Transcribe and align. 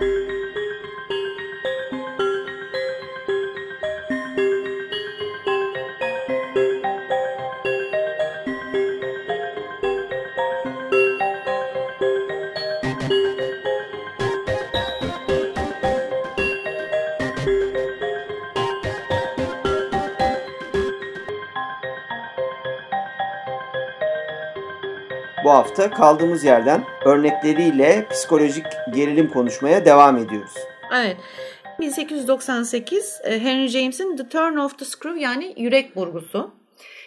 Bu 0.00 0.33
hafta 25.78 25.96
kaldığımız 25.96 26.44
yerden 26.44 26.84
örnekleriyle 27.04 28.06
psikolojik 28.10 28.64
gerilim 28.94 29.28
konuşmaya 29.28 29.84
devam 29.84 30.16
ediyoruz. 30.16 30.54
Evet. 30.94 31.16
1898 31.80 33.20
e, 33.24 33.40
Henry 33.40 33.68
James'in 33.68 34.16
The 34.16 34.28
Turn 34.28 34.56
of 34.56 34.78
the 34.78 34.84
Screw 34.84 35.20
yani 35.20 35.54
yürek 35.56 35.96
burgusu. 35.96 36.50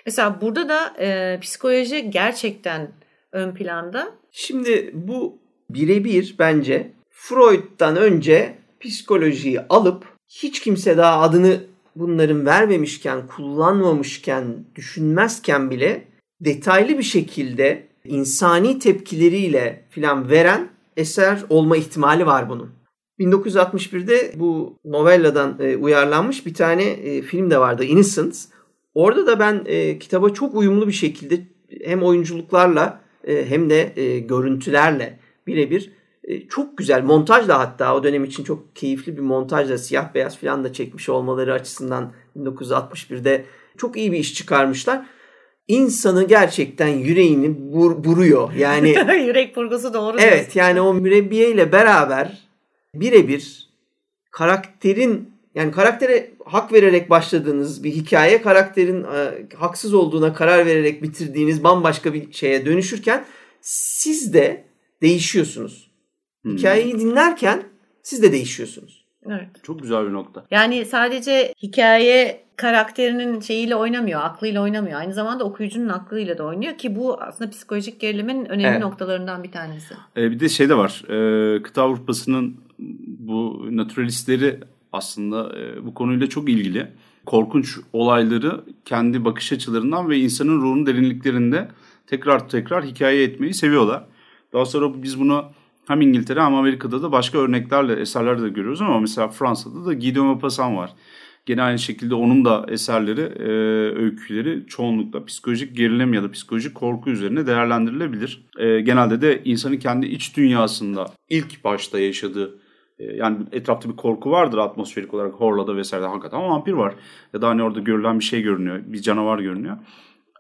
Mesela 0.06 0.42
burada 0.42 0.70
da 0.70 0.94
e, 1.00 1.40
psikoloji 1.40 2.12
gerçekten 2.12 2.92
ön 3.32 3.54
planda. 3.54 4.08
Şimdi 4.32 4.92
bu 4.94 5.38
birebir 5.70 6.36
bence 6.40 6.92
Freud'dan 7.10 7.96
önce 7.96 8.56
psikolojiyi 8.80 9.62
alıp 9.70 10.06
hiç 10.30 10.62
kimse 10.62 10.98
daha 10.98 11.22
adını 11.22 11.60
bunların 11.96 12.46
vermemişken, 12.46 13.28
kullanmamışken, 13.28 14.46
düşünmezken 14.76 15.72
bile 15.72 16.04
detaylı 16.42 16.98
bir 16.98 17.04
şekilde 17.04 17.87
insani 18.08 18.80
tepkileriyle 18.80 19.86
filan 19.90 20.30
veren 20.30 20.70
eser 20.98 21.44
olma 21.50 21.78
ihtimali 21.78 22.26
var 22.26 22.50
bunun. 22.50 22.70
1961'de 23.20 24.32
bu 24.36 24.80
novelladan 24.86 25.58
e, 25.60 25.78
uyarlanmış 25.78 26.46
bir 26.46 26.54
tane 26.54 26.84
e, 26.84 27.22
film 27.22 27.52
de 27.52 27.60
vardı 27.60 27.84
Innocence. 27.84 28.38
Orada 28.94 29.28
da 29.28 29.40
ben 29.40 29.64
e, 29.66 30.00
kitaba 30.00 30.30
çok 30.30 30.56
uyumlu 30.56 30.88
bir 30.88 30.92
şekilde 30.94 31.48
hem 31.84 32.04
oyunculuklarla 32.04 33.02
hem 33.28 33.70
de 33.70 33.94
görüntülerle 34.28 35.20
birebir 35.48 35.92
e, 36.28 36.48
çok 36.48 36.78
güzel 36.78 37.04
montajla 37.04 37.60
hatta 37.60 37.96
o 37.96 38.04
dönem 38.04 38.24
için 38.24 38.44
çok 38.44 38.76
keyifli 38.76 39.18
bir 39.18 39.22
montajla 39.22 39.78
siyah 39.78 40.14
beyaz 40.14 40.38
falan 40.38 40.64
da 40.64 40.74
çekmiş 40.74 41.10
olmaları 41.10 41.54
açısından 41.54 42.12
1961'de 42.38 43.46
çok 43.78 43.98
iyi 43.98 44.12
bir 44.12 44.18
iş 44.18 44.34
çıkarmışlar 44.34 45.06
insanı 45.68 46.28
gerçekten 46.28 46.88
yüreğini 46.88 47.74
bur, 47.74 48.04
buruyor. 48.04 48.54
Yani 48.54 48.90
yürek 49.26 49.56
burgusu 49.56 49.94
doğru. 49.94 50.18
Evet 50.20 50.34
diyorsun. 50.34 50.60
yani 50.60 50.82
o 50.82 50.94
mürebbiye 50.94 51.52
ile 51.52 51.72
beraber 51.72 52.38
birebir 52.94 53.68
karakterin 54.32 55.32
yani 55.56 55.72
karaktere 55.72 56.32
hak 56.46 56.74
vererek 56.74 57.10
başladığınız 57.10 57.84
bir 57.84 57.92
hikaye 57.92 58.42
karakterin 58.42 59.04
e, 59.04 59.48
haksız 59.56 59.94
olduğuna 59.94 60.34
karar 60.34 60.66
vererek 60.66 61.04
bitirdiğiniz 61.04 61.64
bambaşka 61.64 62.14
bir 62.14 62.32
şeye 62.32 62.66
dönüşürken 62.66 63.26
siz 63.62 64.34
de 64.34 64.64
değişiyorsunuz. 65.02 65.92
Hmm. 66.42 66.58
Hikayeyi 66.58 67.00
dinlerken 67.00 67.64
siz 68.04 68.24
de 68.24 68.32
değişiyorsunuz. 68.32 69.06
Evet. 69.28 69.48
Çok 69.64 69.82
güzel 69.82 70.06
bir 70.08 70.14
nokta. 70.14 70.46
Yani 70.52 70.86
sadece 70.86 71.54
hikaye 71.64 72.47
karakterinin 72.58 73.40
şeyiyle 73.40 73.76
oynamıyor, 73.76 74.22
aklıyla 74.22 74.62
oynamıyor. 74.62 75.00
Aynı 75.00 75.14
zamanda 75.14 75.44
okuyucunun 75.44 75.90
aklıyla 75.90 76.38
da 76.38 76.44
oynuyor 76.44 76.78
ki 76.78 76.96
bu 76.96 77.22
aslında 77.22 77.50
psikolojik 77.50 78.00
gerilimin 78.00 78.46
önemli 78.46 78.68
evet. 78.68 78.82
noktalarından 78.82 79.44
bir 79.44 79.52
tanesi. 79.52 79.94
Ee, 80.18 80.32
bir 80.32 80.40
de 80.40 80.50
şey 80.50 80.70
de 80.70 80.78
var. 80.78 81.04
Ee, 81.10 81.62
kıta 81.62 81.84
Avrupa'sının 81.84 82.58
bu 83.08 83.68
naturalistleri 83.72 84.60
aslında 84.94 85.60
e, 85.60 85.86
bu 85.86 85.94
konuyla 85.94 86.30
çok 86.30 86.50
ilgili. 86.50 86.88
Korkunç 87.26 87.78
olayları 87.94 88.64
kendi 88.86 89.26
bakış 89.26 89.54
açılarından 89.54 90.10
ve 90.10 90.18
insanın 90.18 90.62
ruhunun 90.62 90.86
derinliklerinde 90.86 91.68
tekrar 92.08 92.50
tekrar 92.50 92.86
hikaye 92.86 93.24
etmeyi 93.24 93.54
seviyorlar. 93.54 94.04
Daha 94.54 94.66
sonra 94.66 95.04
biz 95.04 95.20
bunu 95.20 95.46
hem 95.88 96.02
İngiltere 96.02 96.42
hem 96.42 96.56
Amerika'da 96.56 97.02
da 97.02 97.12
başka 97.12 97.38
örneklerle 97.38 97.94
eserlerde 97.94 98.44
de 98.44 98.50
görüyoruz 98.50 98.82
ama 98.82 99.00
mesela 99.00 99.28
Fransa'da 99.28 99.86
da 99.86 99.94
Guy 99.94 100.16
de 100.16 100.20
Maupassant 100.20 100.78
var. 100.78 100.94
Gene 101.48 101.62
aynı 101.62 101.80
şekilde 101.80 102.16
onun 102.16 102.46
da 102.46 102.66
eserleri, 102.68 103.22
e, 103.22 103.50
öyküleri 104.04 104.68
çoğunlukla 104.68 105.26
psikolojik 105.26 105.78
gerilim 105.78 106.14
ya 106.14 106.24
da 106.24 106.32
psikolojik 106.32 106.76
korku 106.76 107.10
üzerine 107.10 107.48
değerlendirilebilir. 107.48 108.46
E, 108.58 108.82
genelde 108.82 109.22
de 109.22 109.42
insanın 109.46 109.78
kendi 109.78 110.06
iç 110.06 110.38
dünyasında 110.38 111.06
ilk 111.30 111.64
başta 111.64 112.00
yaşadığı 112.00 112.60
e, 113.00 113.04
yani 113.04 113.38
etrafta 113.52 113.90
bir 113.90 113.96
korku 113.96 114.32
vardır 114.32 114.58
atmosferik 114.58 115.14
olarak 115.14 115.34
Horla'da 115.34 115.76
vesaire 115.76 116.06
hakikaten 116.06 116.38
ama 116.38 116.50
vampir 116.50 116.74
var. 116.74 116.94
Ya 117.34 117.42
da 117.42 117.48
hani 117.48 117.64
orada 117.64 117.80
görülen 117.80 118.20
bir 118.20 118.24
şey 118.24 118.42
görünüyor, 118.42 118.80
bir 118.86 119.02
canavar 119.02 119.40
görünüyor. 119.40 119.78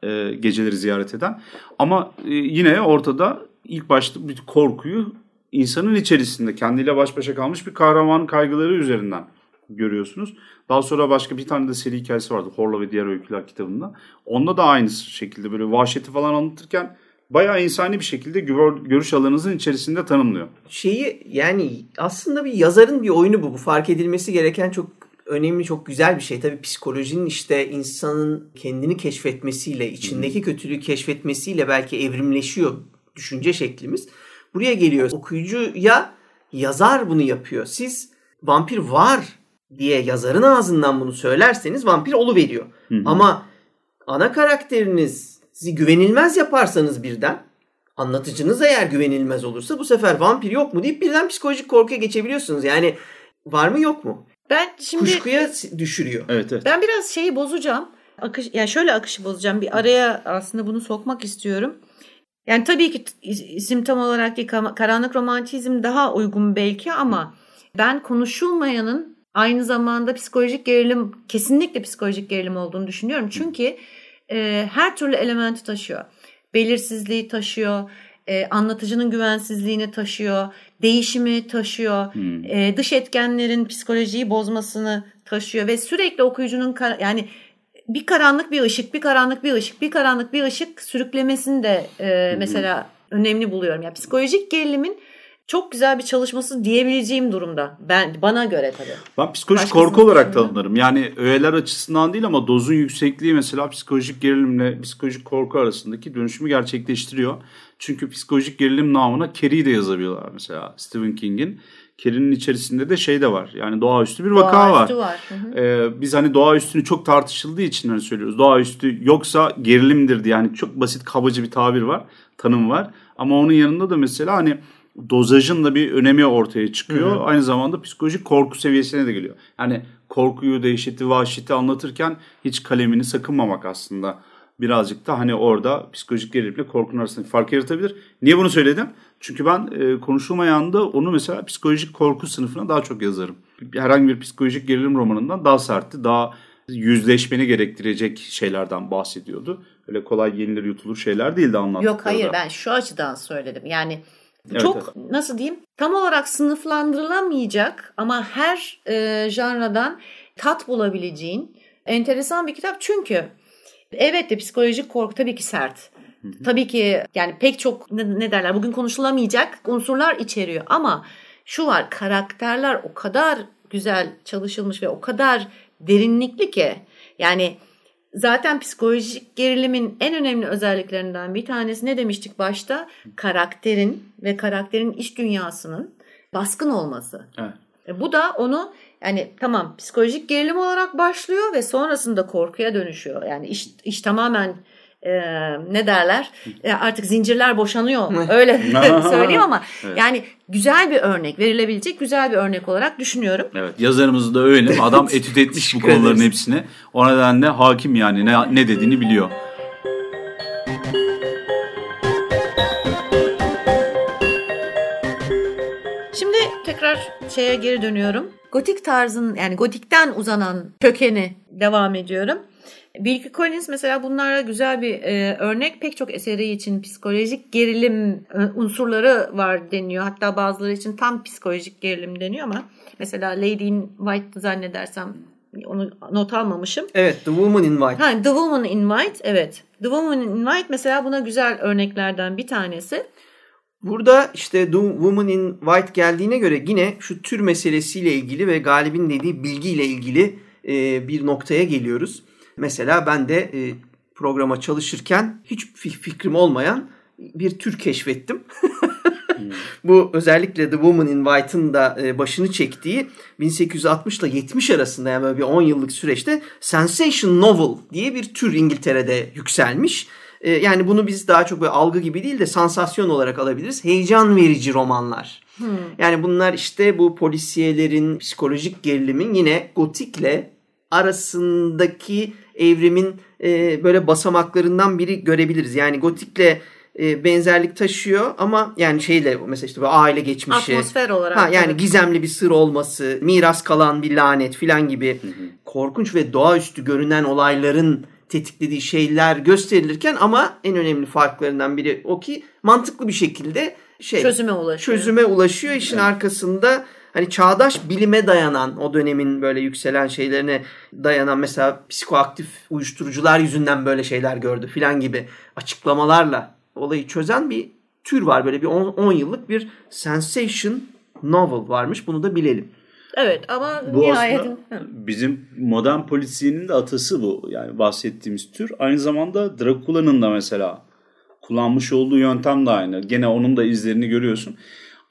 E, 0.03 0.35
geceleri 0.39 0.77
ziyaret 0.77 1.13
eden. 1.13 1.41
Ama 1.79 2.11
e, 2.25 2.33
yine 2.33 2.81
ortada 2.81 3.41
ilk 3.63 3.89
başta 3.89 4.27
bir 4.27 4.43
korkuyu 4.47 5.13
insanın 5.51 5.95
içerisinde 5.95 6.55
kendiyle 6.55 6.95
baş 6.95 7.17
başa 7.17 7.35
kalmış 7.35 7.67
bir 7.67 7.73
kahraman 7.73 8.25
kaygıları 8.25 8.73
üzerinden 8.73 9.23
görüyorsunuz. 9.69 10.33
Daha 10.69 10.81
sonra 10.81 11.09
başka 11.09 11.37
bir 11.37 11.47
tane 11.47 11.67
de 11.67 11.73
seri 11.73 11.97
hikayesi 11.97 12.33
vardı. 12.33 12.49
Horla 12.55 12.81
ve 12.81 12.91
Diğer 12.91 13.05
Öyküler 13.05 13.47
kitabında. 13.47 13.93
Onda 14.25 14.57
da 14.57 14.63
aynı 14.63 14.89
şekilde 14.89 15.51
böyle 15.51 15.71
vahşeti 15.71 16.11
falan 16.11 16.33
anlatırken 16.33 16.97
bayağı 17.29 17.63
insani 17.63 17.99
bir 17.99 18.05
şekilde 18.05 18.39
görüş 18.39 19.13
alanınızın 19.13 19.55
içerisinde 19.55 20.05
tanımlıyor. 20.05 20.47
Şeyi 20.69 21.23
yani 21.27 21.85
aslında 21.97 22.45
bir 22.45 22.53
yazarın 22.53 23.03
bir 23.03 23.09
oyunu 23.09 23.41
bu. 23.41 23.53
Bu 23.53 23.57
fark 23.57 23.89
edilmesi 23.89 24.33
gereken 24.33 24.69
çok 24.69 24.89
önemli, 25.25 25.63
çok 25.63 25.85
güzel 25.85 26.15
bir 26.15 26.21
şey. 26.21 26.39
Tabii 26.39 26.61
psikolojinin 26.61 27.25
işte 27.25 27.69
insanın 27.69 28.49
kendini 28.55 28.97
keşfetmesiyle, 28.97 29.91
içindeki 29.91 30.41
kötülüğü 30.41 30.79
keşfetmesiyle 30.79 31.67
belki 31.67 31.99
evrimleşiyor 31.99 32.73
düşünce 33.15 33.53
şeklimiz. 33.53 34.07
Buraya 34.53 34.73
geliyor. 34.73 35.11
Okuyucuya 35.11 36.13
yazar 36.51 37.09
bunu 37.09 37.21
yapıyor. 37.21 37.65
Siz 37.65 38.09
vampir 38.43 38.77
var 38.77 39.25
diye 39.77 40.01
yazarın 40.01 40.41
ağzından 40.41 41.01
bunu 41.01 41.13
söylerseniz 41.13 41.85
vampir 41.85 42.13
olu 42.13 42.35
veriyor. 42.35 42.65
Ama 43.05 43.45
ana 44.07 44.31
karakterinizi 44.31 45.75
güvenilmez 45.75 46.37
yaparsanız 46.37 47.03
birden 47.03 47.43
anlatıcınız 47.97 48.61
eğer 48.61 48.87
güvenilmez 48.87 49.43
olursa 49.43 49.79
bu 49.79 49.85
sefer 49.85 50.19
vampir 50.19 50.51
yok 50.51 50.73
mu 50.73 50.83
deyip 50.83 51.01
birden 51.01 51.27
psikolojik 51.27 51.69
korkuya 51.69 51.99
geçebiliyorsunuz. 51.99 52.63
Yani 52.63 52.95
var 53.45 53.69
mı 53.69 53.79
yok 53.79 54.05
mu? 54.05 54.27
Ben 54.49 54.69
şimdi 54.79 55.03
kuşkuya 55.03 55.49
düşürüyor. 55.77 56.25
Evet, 56.29 56.53
evet. 56.53 56.65
Ben 56.65 56.81
biraz 56.81 57.09
şeyi 57.09 57.35
bozacağım. 57.35 57.89
Akış 58.21 58.49
yani 58.53 58.67
şöyle 58.67 58.93
akışı 58.93 59.23
bozacağım. 59.23 59.61
Bir 59.61 59.77
araya 59.77 60.21
aslında 60.25 60.67
bunu 60.67 60.81
sokmak 60.81 61.23
istiyorum. 61.23 61.77
Yani 62.47 62.63
tabii 62.63 62.91
ki 62.91 63.05
isim 63.31 63.83
tam 63.83 63.99
olarak 63.99 64.37
değil, 64.37 64.47
karanlık 64.75 65.15
romantizm 65.15 65.83
daha 65.83 66.13
uygun 66.13 66.55
belki 66.55 66.93
ama 66.93 67.33
ben 67.77 68.03
konuşulmayanın 68.03 69.16
aynı 69.37 69.65
zamanda 69.65 70.13
psikolojik 70.13 70.65
gerilim 70.65 71.11
kesinlikle 71.27 71.81
psikolojik 71.81 72.29
gerilim 72.29 72.57
olduğunu 72.57 72.87
düşünüyorum. 72.87 73.29
Çünkü 73.29 73.77
e, 74.31 74.69
her 74.73 74.95
türlü 74.95 75.15
elementi 75.15 75.63
taşıyor. 75.63 76.05
Belirsizliği 76.53 77.27
taşıyor, 77.27 77.89
e, 78.27 78.47
anlatıcının 78.47 79.11
güvensizliğini 79.11 79.91
taşıyor, 79.91 80.47
değişimi 80.81 81.47
taşıyor, 81.47 82.13
hmm. 82.13 82.45
e, 82.45 82.77
dış 82.77 82.93
etkenlerin 82.93 83.65
psikolojiyi 83.65 84.29
bozmasını 84.29 85.03
taşıyor 85.25 85.67
ve 85.67 85.77
sürekli 85.77 86.23
okuyucunun 86.23 86.75
yani 86.99 87.27
bir 87.87 88.05
karanlık 88.05 88.51
bir 88.51 88.61
ışık, 88.61 88.93
bir 88.93 89.01
karanlık 89.01 89.43
bir 89.43 89.53
ışık, 89.53 89.81
bir 89.81 89.91
karanlık 89.91 90.33
bir 90.33 90.43
ışık 90.43 90.81
sürüklemesini 90.81 91.63
de 91.63 91.85
e, 91.99 92.35
mesela 92.37 92.89
önemli 93.11 93.51
buluyorum. 93.51 93.81
Yani 93.81 93.93
psikolojik 93.93 94.51
gerilimin 94.51 94.97
çok 95.47 95.71
güzel 95.71 95.97
bir 95.97 96.03
çalışması 96.03 96.63
diyebileceğim 96.63 97.31
durumda. 97.31 97.77
Ben 97.89 98.15
bana 98.21 98.45
göre 98.45 98.73
tabii. 98.77 98.97
Ben 99.17 99.33
psikolojik 99.33 99.65
Başkasının 99.65 99.85
korku 99.85 100.01
olarak 100.01 100.33
tanımlarım. 100.33 100.75
Yani 100.75 101.13
öğeler 101.17 101.53
açısından 101.53 102.13
değil 102.13 102.25
ama 102.25 102.47
dozun 102.47 102.73
yüksekliği 102.73 103.33
mesela 103.33 103.69
psikolojik 103.69 104.21
gerilimle 104.21 104.81
psikolojik 104.81 105.25
korku 105.25 105.59
arasındaki 105.59 106.15
dönüşümü 106.15 106.49
gerçekleştiriyor. 106.49 107.35
Çünkü 107.79 108.09
psikolojik 108.09 108.59
gerilim 108.59 108.93
namına 108.93 109.33
Carrie'yi 109.33 109.65
de 109.65 109.69
yazabiliyorlar 109.69 110.29
mesela 110.33 110.73
Stephen 110.77 111.15
King'in. 111.15 111.59
Kerinin 111.97 112.31
içerisinde 112.31 112.89
de 112.89 112.97
şey 112.97 113.21
de 113.21 113.31
var. 113.31 113.51
Yani 113.55 113.81
doğaüstü 113.81 114.25
bir 114.25 114.29
vaka 114.31 114.69
doğaüstü 114.69 114.95
var. 114.95 115.01
var. 115.01 115.19
Hı 115.29 115.35
hı. 115.35 115.59
Ee, 115.59 116.01
biz 116.01 116.13
hani 116.13 116.33
doğaüstünü 116.33 116.83
çok 116.83 117.05
tartışıldığı 117.05 117.61
için 117.61 117.89
hani 117.89 118.01
söylüyoruz. 118.01 118.37
Doğaüstü 118.37 118.99
yoksa 119.01 119.51
gerilimdir 119.61 120.23
diye 120.23 120.35
yani 120.35 120.53
çok 120.53 120.75
basit 120.75 121.03
kabaca 121.03 121.43
bir 121.43 121.51
tabir 121.51 121.81
var, 121.81 122.03
tanım 122.37 122.69
var. 122.69 122.91
Ama 123.17 123.39
onun 123.39 123.53
yanında 123.53 123.89
da 123.89 123.97
mesela 123.97 124.35
hani 124.35 124.57
dozajın 125.09 125.63
da 125.63 125.75
bir 125.75 125.91
önemi 125.91 126.25
ortaya 126.25 126.73
çıkıyor. 126.73 127.11
Hı 127.11 127.15
hı. 127.15 127.19
Aynı 127.19 127.43
zamanda 127.43 127.81
psikolojik 127.81 128.25
korku 128.25 128.57
seviyesine 128.57 129.05
de 129.07 129.13
geliyor. 129.13 129.35
Yani 129.59 129.81
korkuyu, 130.09 130.63
dehşeti, 130.63 131.09
vahşeti 131.09 131.53
anlatırken 131.53 132.17
hiç 132.45 132.63
kalemini 132.63 133.03
sakınmamak 133.03 133.65
aslında 133.65 134.19
birazcık 134.59 135.07
da 135.07 135.19
hani 135.19 135.35
orada 135.35 135.91
psikolojik 135.91 136.33
gerilimle 136.33 136.67
korkunun 136.67 136.99
arasındaki 136.99 137.29
fark 137.31 137.53
yaratabilir. 137.53 137.95
Niye 138.21 138.37
bunu 138.37 138.49
söyledim? 138.49 138.89
Çünkü 139.19 139.45
ben 139.45 139.69
e, 139.79 139.99
konuşulmayan 139.99 140.73
da 140.73 140.87
onu 140.87 141.11
mesela 141.11 141.45
psikolojik 141.45 141.93
korku 141.93 142.27
sınıfına 142.27 142.69
daha 142.69 142.83
çok 142.83 143.01
yazarım. 143.01 143.35
Herhangi 143.73 144.07
bir 144.07 144.19
psikolojik 144.19 144.67
gerilim 144.67 144.95
romanından 144.95 145.45
daha 145.45 145.59
sertti, 145.59 146.03
daha 146.03 146.33
yüzleşmeni 146.69 147.47
gerektirecek 147.47 148.17
şeylerden 148.19 148.91
bahsediyordu. 148.91 149.61
Öyle 149.87 150.03
kolay 150.03 150.41
yenilir 150.41 150.63
yutulur 150.63 150.95
şeyler 150.95 151.37
değildi 151.37 151.57
anlattıkları 151.57 151.85
Yok 151.85 152.05
hayır 152.05 152.27
da. 152.27 152.33
ben 152.33 152.47
şu 152.47 152.71
açıdan 152.71 153.15
söyledim. 153.15 153.65
Yani 153.65 154.01
Evet, 154.51 154.61
çok 154.61 154.95
nasıl 154.95 155.37
diyeyim 155.37 155.59
tam 155.77 155.93
olarak 155.93 156.27
sınıflandırılamayacak 156.27 157.93
ama 157.97 158.29
her 158.29 158.81
e, 158.87 159.27
janradan 159.29 159.99
tat 160.35 160.67
bulabileceğin 160.67 161.57
enteresan 161.85 162.47
bir 162.47 162.55
kitap. 162.55 162.81
Çünkü 162.81 163.25
evet 163.91 164.29
de 164.29 164.37
psikolojik 164.37 164.89
korku 164.89 165.15
tabii 165.15 165.35
ki 165.35 165.43
sert. 165.43 165.89
Tabii 166.45 166.67
ki 166.67 167.03
yani 167.15 167.35
pek 167.39 167.59
çok 167.59 167.91
ne, 167.91 168.19
ne 168.19 168.31
derler 168.31 168.55
bugün 168.55 168.71
konuşulamayacak 168.71 169.59
unsurlar 169.65 170.15
içeriyor 170.15 170.63
ama 170.67 171.05
şu 171.45 171.65
var 171.65 171.89
karakterler 171.89 172.81
o 172.83 172.93
kadar 172.93 173.39
güzel 173.69 174.09
çalışılmış 174.25 174.83
ve 174.83 174.89
o 174.89 175.01
kadar 175.01 175.47
derinlikli 175.79 176.51
ki 176.51 176.75
yani 177.19 177.57
zaten 178.17 178.59
psikolojik 178.59 179.35
gerilimin 179.35 179.97
en 179.99 180.15
önemli 180.15 180.45
özelliklerinden 180.45 181.35
bir 181.35 181.45
tanesi 181.45 181.85
ne 181.85 181.97
demiştik 181.97 182.39
başta? 182.39 182.87
Karakterin 183.15 184.09
ve 184.23 184.37
karakterin 184.37 184.91
iç 184.91 185.17
dünyasının 185.17 185.95
baskın 186.33 186.69
olması. 186.69 187.25
Evet. 187.37 187.53
E, 187.87 187.99
Bu 187.99 188.11
da 188.11 188.31
onu 188.37 188.73
yani 189.01 189.31
tamam 189.39 189.75
psikolojik 189.77 190.29
gerilim 190.29 190.57
olarak 190.57 190.97
başlıyor 190.97 191.53
ve 191.53 191.61
sonrasında 191.61 192.25
korkuya 192.25 192.73
dönüşüyor. 192.73 193.23
Yani 193.23 193.47
iş, 193.47 193.67
iş 193.83 194.01
tamamen 194.01 194.55
e, 195.07 195.21
ne 195.71 195.87
derler 195.87 196.29
E, 196.63 196.73
artık 196.73 197.05
zincirler 197.05 197.57
boşanıyor 197.57 198.29
öyle 198.29 198.57
söyleyeyim 199.09 199.41
ama 199.41 199.63
Evet. 199.85 199.97
yani 199.97 200.23
güzel 200.49 200.91
bir 200.91 200.97
örnek 200.97 201.39
verilebilecek 201.39 201.99
güzel 201.99 202.31
bir 202.31 202.37
örnek 202.37 202.69
olarak 202.69 202.99
düşünüyorum. 202.99 203.47
Evet 203.55 203.73
yazarımız 203.79 204.35
da 204.35 204.39
öyle. 204.39 204.81
Adam 204.81 205.07
etüt 205.11 205.37
etmiş 205.37 205.75
bu 205.75 205.79
konuların 205.79 206.21
hepsini. 206.21 206.63
O 206.93 207.07
nedenle 207.07 207.47
hakim 207.47 207.95
yani 207.95 208.25
ne, 208.25 208.55
ne 208.55 208.67
dediğini 208.67 209.01
biliyor. 209.01 209.29
Şimdi 216.13 216.37
tekrar 216.65 216.99
şeye 217.35 217.55
geri 217.55 217.81
dönüyorum. 217.81 218.31
Gotik 218.51 218.85
tarzın 218.85 219.35
yani 219.35 219.55
gotikten 219.55 220.13
uzanan 220.15 220.65
kökeni 220.79 221.33
devam 221.51 221.95
ediyorum. 221.95 222.37
Bilgi 222.99 223.31
Collins 223.31 223.69
mesela 223.69 224.03
bunlara 224.03 224.41
güzel 224.41 224.81
bir 224.81 224.93
e, 225.03 225.37
örnek. 225.39 225.81
Pek 225.81 225.97
çok 225.97 226.13
eseri 226.13 226.45
için 226.45 226.81
psikolojik 226.81 227.51
gerilim 227.51 228.25
e, 228.33 228.37
unsurları 228.55 229.29
var 229.33 229.71
deniyor. 229.71 230.03
Hatta 230.03 230.35
bazıları 230.35 230.71
için 230.71 230.95
tam 230.95 231.23
psikolojik 231.23 231.81
gerilim 231.81 232.19
deniyor 232.19 232.43
ama 232.43 232.63
mesela 232.99 233.31
Lady 233.31 233.67
in 233.67 233.91
White 233.97 234.39
zannedersem 234.39 235.13
onu 235.65 235.91
not 236.11 236.33
almamışım. 236.33 236.85
Evet 236.93 237.15
The 237.25 237.31
Woman 237.31 237.63
in 237.63 237.77
White. 237.77 238.03
Ha, 238.03 238.11
The 238.11 238.29
Woman 238.29 238.63
in 238.63 238.89
White 238.89 239.19
evet. 239.23 239.63
The 239.79 239.89
Woman 239.89 240.21
in 240.21 240.45
White 240.45 240.67
mesela 240.69 241.05
buna 241.05 241.19
güzel 241.19 241.57
örneklerden 241.61 242.37
bir 242.37 242.47
tanesi. 242.47 243.03
Burada 243.81 244.31
işte 244.33 244.65
The 244.65 244.71
Woman 244.71 245.27
in 245.27 245.53
White 245.59 245.91
geldiğine 245.93 246.37
göre 246.37 246.63
yine 246.67 246.93
şu 246.99 247.21
tür 247.21 247.39
meselesiyle 247.39 248.13
ilgili 248.13 248.47
ve 248.47 248.59
Galip'in 248.59 249.09
dediği 249.09 249.43
bilgiyle 249.43 249.85
ilgili 249.85 250.39
e, 250.67 251.07
bir 251.07 251.25
noktaya 251.25 251.63
geliyoruz. 251.63 252.23
Mesela 252.57 253.05
ben 253.05 253.29
de 253.29 253.37
e, 253.53 253.73
programa 254.15 254.61
çalışırken 254.61 255.41
hiç 255.45 255.63
fi- 255.65 255.89
fikrim 255.89 256.35
olmayan 256.35 256.89
bir 257.19 257.59
tür 257.59 257.77
keşfettim. 257.79 258.43
Bu 259.83 260.09
özellikle 260.13 260.65
The 260.69 260.75
Woman 260.75 261.07
in 261.07 261.25
White'ın 261.25 261.73
da 261.73 261.97
e, 262.01 262.17
başını 262.17 262.51
çektiği 262.51 263.07
1860 263.39 264.19
ile 264.19 264.27
70 264.37 264.69
arasında 264.71 265.09
yani 265.09 265.23
böyle 265.23 265.37
bir 265.37 265.43
10 265.43 265.61
yıllık 265.61 265.91
süreçte 265.91 266.41
sensation 266.59 267.41
novel 267.41 267.77
diye 267.93 268.15
bir 268.15 268.33
tür 268.33 268.53
İngiltere'de 268.53 269.29
yükselmiş. 269.35 270.07
E, 270.41 270.51
Yani 270.51 270.87
bunu 270.87 271.07
biz 271.07 271.27
daha 271.27 271.45
çok 271.45 271.61
böyle 271.61 271.71
algı 271.71 271.99
gibi 271.99 272.23
değil 272.23 272.39
de 272.39 272.45
sansasyon 272.45 273.09
olarak 273.09 273.39
alabiliriz. 273.39 273.83
Heyecan 273.83 274.35
verici 274.35 274.73
romanlar. 274.73 275.41
Yani 275.97 276.23
bunlar 276.23 276.53
işte 276.53 276.97
bu 276.97 277.15
polisiyelerin, 277.15 278.17
psikolojik 278.17 278.83
gerilimin 278.83 279.33
yine 279.33 279.71
gotikle 279.75 280.56
arasındaki 280.91 282.33
evrimin 282.55 283.15
e, 283.43 283.83
böyle 283.83 284.07
basamaklarından 284.07 284.99
biri 284.99 285.23
görebiliriz. 285.23 285.75
Yani 285.75 285.99
gotikle 285.99 286.61
e, 286.99 287.23
benzerlik 287.23 287.75
taşıyor 287.75 288.33
ama 288.37 288.73
yani 288.77 289.01
şeyle 289.01 289.37
mesela 289.47 289.67
işte 289.67 289.81
böyle 289.81 289.91
aile 289.91 290.19
geçmişi. 290.19 290.77
Atmosfer 290.77 291.09
olarak. 291.09 291.37
Ha, 291.37 291.49
yani 291.49 291.65
evet. 291.65 291.79
gizemli 291.79 292.23
bir 292.23 292.27
sır 292.27 292.49
olması, 292.49 293.19
miras 293.21 293.63
kalan 293.63 294.01
bir 294.01 294.15
lanet 294.15 294.55
filan 294.55 294.89
gibi 294.89 295.19
korkunç 295.65 296.15
ve 296.15 296.33
doğaüstü 296.33 296.85
görünen 296.85 297.23
olayların 297.23 298.05
tetiklediği 298.29 298.81
şeyler 298.81 299.37
gösterilirken 299.37 300.17
ama 300.19 300.57
en 300.63 300.75
önemli 300.75 301.05
farklarından 301.05 301.77
biri 301.77 302.01
o 302.03 302.19
ki 302.19 302.43
mantıklı 302.63 303.07
bir 303.07 303.13
şekilde 303.13 303.75
şey 303.99 304.21
çözüme 304.21 304.51
ulaşıyor. 304.51 304.97
çözüme 304.97 305.25
ulaşıyor. 305.25 305.73
İşin 305.73 305.97
arkasında 305.97 306.85
hani 307.13 307.29
çağdaş 307.29 307.89
bilime 307.89 308.27
dayanan 308.27 308.81
o 308.81 308.93
dönemin 308.93 309.41
böyle 309.41 309.59
yükselen 309.59 310.07
şeylerine 310.07 310.61
dayanan 310.93 311.39
mesela 311.39 311.79
psikoaktif 311.89 312.47
uyuşturucular 312.69 313.39
yüzünden 313.39 313.85
böyle 313.85 314.03
şeyler 314.03 314.37
gördü 314.37 314.67
filan 314.67 314.99
gibi 314.99 315.27
açıklamalarla 315.55 316.55
olayı 316.75 317.07
çözen 317.07 317.49
bir 317.49 317.71
tür 318.03 318.21
var. 318.21 318.45
Böyle 318.45 318.61
bir 318.61 318.67
10 318.67 319.11
yıllık 319.11 319.49
bir 319.49 319.67
sensation 319.89 320.81
novel 321.23 321.69
varmış. 321.69 322.07
Bunu 322.07 322.23
da 322.23 322.35
bilelim. 322.35 322.71
Evet 323.17 323.45
ama 323.47 323.81
Bu 323.93 324.11
aslında 324.11 324.57
bizim 324.91 325.49
modern 325.57 326.07
polisiyenin 326.07 326.67
de 326.67 326.73
atası 326.73 327.21
bu. 327.21 327.47
Yani 327.49 327.79
bahsettiğimiz 327.79 328.51
tür. 328.51 328.71
Aynı 328.79 328.99
zamanda 328.99 329.59
Drakula'nın 329.59 330.21
da 330.21 330.29
mesela 330.29 330.81
kullanmış 331.41 331.93
olduğu 331.93 332.17
yöntem 332.17 332.65
de 332.65 332.69
aynı. 332.69 333.01
Gene 333.01 333.27
onun 333.27 333.57
da 333.57 333.63
izlerini 333.63 334.07
görüyorsun. 334.07 334.57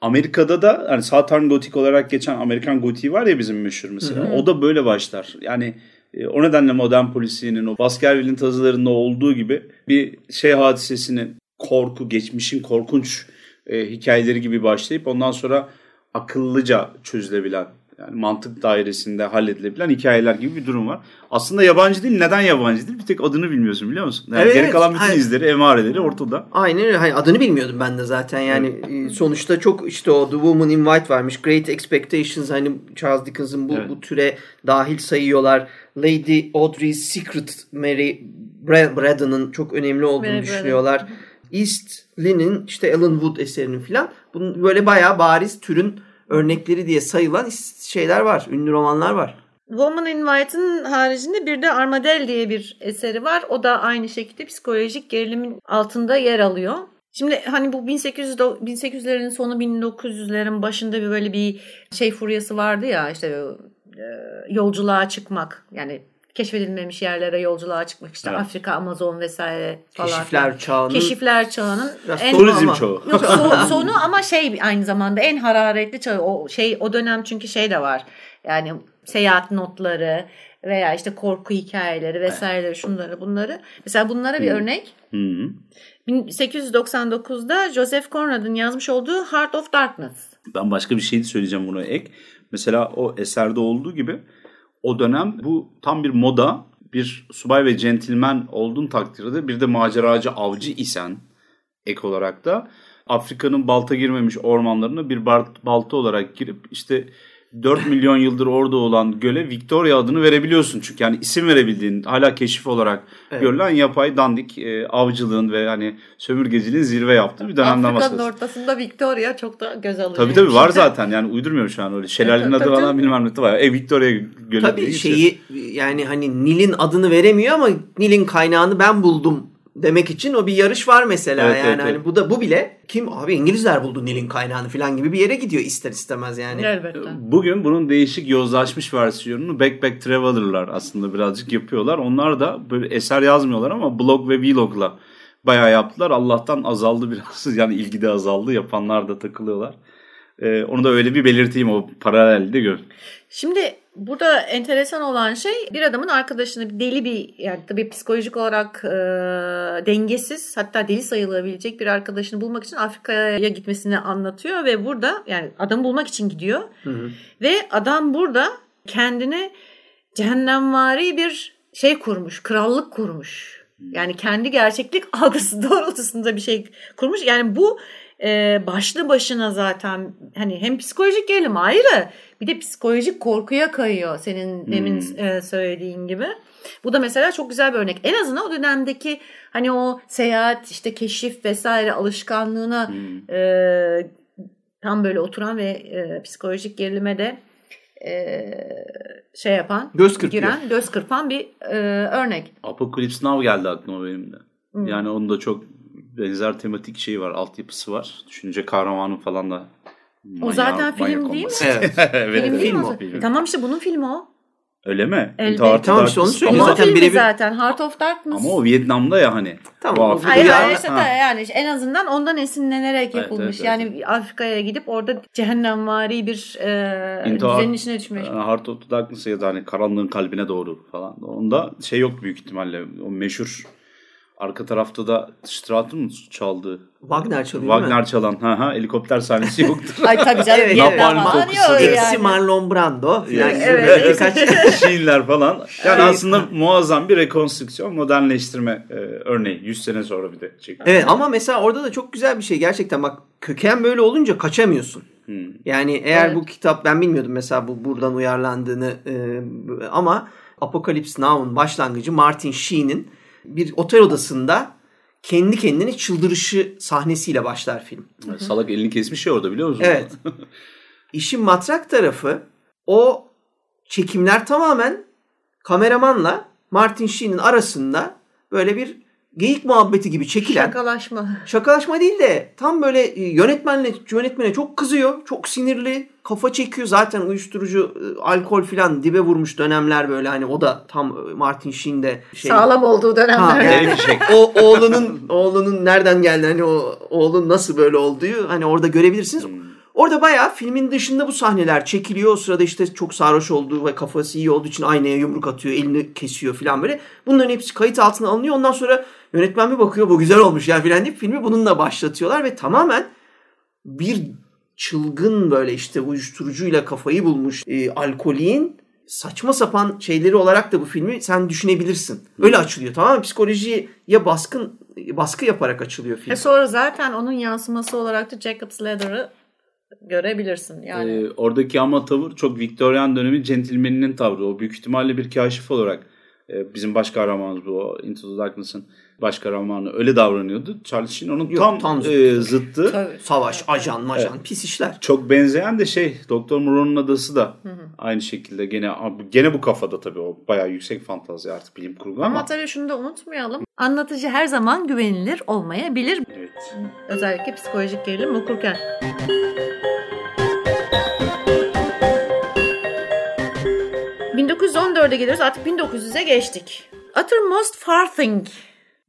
Amerika'da 0.01 0.61
da 0.61 0.85
hani 0.89 1.03
Southern 1.03 1.49
Gothic 1.49 1.79
olarak 1.79 2.09
geçen 2.09 2.35
Amerikan 2.35 2.81
Gotiği 2.81 3.11
var 3.13 3.27
ya 3.27 3.39
bizim 3.39 3.61
meşhur 3.61 3.89
mesela. 3.89 4.31
O 4.31 4.45
da 4.45 4.61
böyle 4.61 4.85
başlar. 4.85 5.35
Yani 5.41 5.73
e, 6.13 6.27
o 6.27 6.43
nedenle 6.43 6.71
modern 6.71 7.11
polisiyenin 7.11 7.65
o 7.65 7.77
Baskerville'in 7.77 8.35
tazılarında 8.35 8.89
olduğu 8.89 9.33
gibi 9.33 9.63
bir 9.87 10.17
şey 10.31 10.51
hadisesinin 10.51 11.35
korku, 11.57 12.09
geçmişin 12.09 12.61
korkunç 12.61 13.25
e, 13.67 13.85
hikayeleri 13.85 14.41
gibi 14.41 14.63
başlayıp 14.63 15.07
ondan 15.07 15.31
sonra 15.31 15.69
akıllıca 16.13 16.89
çözülebilen 17.03 17.65
yani 17.99 18.15
mantık 18.15 18.61
dairesinde 18.63 19.23
halledilebilen 19.23 19.89
hikayeler 19.89 20.35
gibi 20.35 20.55
bir 20.55 20.65
durum 20.65 20.87
var. 20.87 20.99
Aslında 21.31 21.63
yabancı 21.63 22.03
değil. 22.03 22.17
Neden 22.17 22.41
yabancı 22.41 22.87
değil? 22.87 22.99
Bir 22.99 23.05
tek 23.05 23.23
adını 23.23 23.51
bilmiyorsun 23.51 23.89
biliyor 23.91 24.05
musun? 24.05 24.25
Yani 24.31 24.41
Evet, 24.43 24.53
geri 24.53 24.69
kalan 24.69 24.93
bütün 24.93 25.05
Hayır. 25.05 25.19
izleri, 25.19 25.45
emareleri 25.45 25.99
ortada. 25.99 26.47
Aynen 26.51 26.85
öyle. 26.85 26.97
Hani 26.97 27.13
adını 27.13 27.39
bilmiyordum 27.39 27.79
ben 27.79 27.97
de 27.97 28.03
zaten. 28.03 28.39
Yani 28.39 28.67
e, 28.89 29.09
sonuçta 29.09 29.59
çok 29.59 29.87
işte 29.87 30.11
o 30.11 30.25
The 30.29 30.31
Woman 30.35 30.69
in 30.69 30.85
White 30.85 31.13
varmış. 31.13 31.41
Great 31.41 31.69
Expectations 31.69 32.49
hani 32.51 32.71
Charles 32.95 33.25
Dickens'ın 33.25 33.69
bu, 33.69 33.73
Evet. 33.77 33.89
bu 33.89 33.99
türe 33.99 34.37
dahil 34.67 34.97
sayıyorlar. 34.97 35.67
Lady 35.97 36.45
Audrey's 36.53 36.99
Secret 37.05 37.65
Mary 37.71 38.19
Bra- 38.67 38.95
Braddon'ın 38.97 39.51
çok 39.51 39.73
önemli 39.73 40.05
olduğunu 40.05 40.29
Mary 40.31 40.41
düşünüyorlar. 40.41 41.05
East 41.53 41.89
Lynn'in 42.19 42.65
işte 42.67 42.95
Alan 42.95 43.11
Wood 43.11 43.37
eserinin 43.37 43.79
filan. 43.79 44.09
Bunun 44.33 44.63
böyle 44.63 44.85
bayağı 44.85 45.19
bariz 45.19 45.59
türün 45.59 45.99
örnekleri 46.29 46.87
diye 46.87 47.01
sayılan 47.01 47.49
şeyler 47.81 48.19
var. 48.19 48.47
Ünlü 48.51 48.71
romanlar 48.71 49.11
var. 49.11 49.37
Woman 49.67 50.05
in 50.05 50.25
White'ın 50.25 50.83
haricinde 50.83 51.45
bir 51.45 51.61
de 51.61 51.71
Armadale 51.71 52.27
diye 52.27 52.49
bir 52.49 52.77
eseri 52.81 53.23
var. 53.23 53.43
O 53.49 53.63
da 53.63 53.81
aynı 53.81 54.09
şekilde 54.09 54.45
psikolojik 54.45 55.09
gerilimin 55.09 55.59
altında 55.65 56.15
yer 56.15 56.39
alıyor. 56.39 56.75
Şimdi 57.11 57.41
hani 57.45 57.73
bu 57.73 57.87
1800 57.87 58.35
do- 58.35 58.65
1800'lerin 58.65 59.31
sonu 59.31 59.53
1900'lerin 59.59 60.61
başında 60.61 61.01
bir 61.01 61.09
böyle 61.09 61.33
bir 61.33 61.61
şey 61.91 62.11
furyası 62.11 62.57
vardı 62.57 62.85
ya 62.85 63.09
işte 63.09 63.27
e, 63.97 64.05
yolculuğa 64.49 65.09
çıkmak 65.09 65.67
yani 65.71 66.01
keşfedilmemiş 66.37 67.01
yerlere 67.01 67.39
yolculuğa 67.39 67.87
çıkmak 67.87 68.15
işte 68.15 68.29
Evet. 68.29 68.39
Afrika, 68.39 68.71
Amazon 68.71 69.19
vesaire 69.19 69.79
falan. 69.93 70.09
Keşifler 70.09 70.59
çağının 70.59 70.93
Keşifler 70.93 71.49
çağının 71.49 71.91
en 72.21 72.31
sonu 72.31 72.41
Turizm 72.41 72.67
ama- 72.69 72.75
çoğu. 72.75 73.03
Yok 73.11 73.21
so- 73.23 73.67
sonu 73.67 74.03
ama 74.03 74.21
şey 74.21 74.59
aynı 74.61 74.85
zamanda 74.85 75.21
en 75.21 75.37
hararetli 75.37 75.99
çağı 75.99 76.19
o 76.21 76.49
şey 76.49 76.77
o 76.79 76.93
dönem 76.93 77.23
çünkü 77.23 77.47
şey 77.47 77.71
de 77.71 77.81
var. 77.81 78.03
Yani 78.43 78.73
seyahat 79.05 79.51
notları 79.51 80.25
veya 80.63 80.93
işte 80.93 81.15
korku 81.15 81.53
hikayeleri 81.53 82.21
vesaireleri 82.21 82.75
şunları 82.75 83.21
bunları. 83.21 83.61
Mesela 83.85 84.09
bunlara 84.09 84.41
bir 84.41 84.51
örnek. 84.51 84.93
Hı 85.11 85.17
-hı. 85.17 85.53
1899'da 86.07 87.73
Joseph 87.73 88.11
Conrad'ın 88.11 88.55
yazmış 88.55 88.89
olduğu 88.89 89.25
Heart 89.25 89.55
of 89.55 89.73
Darkness. 89.73 90.29
Ben 90.55 90.71
başka 90.71 90.95
bir 90.95 91.01
şey 91.01 91.19
de 91.19 91.23
söyleyeceğim 91.23 91.67
buna 91.67 91.83
ek. 91.83 92.11
Mesela 92.51 92.91
o 92.95 93.15
eserde 93.17 93.59
olduğu 93.59 93.95
gibi 93.95 94.19
o 94.83 94.99
dönem 94.99 95.39
bu 95.43 95.69
tam 95.81 96.03
bir 96.03 96.09
moda 96.09 96.65
bir 96.93 97.27
subay 97.31 97.65
ve 97.65 97.77
centilmen 97.77 98.47
olduğun 98.51 98.87
takdirde 98.87 99.47
bir 99.47 99.59
de 99.59 99.65
maceracı 99.65 100.31
avcı 100.31 100.71
isen 100.71 101.17
ek 101.85 102.07
olarak 102.07 102.45
da 102.45 102.71
Afrika'nın 103.07 103.67
balta 103.67 103.95
girmemiş 103.95 104.37
ormanlarına 104.37 105.09
bir 105.09 105.25
balta 105.65 105.97
olarak 105.97 106.35
girip 106.35 106.67
işte 106.71 107.09
4 107.63 107.85
milyon 107.85 108.17
yıldır 108.17 108.47
orada 108.47 108.75
olan 108.75 109.19
göle 109.19 109.49
Victoria 109.49 109.99
adını 109.99 110.21
verebiliyorsun. 110.21 110.79
Çünkü 110.79 111.03
yani 111.03 111.17
isim 111.21 111.47
verebildiğin 111.47 112.03
hala 112.03 112.35
keşif 112.35 112.67
olarak 112.67 113.03
evet. 113.31 113.41
görülen 113.41 113.69
yapay 113.69 114.17
dandik 114.17 114.57
e, 114.57 114.87
avcılığın 114.87 115.51
ve 115.51 115.67
hani 115.67 115.95
sömürgeciliğin 116.17 116.83
zirve 116.83 117.13
yaptığı 117.13 117.47
bir 117.47 117.55
dönemden 117.55 117.95
bahsediyoruz. 117.95 118.05
Afrika'nın 118.05 118.33
ortasında 118.33 118.77
Victoria 118.77 119.37
çok 119.37 119.59
da 119.59 119.73
göz 119.73 119.99
alıcı. 119.99 120.17
Tabii 120.17 120.33
tabii 120.33 120.53
var 120.53 120.69
zaten 120.69 121.11
yani 121.11 121.31
uydurmuyorum 121.31 121.69
şu 121.69 121.83
an 121.83 121.93
öyle. 121.93 122.07
Şelalenin 122.07 122.51
evet, 122.51 122.61
adı 122.61 122.75
falan 122.75 122.97
bilmem 122.97 123.25
ne 123.25 123.41
var. 123.41 123.53
E 123.53 123.73
Victoria 123.73 124.09
gölü 124.49 124.61
Tabii 124.61 124.93
şeyi 124.93 125.37
yani 125.71 126.05
hani 126.05 126.45
Nil'in 126.45 126.75
adını 126.77 127.11
veremiyor 127.11 127.53
ama 127.53 127.69
Nil'in 127.97 128.25
kaynağını 128.25 128.79
ben 128.79 129.03
buldum 129.03 129.47
demek 129.83 130.09
için 130.09 130.33
o 130.33 130.47
bir 130.47 130.53
yarış 130.53 130.87
var 130.87 131.03
mesela 131.03 131.45
evet, 131.45 131.57
yani 131.57 131.69
evet, 131.69 131.79
hani 131.81 131.91
evet. 131.91 132.05
bu 132.05 132.15
da 132.15 132.29
bu 132.29 132.41
bile 132.41 132.77
kim 132.87 133.13
abi 133.13 133.33
İngilizler 133.33 133.83
buldu 133.83 134.05
Nil'in 134.05 134.27
kaynağını 134.27 134.69
falan 134.69 134.97
gibi 134.97 135.11
bir 135.11 135.19
yere 135.19 135.35
gidiyor 135.35 135.63
ister 135.63 135.91
istemez 135.91 136.37
yani. 136.37 136.61
Elbette. 136.65 136.99
Bugün 137.19 137.63
bunun 137.63 137.89
değişik 137.89 138.29
yozlaşmış 138.29 138.93
versiyonunu 138.93 139.59
Backpack 139.59 140.01
Traveler'lar 140.01 140.67
aslında 140.67 141.13
birazcık 141.13 141.51
yapıyorlar. 141.51 141.97
Onlar 141.97 142.39
da 142.39 142.59
böyle 142.69 142.95
eser 142.95 143.21
yazmıyorlar 143.21 143.71
ama 143.71 143.99
blog 143.99 144.29
ve 144.29 144.41
vlogla 144.41 144.99
bayağı 145.43 145.71
yaptılar. 145.71 146.11
Allah'tan 146.11 146.63
azaldı 146.63 147.11
biraz 147.11 147.55
yani 147.57 147.75
ilgi 147.75 148.01
de 148.01 148.09
azaldı 148.09 148.53
yapanlar 148.53 149.07
da 149.07 149.19
takılıyorlar. 149.19 149.73
Ee, 150.41 150.63
onu 150.63 150.83
da 150.83 150.89
öyle 150.89 151.15
bir 151.15 151.25
belirteyim 151.25 151.69
o 151.69 151.89
paralelde 151.99 152.59
gör. 152.59 152.79
Şimdi 153.29 153.75
burada 153.97 154.39
enteresan 154.39 155.01
olan 155.01 155.33
şey 155.33 155.53
bir 155.73 155.81
adamın 155.81 156.07
arkadaşını 156.07 156.79
deli 156.79 157.05
bir 157.05 157.33
yani 157.37 157.59
tabii 157.67 157.89
psikolojik 157.89 158.37
olarak 158.37 158.81
e, 158.85 158.89
dengesiz 159.85 160.57
hatta 160.57 160.87
deli 160.87 161.01
sayılabilecek 161.01 161.79
bir 161.79 161.87
arkadaşını 161.87 162.41
bulmak 162.41 162.63
için 162.63 162.77
Afrika'ya 162.77 163.49
gitmesini 163.49 163.99
anlatıyor 163.99 164.65
ve 164.65 164.85
burada 164.85 165.23
yani 165.27 165.51
adamı 165.59 165.83
bulmak 165.83 166.07
için 166.07 166.29
gidiyor. 166.29 166.61
Hı 166.83 166.89
hı. 166.89 167.09
Ve 167.41 167.55
adam 167.71 168.13
burada 168.13 168.47
kendine 168.87 169.51
cehennemvari 170.15 171.17
bir 171.17 171.57
şey 171.73 171.99
kurmuş, 171.99 172.43
krallık 172.43 172.93
kurmuş. 172.93 173.63
Yani 173.91 174.15
kendi 174.15 174.51
gerçeklik 174.51 175.03
algısı 175.21 175.69
doğrultusunda 175.69 176.35
bir 176.35 176.41
şey 176.41 176.65
kurmuş. 176.97 177.25
Yani 177.25 177.55
bu 177.55 177.79
e, 178.23 178.61
başlı 178.67 179.09
başına 179.09 179.51
zaten 179.51 180.13
hani 180.35 180.61
hem 180.61 180.77
psikolojik 180.77 181.27
gerilim 181.27 181.57
ayrı 181.57 182.09
bir 182.41 182.47
de 182.47 182.59
psikolojik 182.59 183.19
korkuya 183.19 183.71
kayıyor 183.71 184.17
senin 184.17 184.65
hmm. 184.65 184.73
demin 184.73 185.17
e, 185.17 185.41
söylediğin 185.41 186.07
gibi. 186.07 186.27
Bu 186.83 186.93
da 186.93 186.99
mesela 186.99 187.31
çok 187.31 187.49
güzel 187.49 187.73
bir 187.73 187.79
örnek. 187.79 187.99
En 188.03 188.21
azından 188.21 188.45
o 188.45 188.51
dönemdeki 188.51 189.19
hani 189.51 189.71
o 189.71 189.99
seyahat 190.07 190.71
işte 190.71 190.93
keşif 190.93 191.45
vesaire 191.45 191.91
alışkanlığına 191.91 192.89
hmm. 192.89 193.35
e, 193.35 194.11
tam 194.81 195.03
böyle 195.03 195.19
oturan 195.19 195.57
ve 195.57 195.69
e, 195.69 196.21
psikolojik 196.23 196.77
gerilime 196.77 197.17
de 197.17 197.37
e, 198.05 198.51
şey 199.35 199.55
yapan, 199.55 199.91
göz 199.93 200.17
giren, 200.17 200.69
göz 200.69 200.89
kırpan 200.89 201.29
bir 201.29 201.47
e, 201.61 201.77
örnek. 202.07 202.53
Apocalypse 202.63 203.27
Now 203.27 203.43
geldi 203.43 203.69
aklıma 203.69 204.05
benim 204.05 204.33
de. 204.33 204.37
Hmm. 204.71 204.87
Yani 204.87 205.09
onun 205.09 205.29
da 205.29 205.39
çok 205.39 205.63
benzer 206.17 206.59
tematik 206.59 206.97
şeyi 206.97 207.21
var, 207.21 207.31
altyapısı 207.31 207.91
var. 207.91 208.15
Düşünce 208.27 208.65
kahramanı 208.65 209.17
falan 209.17 209.51
da 209.51 209.67
o 210.41 210.51
zaten 210.51 210.95
film 210.95 211.33
değil 211.33 211.45
mi? 211.45 211.51
Evet. 211.65 211.93
evet. 212.13 212.43
Film, 212.43 212.57
film 212.59 212.83
o. 212.83 212.97
Film. 212.97 213.19
Tamam 213.19 213.43
işte 213.43 213.61
bunun 213.61 213.79
filmi 213.79 214.05
o. 214.05 214.37
Öyle 214.87 215.05
mi? 215.05 215.35
Elbette. 215.37 215.81
Tamam 215.81 216.05
işte 216.05 216.21
onu 216.21 216.27
söylüyor. 216.27 216.65
Zaten 216.65 216.95
birebir... 216.95 217.11
zaten 217.11 217.59
Heart 217.59 217.81
of 217.81 217.99
Darkness. 217.99 218.45
Ama 218.45 218.49
o 218.49 218.63
Vietnam'da 218.63 219.19
ya 219.19 219.33
hani. 219.33 219.57
Tamam. 219.81 220.19
Hayır 220.23 220.45
hayır 220.49 220.75
işte 220.75 220.87
yani 221.19 221.41
en 221.41 221.65
azından 221.65 222.07
ondan 222.07 222.37
esinlenerek 222.37 223.15
yapılmış. 223.15 223.45
Evet, 223.45 223.55
evet, 223.55 223.65
yani 223.65 223.83
evet. 223.95 224.09
Afrika'ya 224.09 224.61
gidip 224.61 224.83
orada 224.89 225.21
cehennemvari 225.33 226.27
bir 226.27 226.57
e, 226.59 227.35
düzenin 227.35 227.73
içine 227.73 227.99
düşmüş. 227.99 228.23
Heart 228.23 228.69
of 228.69 228.89
Darkness 228.89 229.27
ya 229.27 229.41
da 229.41 229.47
hani 229.47 229.65
karanlığın 229.65 230.07
kalbine 230.07 230.47
doğru 230.47 230.85
falan. 230.91 231.23
Onda 231.23 231.71
şey 231.81 231.99
yok 231.99 232.23
büyük 232.23 232.39
ihtimalle. 232.39 232.81
O 233.05 233.11
meşhur 233.11 233.63
Arka 234.37 234.65
tarafta 234.65 235.07
da 235.07 235.29
Stratton 235.43 235.99
mu 235.99 236.09
çaldı? 236.29 236.79
Wagner 236.99 237.45
çalıyor 237.45 237.79
Wagner 237.79 238.05
çalan. 238.05 238.35
Ha 238.41 238.59
ha 238.59 238.73
helikopter 238.73 239.19
sahnesi 239.19 239.61
yoktur. 239.61 240.03
Ay 240.07 240.17
tabii 240.17 240.43
canım. 240.43 240.61
evet, 240.63 240.77
Napalm 240.77 241.23
kokusu. 241.23 241.83
Yani. 241.83 242.17
Marlon 242.17 242.71
Brando. 242.71 243.25
Yani 243.31 243.59
evet. 243.63 244.05
Birkaç 244.09 244.35
şiirler 244.79 245.27
falan. 245.27 245.53
Yani 245.85 246.01
evet. 246.01 246.01
aslında 246.01 246.41
muazzam 246.51 247.09
bir 247.09 247.17
rekonstrüksiyon, 247.17 247.95
modernleştirme 247.95 248.85
e, 248.89 248.93
örneği. 249.25 249.61
100 249.63 249.83
sene 249.83 250.03
sonra 250.03 250.31
bir 250.31 250.39
de 250.39 250.51
çekti. 250.61 250.83
Evet 250.85 251.05
ama 251.07 251.29
mesela 251.29 251.61
orada 251.61 251.83
da 251.83 251.91
çok 251.91 252.13
güzel 252.13 252.37
bir 252.37 252.43
şey. 252.43 252.59
Gerçekten 252.59 253.03
bak 253.03 253.19
köken 253.41 253.83
böyle 253.83 254.01
olunca 254.01 254.37
kaçamıyorsun. 254.37 255.03
Hmm. 255.25 255.45
Yani 255.65 256.01
eğer 256.05 256.25
evet. 256.25 256.35
bu 256.35 256.45
kitap 256.45 256.85
ben 256.85 257.01
bilmiyordum 257.01 257.31
mesela 257.31 257.67
bu 257.67 257.85
buradan 257.85 258.15
uyarlandığını 258.15 258.93
e, 259.05 259.41
ama 259.91 260.29
Apocalypse 260.61 261.21
Now'un 261.21 261.55
başlangıcı 261.55 262.11
Martin 262.11 262.51
Sheen'in 262.51 263.07
bir 263.47 263.73
otel 263.77 264.01
odasında 264.01 264.71
kendi 265.23 265.57
kendine 265.57 265.97
çıldırışı 265.97 266.75
sahnesiyle 266.79 267.43
başlar 267.43 267.85
film. 267.85 268.05
Yani 268.27 268.39
salak 268.39 268.69
elini 268.69 268.89
kesmiş 268.89 269.25
ya 269.25 269.33
orada 269.33 269.51
biliyor 269.51 269.69
musun? 269.69 269.83
Evet. 269.85 270.11
İşin 271.13 271.41
matrak 271.41 271.89
tarafı 271.89 272.43
o 272.87 273.27
çekimler 273.85 274.45
tamamen 274.45 275.05
kameramanla 275.63 276.49
Martin 276.71 277.07
Sheen'in 277.07 277.37
arasında 277.37 278.15
böyle 278.51 278.75
bir 278.75 279.06
geyik 279.37 279.65
muhabbeti 279.65 280.09
gibi 280.09 280.27
çekilen. 280.27 280.65
Şakalaşma. 280.65 281.27
Şakalaşma 281.45 281.99
değil 281.99 282.19
de 282.19 282.49
tam 282.57 282.81
böyle 282.81 283.01
e, 283.01 283.23
yönetmenle 283.23 283.93
yönetmene 284.11 284.53
çok 284.53 284.77
kızıyor. 284.77 285.25
Çok 285.25 285.47
sinirli. 285.47 286.09
Kafa 286.23 286.53
çekiyor. 286.53 286.87
Zaten 286.87 287.21
uyuşturucu, 287.21 287.93
e, 287.95 288.21
alkol 288.21 288.63
filan 288.63 289.03
dibe 289.03 289.19
vurmuş 289.19 289.57
dönemler 289.57 290.09
böyle 290.09 290.29
hani 290.29 290.45
o 290.45 290.61
da 290.61 290.85
tam 290.87 291.17
e, 291.31 291.33
Martin 291.33 291.71
Sheen'de 291.71 292.23
şey. 292.33 292.51
Sağlam 292.51 292.83
olduğu 292.83 293.15
dönemler. 293.15 293.37
Ha, 293.37 293.61
yani 293.61 293.97
şey. 293.97 294.17
o 294.33 294.53
oğlunun 294.61 295.21
oğlunun 295.29 295.85
nereden 295.85 296.21
geldi 296.21 296.47
hani 296.47 296.63
o 296.63 296.99
oğlun 297.09 297.49
nasıl 297.49 297.77
böyle 297.77 297.97
olduğu 297.97 298.49
hani 298.49 298.65
orada 298.65 298.87
görebilirsiniz. 298.87 299.43
Hmm. 299.43 299.67
Orada 299.97 300.21
bayağı 300.21 300.55
filmin 300.55 300.91
dışında 300.91 301.27
bu 301.27 301.31
sahneler 301.31 301.85
çekiliyor. 301.85 302.33
O 302.33 302.35
sırada 302.35 302.63
işte 302.63 302.93
çok 302.93 303.13
sarhoş 303.13 303.51
olduğu 303.51 303.85
ve 303.85 303.95
kafası 303.95 304.37
iyi 304.37 304.51
olduğu 304.51 304.67
için 304.67 304.83
aynaya 304.83 305.15
yumruk 305.15 305.47
atıyor, 305.47 305.75
elini 305.75 306.13
kesiyor 306.13 306.55
falan 306.55 306.81
böyle. 306.81 306.99
Bunların 307.25 307.49
hepsi 307.49 307.73
kayıt 307.73 307.99
altına 307.99 308.29
alınıyor. 308.29 308.55
Ondan 308.55 308.71
sonra 308.71 309.05
yönetmen 309.33 309.71
bir 309.71 309.79
bakıyor 309.79 310.09
bu 310.09 310.19
güzel 310.19 310.39
olmuş 310.39 310.67
ya 310.67 310.81
filan 310.81 311.05
deyip 311.05 311.17
filmi 311.17 311.43
bununla 311.43 311.77
başlatıyorlar 311.77 312.43
ve 312.43 312.55
tamamen 312.55 313.07
bir 313.85 314.21
çılgın 314.75 315.51
böyle 315.51 315.73
işte 315.73 316.01
uyuşturucuyla 316.01 316.85
kafayı 316.85 317.25
bulmuş 317.25 317.63
e, 317.67 317.91
alkolin 317.91 318.77
saçma 319.07 319.53
sapan 319.53 319.95
şeyleri 319.99 320.35
olarak 320.35 320.71
da 320.71 320.81
bu 320.81 320.85
filmi 320.85 321.21
sen 321.21 321.49
düşünebilirsin. 321.49 322.23
Öyle 322.39 322.57
açılıyor 322.57 322.93
tamam 322.93 323.15
mı? 323.15 323.21
Psikolojiye 323.21 323.87
baskın 324.25 324.79
baskı 324.97 325.45
yaparak 325.45 325.81
açılıyor 325.81 326.17
film. 326.17 326.33
E 326.33 326.35
sonra 326.35 326.67
zaten 326.67 327.13
onun 327.13 327.31
yansıması 327.31 327.97
olarak 327.97 328.31
da 328.31 328.39
Jacob's 328.39 328.81
Ladder'ı 328.81 329.29
görebilirsin. 330.01 330.81
Yani 330.81 331.11
ee, 331.11 331.29
oradaki 331.37 331.79
ama 331.79 332.05
tavır 332.05 332.35
çok 332.35 332.59
Victorian 332.59 333.15
dönemi 333.15 333.43
centilmeninin 333.43 334.15
tavrı. 334.15 334.45
O 334.45 334.59
büyük 334.59 334.73
ihtimalle 334.73 335.17
bir 335.17 335.31
kaşif 335.31 335.71
olarak 335.71 336.07
e, 336.49 336.73
bizim 336.73 336.95
baş 336.95 337.11
kahramanımız 337.11 337.65
bu 337.65 337.97
Into 338.03 338.31
the 338.31 338.37
Darkness'ın 338.37 338.85
baş 339.21 339.39
kahramanı 339.39 339.93
öyle 339.93 340.15
davranıyordu. 340.15 340.77
Charlie 340.83 341.07
Sheen 341.07 341.29
onun 341.29 341.49
Yok, 341.49 341.59
tam, 341.59 341.79
tam 341.79 342.01
zıttı. 342.01 342.13
E, 342.13 342.41
zıttı. 342.41 342.91
Tabii. 342.91 343.19
Savaş, 343.21 343.63
ajan, 343.67 344.03
majan, 344.03 344.33
evet. 344.35 344.45
pis 344.45 344.63
işler. 344.63 344.97
Çok 345.01 345.29
benzeyen 345.29 345.79
de 345.79 345.85
şey 345.85 346.17
Doktor 346.29 346.59
Moreau'nun 346.59 346.95
adası 346.95 347.35
da 347.35 347.53
hı 347.63 347.69
hı. 347.69 347.89
aynı 347.97 348.21
şekilde 348.21 348.65
gene 348.65 348.91
gene 349.31 349.53
bu 349.53 349.61
kafada 349.61 349.99
tabii 349.99 350.19
o 350.19 350.37
bayağı 350.47 350.69
yüksek 350.69 351.05
fantazi 351.05 351.51
artık 351.51 351.77
bilim 351.77 351.95
kurgu 351.95 352.23
ama. 352.23 352.35
Ama 352.35 352.45
tabii 352.45 352.67
şunu 352.67 352.89
da 352.89 352.97
unutmayalım. 352.97 353.63
Anlatıcı 353.77 354.27
her 354.27 354.47
zaman 354.47 354.87
güvenilir 354.87 355.41
olmayabilir. 355.47 356.23
Evet. 356.37 356.75
Özellikle 357.09 357.55
psikolojik 357.55 358.05
gerilim 358.05 358.35
okurken. 358.35 358.77
1914'e 364.37 365.17
geliyoruz. 365.17 365.41
Artık 365.41 365.67
1900'e 365.67 366.23
geçtik. 366.23 366.89
Uttermost 367.19 367.75
Farthing 367.75 368.47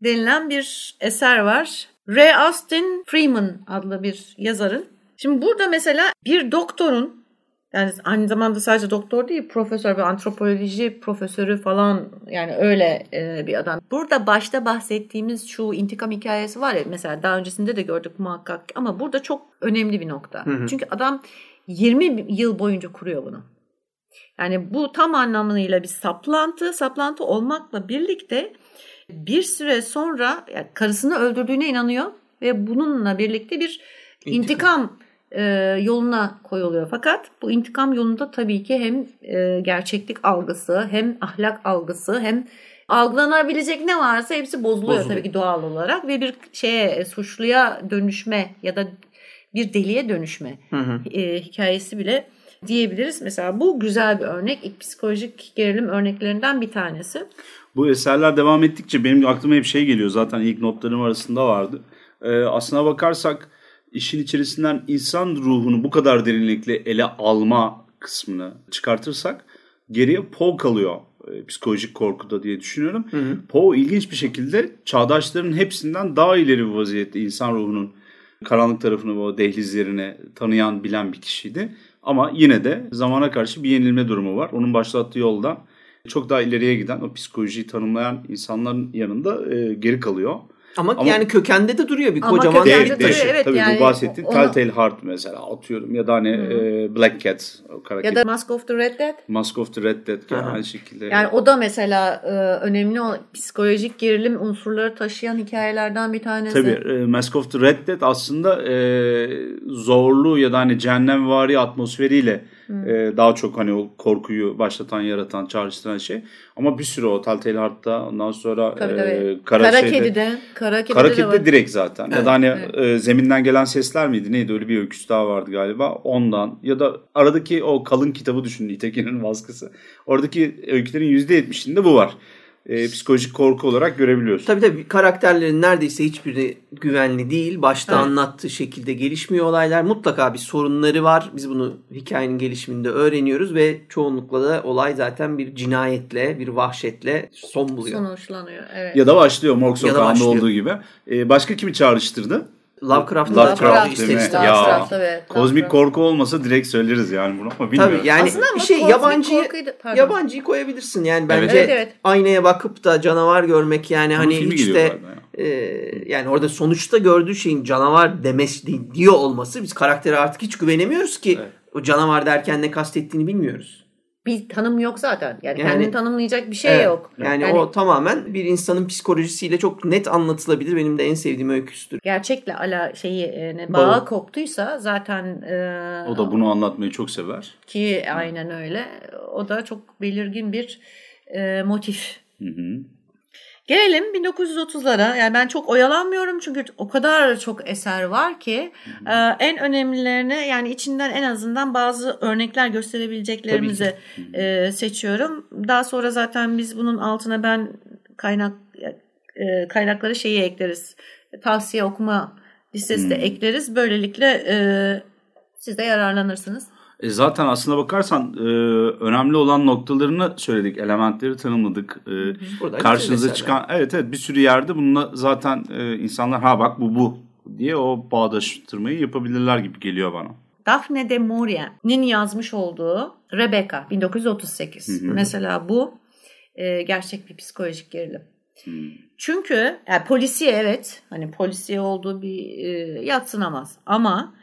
denilen 0.04 0.50
bir 0.50 0.96
eser 1.00 1.38
var. 1.38 1.88
Ray 2.08 2.34
Austin 2.34 3.04
Freeman 3.06 3.58
adlı 3.66 4.02
bir 4.02 4.34
yazarın. 4.38 4.86
Şimdi 5.16 5.42
burada 5.42 5.66
mesela 5.66 6.12
bir 6.24 6.52
doktorun 6.52 7.24
yani 7.72 7.92
aynı 8.04 8.28
zamanda 8.28 8.60
sadece 8.60 8.90
doktor 8.90 9.28
değil 9.28 9.48
profesör 9.48 9.96
ve 9.96 10.02
antropoloji 10.02 11.00
profesörü 11.00 11.62
falan 11.62 12.08
yani 12.26 12.56
öyle 12.56 13.06
e, 13.12 13.46
bir 13.46 13.58
adam. 13.58 13.80
Burada 13.90 14.26
başta 14.26 14.64
bahsettiğimiz 14.64 15.48
şu 15.48 15.72
intikam 15.72 16.10
hikayesi 16.10 16.60
var 16.60 16.74
ya 16.74 16.82
mesela 16.86 17.22
daha 17.22 17.38
öncesinde 17.38 17.76
de 17.76 17.82
gördük 17.82 18.18
muhakkak 18.18 18.64
ama 18.74 19.00
burada 19.00 19.22
çok 19.22 19.42
önemli 19.60 20.00
bir 20.00 20.08
nokta. 20.08 20.46
Hı 20.46 20.50
hı. 20.50 20.66
Çünkü 20.66 20.86
adam 20.90 21.22
20 21.66 22.26
yıl 22.28 22.58
boyunca 22.58 22.92
kuruyor 22.92 23.24
bunu. 23.24 23.42
Yani 24.38 24.74
bu 24.74 24.92
tam 24.92 25.14
anlamıyla 25.14 25.82
bir 25.82 25.88
saplantı. 25.88 26.72
Saplantı 26.72 27.24
olmakla 27.24 27.88
birlikte 27.88 28.52
bir 29.10 29.42
süre 29.42 29.82
sonra 29.82 30.44
yani 30.54 30.66
karısını 30.74 31.18
öldürdüğüne 31.18 31.68
inanıyor 31.68 32.06
ve 32.42 32.66
bununla 32.66 33.18
birlikte 33.18 33.60
bir 33.60 33.80
intikam, 34.24 34.42
intikam 34.42 34.98
e, 35.30 35.42
yoluna 35.82 36.40
koyuluyor. 36.42 36.88
Fakat 36.90 37.30
bu 37.42 37.50
intikam 37.50 37.92
yolunda 37.92 38.30
tabii 38.30 38.62
ki 38.62 38.78
hem 38.78 39.06
e, 39.22 39.60
gerçeklik 39.60 40.24
algısı 40.24 40.88
hem 40.90 41.18
ahlak 41.20 41.60
algısı 41.64 42.20
hem 42.20 42.46
algılanabilecek 42.88 43.84
ne 43.84 43.98
varsa 43.98 44.34
hepsi 44.34 44.64
bozuluyor, 44.64 44.98
bozuluyor 44.98 45.08
tabii 45.08 45.28
ki 45.28 45.34
doğal 45.34 45.62
olarak 45.62 46.06
ve 46.06 46.20
bir 46.20 46.34
şeye 46.52 46.88
e, 46.88 47.04
suçluya 47.04 47.82
dönüşme 47.90 48.54
ya 48.62 48.76
da 48.76 48.88
bir 49.54 49.72
deliye 49.74 50.08
dönüşme 50.08 50.58
hı 50.70 50.76
hı. 50.76 51.00
E, 51.10 51.40
hikayesi 51.40 51.98
bile 51.98 52.26
diyebiliriz. 52.66 53.22
Mesela 53.22 53.60
bu 53.60 53.80
güzel 53.80 54.20
bir 54.20 54.24
örnek. 54.24 54.58
İlk 54.62 54.80
psikolojik 54.80 55.52
gerilim 55.56 55.88
örneklerinden 55.88 56.60
bir 56.60 56.70
tanesi. 56.70 57.26
Bu 57.78 57.88
eserler 57.88 58.36
devam 58.36 58.64
ettikçe 58.64 59.04
benim 59.04 59.26
aklıma 59.26 59.54
hep 59.54 59.64
şey 59.64 59.84
geliyor. 59.84 60.08
Zaten 60.08 60.40
ilk 60.40 60.60
notlarım 60.60 61.02
arasında 61.02 61.46
vardı. 61.46 61.80
Ee, 62.22 62.30
aslına 62.30 62.84
bakarsak 62.84 63.48
işin 63.92 64.22
içerisinden 64.22 64.84
insan 64.88 65.36
ruhunu 65.36 65.84
bu 65.84 65.90
kadar 65.90 66.26
derinlikle 66.26 66.76
ele 66.76 67.04
alma 67.04 67.86
kısmını 67.98 68.52
çıkartırsak 68.70 69.44
geriye 69.90 70.22
Poe 70.22 70.56
kalıyor 70.56 70.96
e, 71.28 71.44
psikolojik 71.44 71.94
korkuda 71.94 72.42
diye 72.42 72.60
düşünüyorum. 72.60 73.04
Hı 73.10 73.16
hı. 73.16 73.36
Poe 73.48 73.78
ilginç 73.78 74.10
bir 74.10 74.16
şekilde 74.16 74.72
çağdaşların 74.84 75.52
hepsinden 75.52 76.16
daha 76.16 76.36
ileri 76.36 76.58
bir 76.58 76.72
vaziyette 76.72 77.20
insan 77.20 77.54
ruhunun 77.54 77.92
karanlık 78.44 78.80
tarafını 78.80 79.22
o 79.22 79.38
dehlizlerini 79.38 80.16
tanıyan 80.34 80.84
bilen 80.84 81.12
bir 81.12 81.20
kişiydi. 81.20 81.72
Ama 82.02 82.32
yine 82.34 82.64
de 82.64 82.88
zamana 82.92 83.30
karşı 83.30 83.62
bir 83.62 83.70
yenilme 83.70 84.08
durumu 84.08 84.36
var. 84.36 84.50
Onun 84.52 84.74
başlattığı 84.74 85.18
yolda 85.18 85.58
çok 86.08 86.28
daha 86.28 86.42
ileriye 86.42 86.74
giden 86.74 87.00
o 87.00 87.12
psikolojiyi 87.12 87.66
tanımlayan 87.66 88.24
insanların 88.28 88.90
yanında 88.92 89.54
e, 89.54 89.74
geri 89.74 90.00
kalıyor. 90.00 90.34
Ama, 90.78 90.94
Ama 90.98 91.10
yani 91.10 91.28
kökende 91.28 91.78
de 91.78 91.88
duruyor 91.88 92.14
bir 92.14 92.22
Ama 92.22 92.30
kocaman. 92.30 92.66
Değil, 92.66 92.90
de 92.90 93.00
duruyor, 93.00 93.26
evet. 93.26 93.44
Tabii 93.44 93.56
yani, 93.56 93.76
bu 93.76 93.80
bahsettiğin 93.80 94.26
onu... 94.26 94.34
Telltale 94.34 94.70
Heart 94.70 95.02
mesela 95.02 95.52
atıyorum 95.52 95.94
ya 95.94 96.06
da 96.06 96.14
hani 96.14 96.28
e, 96.28 96.96
Black 96.96 97.20
Cat. 97.20 97.58
O 97.68 98.00
ya 98.04 98.14
da 98.14 98.24
Mask 98.24 98.50
of 98.50 98.68
the 98.68 98.74
Red 98.74 98.98
Dead. 98.98 99.14
Mask 99.28 99.58
of 99.58 99.74
the 99.74 99.82
Red 99.82 100.06
Dead 100.06 100.28
gibi 100.28 100.38
aynı 100.38 100.64
şekilde. 100.64 101.06
Yani 101.06 101.28
o 101.28 101.46
da 101.46 101.56
mesela 101.56 102.22
e, 102.24 102.30
önemli 102.64 103.00
o 103.00 103.16
psikolojik 103.34 103.98
gerilim 103.98 104.42
unsurları 104.42 104.94
taşıyan 104.94 105.38
hikayelerden 105.38 106.12
bir 106.12 106.22
tanesi. 106.22 106.54
Tabii 106.54 106.90
e, 106.92 107.06
Mask 107.06 107.36
of 107.36 107.52
the 107.52 107.60
Red 107.60 107.86
Dead 107.86 108.00
aslında 108.00 108.62
e, 108.62 108.76
zorlu 109.66 110.38
ya 110.38 110.52
da 110.52 110.58
hani 110.58 110.78
cehennemvari 110.78 111.58
atmosferiyle 111.58 112.44
ee, 112.70 113.12
daha 113.16 113.34
çok 113.34 113.58
hani 113.58 113.72
o 113.72 113.90
korkuyu 113.98 114.58
başlatan, 114.58 115.00
yaratan, 115.00 115.46
çağrıştıran 115.46 115.98
şey. 115.98 116.22
Ama 116.56 116.78
bir 116.78 116.84
sürü 116.84 117.06
o 117.06 117.22
Telltale 117.22 117.58
Heart'ta 117.58 118.08
ondan 118.08 118.32
sonra 118.32 118.74
tabii, 118.74 119.00
e, 119.00 119.38
Kara, 119.44 119.62
Kara 119.62 119.80
şeyde, 119.80 119.98
Kedi'de. 119.98 120.38
Kara 120.54 120.84
Kedi'de, 120.84 120.94
Kara 120.94 121.12
Kedi'de 121.12 121.46
direkt 121.46 121.70
zaten. 121.70 122.04
Evet, 122.04 122.16
ya 122.16 122.26
da 122.26 122.32
hani 122.32 122.46
evet. 122.46 122.78
e, 122.78 122.98
zeminden 122.98 123.44
gelen 123.44 123.64
sesler 123.64 124.08
miydi? 124.08 124.32
Neydi? 124.32 124.52
Öyle 124.52 124.68
bir 124.68 124.78
öyküsü 124.78 125.08
daha 125.08 125.28
vardı 125.28 125.50
galiba. 125.50 125.92
Ondan. 125.92 126.58
Ya 126.62 126.78
da 126.78 126.96
aradaki 127.14 127.64
o 127.64 127.84
kalın 127.84 128.12
kitabı 128.12 128.44
düşünün. 128.44 128.68
İtekin'in 128.68 129.22
baskısı. 129.24 129.72
Oradaki 130.06 130.64
öykülerin 130.66 131.18
%70'inde 131.18 131.84
bu 131.84 131.94
var 131.94 132.16
e, 132.66 132.88
psikolojik 132.88 133.34
korku 133.34 133.68
olarak 133.68 133.98
görebiliyorsun. 133.98 134.46
Tabii 134.46 134.60
tabii 134.60 134.88
karakterlerin 134.88 135.62
neredeyse 135.62 136.04
hiçbiri 136.04 136.58
güvenli 136.72 137.30
değil. 137.30 137.62
Başta 137.62 137.94
evet. 137.94 138.04
anlattığı 138.04 138.50
şekilde 138.50 138.92
gelişmiyor 138.92 139.46
olaylar. 139.46 139.82
Mutlaka 139.82 140.34
bir 140.34 140.38
sorunları 140.38 141.04
var. 141.04 141.30
Biz 141.36 141.50
bunu 141.50 141.76
hikayenin 141.94 142.38
gelişiminde 142.38 142.88
öğreniyoruz 142.88 143.54
ve 143.54 143.80
çoğunlukla 143.88 144.42
da 144.42 144.62
olay 144.64 144.94
zaten 144.94 145.38
bir 145.38 145.54
cinayetle, 145.54 146.38
bir 146.38 146.48
vahşetle 146.48 147.30
son 147.32 147.68
buluyor. 147.76 147.98
Sonuçlanıyor. 147.98 148.64
Evet. 148.74 148.96
Ya 148.96 149.06
da 149.06 149.16
başlıyor 149.16 149.54
Morg 149.54 149.76
Sokağı'nda 149.76 150.24
olduğu 150.24 150.50
gibi. 150.50 150.72
Ee, 151.10 151.28
başka 151.28 151.56
kimi 151.56 151.72
çağrıştırdı? 151.72 152.48
Lovecraft, 152.82 153.36
Lovecraft, 153.36 153.98
değil 153.98 154.08
mi? 154.08 154.22
Ya, 154.32 154.56
Lovecraft, 154.56 154.92
evet, 154.92 155.28
kozmik 155.28 155.68
korku 155.68 156.02
olmasa 156.02 156.44
direkt 156.44 156.66
söyleriz 156.66 157.10
yani 157.10 157.40
bunu 157.40 157.48
ama 157.58 157.72
bilmiyorum. 157.72 157.98
Tabii 157.98 158.08
yani 158.08 158.22
Aslında 158.22 158.58
şey 158.58 158.80
yabancıyı 158.80 159.48
yabancıyı 159.96 160.44
koyabilirsin 160.44 161.04
yani 161.04 161.28
bence 161.28 161.58
evet, 161.58 161.70
evet. 161.72 161.92
aynaya 162.04 162.44
bakıp 162.44 162.84
da 162.84 163.00
canavar 163.00 163.44
görmek 163.44 163.90
yani 163.90 164.14
Onun 164.14 164.22
hani 164.24 164.36
hiç 164.36 164.74
de 164.74 164.98
e, 165.34 165.46
yani 166.06 166.28
orada 166.28 166.48
sonuçta 166.48 166.98
gördüğü 166.98 167.34
şeyin 167.34 167.64
canavar 167.64 168.24
demesi 168.24 168.94
diyor 168.94 169.14
olması 169.14 169.62
biz 169.62 169.72
karaktere 169.72 170.16
artık 170.16 170.42
hiç 170.42 170.58
güvenemiyoruz 170.58 171.20
ki 171.20 171.38
evet. 171.40 171.52
o 171.74 171.82
canavar 171.82 172.26
derken 172.26 172.62
ne 172.62 172.70
kastettiğini 172.70 173.26
bilmiyoruz 173.26 173.87
bir 174.28 174.48
tanım 174.48 174.78
yok 174.78 174.98
zaten. 174.98 175.38
Yani, 175.42 175.60
yani 175.60 175.70
kendini 175.70 175.90
tanımlayacak 175.90 176.50
bir 176.50 176.56
şey 176.56 176.74
evet, 176.74 176.86
yok. 176.86 177.10
Yani, 177.18 177.42
yani 177.42 177.58
o 177.58 177.70
tamamen 177.70 178.34
bir 178.34 178.44
insanın 178.44 178.86
psikolojisiyle 178.86 179.58
çok 179.58 179.84
net 179.84 180.08
anlatılabilir. 180.08 180.76
Benim 180.76 180.98
de 180.98 181.06
en 181.06 181.14
sevdiğim 181.14 181.50
öyküsüdür. 181.50 182.00
Gerçekle 182.02 182.56
ala 182.56 182.94
şeyi 182.94 183.24
e, 183.24 183.66
bağı 183.68 183.88
Bağı. 183.88 184.04
koptuysa 184.04 184.78
zaten 184.78 185.24
e, 185.42 186.08
o 186.08 186.16
da 186.16 186.32
bunu 186.32 186.50
anlatmayı 186.50 186.90
çok 186.90 187.10
sever. 187.10 187.54
Ki 187.66 188.04
aynen 188.14 188.50
öyle. 188.50 188.84
O 189.32 189.48
da 189.48 189.64
çok 189.64 190.00
belirgin 190.00 190.52
bir 190.52 190.80
e, 191.34 191.62
motif. 191.62 192.20
Hı 192.38 192.48
hı. 192.48 192.80
Gelelim 193.68 194.04
1930'lara. 194.14 195.16
Yani 195.16 195.34
ben 195.34 195.48
çok 195.48 195.68
oyalanmıyorum 195.68 196.38
çünkü 196.38 196.64
o 196.76 196.88
kadar 196.88 197.38
çok 197.38 197.70
eser 197.70 198.02
var 198.02 198.40
ki 198.40 198.72
e, 199.06 199.14
en 199.38 199.58
önemlilerini 199.58 200.46
yani 200.48 200.70
içinden 200.70 201.10
en 201.10 201.22
azından 201.22 201.74
bazı 201.74 202.18
örnekler 202.20 202.68
gösterebileceklerimizi 202.68 203.94
e, 204.34 204.72
seçiyorum. 204.72 205.46
Daha 205.68 205.84
sonra 205.84 206.10
zaten 206.10 206.58
biz 206.58 206.78
bunun 206.78 206.98
altına 206.98 207.42
ben 207.42 207.72
kaynak 208.16 208.52
kaynakları 209.68 210.14
şeyi 210.14 210.42
ekleriz. 210.42 210.96
Tavsiye 211.42 211.84
okuma 211.84 212.36
listesi 212.74 213.10
de 213.10 213.14
ekleriz. 213.14 213.76
Böylelikle 213.76 214.44
siz 215.58 215.78
de 215.78 215.82
yararlanırsınız. 215.82 216.66
E 217.00 217.10
zaten 217.10 217.46
aslına 217.46 217.76
bakarsan 217.76 218.34
e, 218.38 218.42
önemli 219.04 219.36
olan 219.36 219.66
noktalarını 219.66 220.34
söyledik, 220.36 220.78
elementleri 220.78 221.36
tanımladık. 221.36 222.00
E, 222.06 222.78
karşınıza 222.78 223.34
çıkan 223.34 223.66
evet 223.68 223.94
evet 223.94 224.12
bir 224.12 224.16
sürü 224.16 224.40
yerde 224.40 224.76
bununla 224.76 225.10
zaten 225.14 225.64
e, 225.70 225.94
insanlar 225.94 226.40
ha 226.40 226.58
bak 226.58 226.80
bu 226.80 226.94
bu 226.94 227.18
diye 227.58 227.76
o 227.76 228.10
bağdaştırmayı 228.10 229.00
yapabilirler 229.00 229.58
gibi 229.58 229.80
geliyor 229.80 230.12
bana. 230.12 230.28
Daphne 230.66 231.10
de 231.10 231.18
Maurier'in 231.18 232.02
yazmış 232.02 232.54
olduğu 232.54 233.14
Rebecca 233.32 233.86
1938. 233.90 235.02
Hı 235.02 235.06
hı. 235.06 235.14
Mesela 235.14 235.68
bu 235.68 235.94
e, 236.54 236.82
gerçek 236.82 237.28
bir 237.28 237.36
psikolojik 237.36 237.90
gerilim. 237.90 238.22
Hı. 238.64 238.70
Çünkü 239.18 239.78
yani 239.88 240.04
polisiye 240.08 240.50
evet 240.50 241.02
hani 241.10 241.30
polisiye 241.30 241.80
olduğu 241.80 242.22
bir 242.22 242.64
e, 242.64 242.68
yatsınamaz 243.04 243.78
ama 243.86 244.34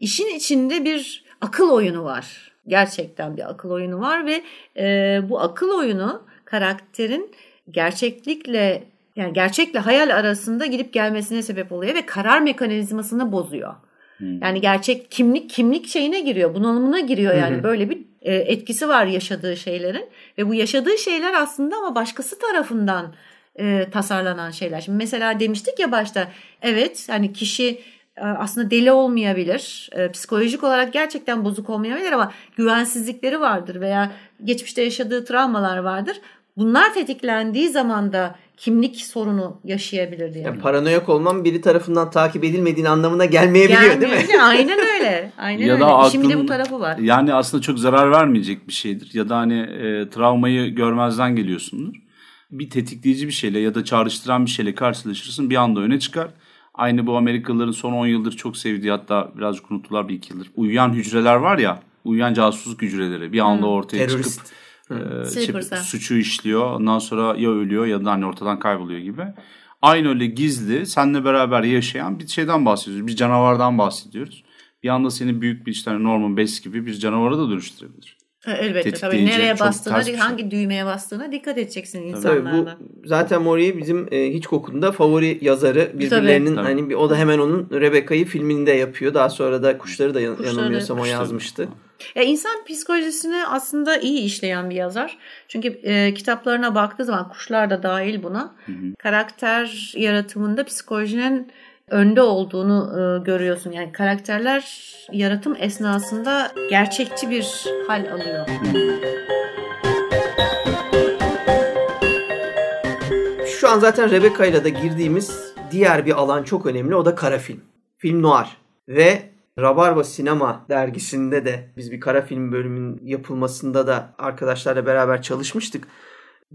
işin 0.00 0.36
içinde 0.36 0.84
bir 0.84 1.23
akıl 1.40 1.70
oyunu 1.70 2.04
var. 2.04 2.52
Gerçekten 2.68 3.36
bir 3.36 3.50
akıl 3.50 3.70
oyunu 3.70 4.00
var 4.00 4.26
ve 4.26 4.42
e, 4.76 5.20
bu 5.28 5.40
akıl 5.40 5.70
oyunu 5.78 6.22
karakterin 6.44 7.30
gerçeklikle 7.70 8.84
yani 9.16 9.32
gerçekle 9.32 9.78
hayal 9.78 10.16
arasında 10.16 10.66
gidip 10.66 10.92
gelmesine 10.92 11.42
sebep 11.42 11.72
oluyor 11.72 11.94
ve 11.94 12.06
karar 12.06 12.40
mekanizmasını 12.40 13.32
bozuyor. 13.32 13.74
Hmm. 14.16 14.42
Yani 14.42 14.60
gerçek 14.60 15.10
kimlik 15.10 15.50
kimlik 15.50 15.86
şeyine 15.86 16.20
giriyor, 16.20 16.54
bunalımına 16.54 17.00
giriyor 17.00 17.34
yani 17.34 17.56
hmm. 17.56 17.62
böyle 17.62 17.90
bir 17.90 17.98
e, 18.22 18.34
etkisi 18.34 18.88
var 18.88 19.06
yaşadığı 19.06 19.56
şeylerin 19.56 20.06
ve 20.38 20.48
bu 20.48 20.54
yaşadığı 20.54 20.98
şeyler 20.98 21.34
aslında 21.42 21.76
ama 21.76 21.94
başkası 21.94 22.38
tarafından 22.38 23.14
e, 23.58 23.86
tasarlanan 23.92 24.50
şeyler. 24.50 24.80
Şimdi 24.80 24.98
mesela 24.98 25.40
demiştik 25.40 25.78
ya 25.78 25.92
başta 25.92 26.28
evet 26.62 27.06
hani 27.10 27.32
kişi 27.32 27.80
aslında 28.20 28.70
deli 28.70 28.92
olmayabilir. 28.92 29.90
E, 29.92 30.10
psikolojik 30.10 30.64
olarak 30.64 30.92
gerçekten 30.92 31.44
bozuk 31.44 31.70
olmayabilir 31.70 32.12
ama 32.12 32.32
güvensizlikleri 32.56 33.40
vardır 33.40 33.80
veya 33.80 34.12
geçmişte 34.44 34.82
yaşadığı 34.82 35.24
travmalar 35.24 35.78
vardır. 35.78 36.20
Bunlar 36.56 36.94
tetiklendiği 36.94 37.68
zaman 37.68 38.12
da 38.12 38.34
kimlik 38.56 39.00
sorunu 39.00 39.60
yaşayabilir 39.64 40.34
diye. 40.34 40.44
Yani 40.44 40.60
paranoyak 40.60 41.08
olmam 41.08 41.44
biri 41.44 41.60
tarafından 41.60 42.10
takip 42.10 42.44
edilmediğini 42.44 42.88
anlamına 42.88 43.24
gelmeyebiliyor 43.24 44.00
değil 44.00 44.12
mi? 44.12 44.42
Aynen 44.42 44.78
öyle. 44.78 45.32
Aynen 45.38 45.66
ya 45.66 45.74
öyle. 45.74 45.84
Da 45.84 45.86
aklın, 45.86 46.28
İşin 46.28 46.40
bu 46.42 46.46
tarafı 46.46 46.80
var. 46.80 46.98
Yani 46.98 47.34
aslında 47.34 47.62
çok 47.62 47.78
zarar 47.78 48.10
vermeyecek 48.10 48.68
bir 48.68 48.72
şeydir. 48.72 49.10
Ya 49.14 49.28
da 49.28 49.36
hani 49.36 49.60
e, 49.60 50.10
travmayı 50.10 50.74
görmezden 50.74 51.36
geliyorsundur. 51.36 51.94
Bir 52.50 52.70
tetikleyici 52.70 53.26
bir 53.26 53.32
şeyle 53.32 53.58
ya 53.58 53.74
da 53.74 53.84
çağrıştıran 53.84 54.46
bir 54.46 54.50
şeyle 54.50 54.74
karşılaşırsın 54.74 55.50
bir 55.50 55.56
anda 55.56 55.80
öne 55.80 55.98
çıkar 55.98 56.28
Aynı 56.74 57.06
bu 57.06 57.16
Amerikalıların 57.16 57.72
son 57.72 57.92
10 57.92 58.06
yıldır 58.06 58.32
çok 58.32 58.56
sevdiği 58.56 58.92
hatta 58.92 59.32
birazcık 59.36 59.70
unuttular 59.70 60.08
bir 60.08 60.14
iki 60.14 60.32
yıldır. 60.32 60.50
Uyuyan 60.56 60.92
hücreler 60.92 61.34
var 61.34 61.58
ya 61.58 61.82
uyuyan 62.04 62.34
casusluk 62.34 62.82
hücreleri 62.82 63.32
bir 63.32 63.40
anda 63.40 63.66
ortaya 63.66 64.06
Terörist. 64.06 64.40
çıkıp 64.40 65.62
e, 65.72 65.76
suçu 65.76 66.14
işliyor. 66.14 66.70
Ondan 66.70 66.98
sonra 66.98 67.36
ya 67.38 67.50
ölüyor 67.50 67.86
ya 67.86 68.04
da 68.04 68.10
hani 68.10 68.26
ortadan 68.26 68.58
kayboluyor 68.58 69.00
gibi. 69.00 69.22
Aynı 69.82 70.08
öyle 70.08 70.26
gizli 70.26 70.86
seninle 70.86 71.24
beraber 71.24 71.62
yaşayan 71.62 72.18
bir 72.18 72.26
şeyden 72.26 72.66
bahsediyoruz. 72.66 73.06
Bir 73.06 73.16
canavardan 73.16 73.78
bahsediyoruz. 73.78 74.44
Bir 74.82 74.88
anda 74.88 75.10
seni 75.10 75.40
büyük 75.40 75.66
bir 75.66 75.72
işte 75.72 75.92
Norman 76.02 76.36
Bates 76.36 76.60
gibi 76.60 76.86
bir 76.86 76.94
canavara 76.94 77.38
da 77.38 77.50
dönüştürebilir. 77.50 78.16
Elbette 78.46 78.90
tabii 78.90 79.26
nereye 79.26 79.58
bastığına, 79.60 79.96
hangi 80.18 80.40
şey. 80.40 80.50
düğmeye 80.50 80.86
bastığına 80.86 81.32
dikkat 81.32 81.58
edeceksin 81.58 82.02
insanlarla. 82.02 82.50
Tabii 82.50 82.66
bu 82.66 83.08
zaten 83.08 83.42
Mori 83.42 83.78
bizim 83.78 84.08
e, 84.10 84.32
Hitchcock'un 84.34 84.90
favori 84.90 85.38
yazarı. 85.40 85.90
Birbirlerinin 85.94 86.54
tabii. 86.56 86.64
hani 86.64 86.96
o 86.96 87.10
da 87.10 87.16
hemen 87.16 87.38
onun 87.38 87.68
Rebecca'yı 87.72 88.24
filminde 88.24 88.72
yapıyor. 88.72 89.14
Daha 89.14 89.30
sonra 89.30 89.62
da 89.62 89.78
Kuşları 89.78 90.14
da 90.14 90.36
Kuşları, 90.36 90.46
yanılmıyorsam 90.46 91.00
o 91.00 91.04
yazmıştı. 91.04 91.68
Ya 92.14 92.22
insan 92.22 92.64
psikolojisini 92.68 93.46
aslında 93.46 93.96
iyi 93.96 94.20
işleyen 94.20 94.70
bir 94.70 94.74
yazar. 94.74 95.18
Çünkü 95.48 95.68
e, 95.68 96.14
kitaplarına 96.14 96.74
baktığı 96.74 97.04
zaman 97.04 97.28
kuşlar 97.28 97.70
da 97.70 97.82
dahil 97.82 98.22
buna. 98.22 98.54
Hı 98.66 98.72
hı. 98.72 98.94
Karakter 98.98 99.92
yaratımında 99.96 100.64
psikolojinin 100.64 101.52
önde 101.90 102.22
olduğunu 102.22 102.92
e, 102.92 103.24
görüyorsun. 103.24 103.72
Yani 103.72 103.92
karakterler 103.92 104.90
yaratım 105.12 105.56
esnasında 105.58 106.52
gerçekçi 106.70 107.30
bir 107.30 107.64
hal 107.86 108.12
alıyor. 108.12 108.46
Şu 113.46 113.68
an 113.68 113.78
zaten 113.78 114.10
Rebecca 114.10 114.44
ile 114.44 114.64
de 114.64 114.70
girdiğimiz 114.70 115.54
diğer 115.70 116.06
bir 116.06 116.12
alan 116.12 116.42
çok 116.42 116.66
önemli. 116.66 116.94
O 116.94 117.04
da 117.04 117.14
kara 117.14 117.38
film. 117.38 117.60
Film 117.98 118.22
noir. 118.22 118.56
Ve 118.88 119.22
Rabarba 119.58 120.04
Sinema 120.04 120.66
dergisinde 120.68 121.44
de 121.44 121.70
biz 121.76 121.92
bir 121.92 122.00
kara 122.00 122.22
film 122.22 122.52
bölümünün 122.52 123.00
yapılmasında 123.02 123.86
da 123.86 124.14
arkadaşlarla 124.18 124.86
beraber 124.86 125.22
çalışmıştık. 125.22 125.88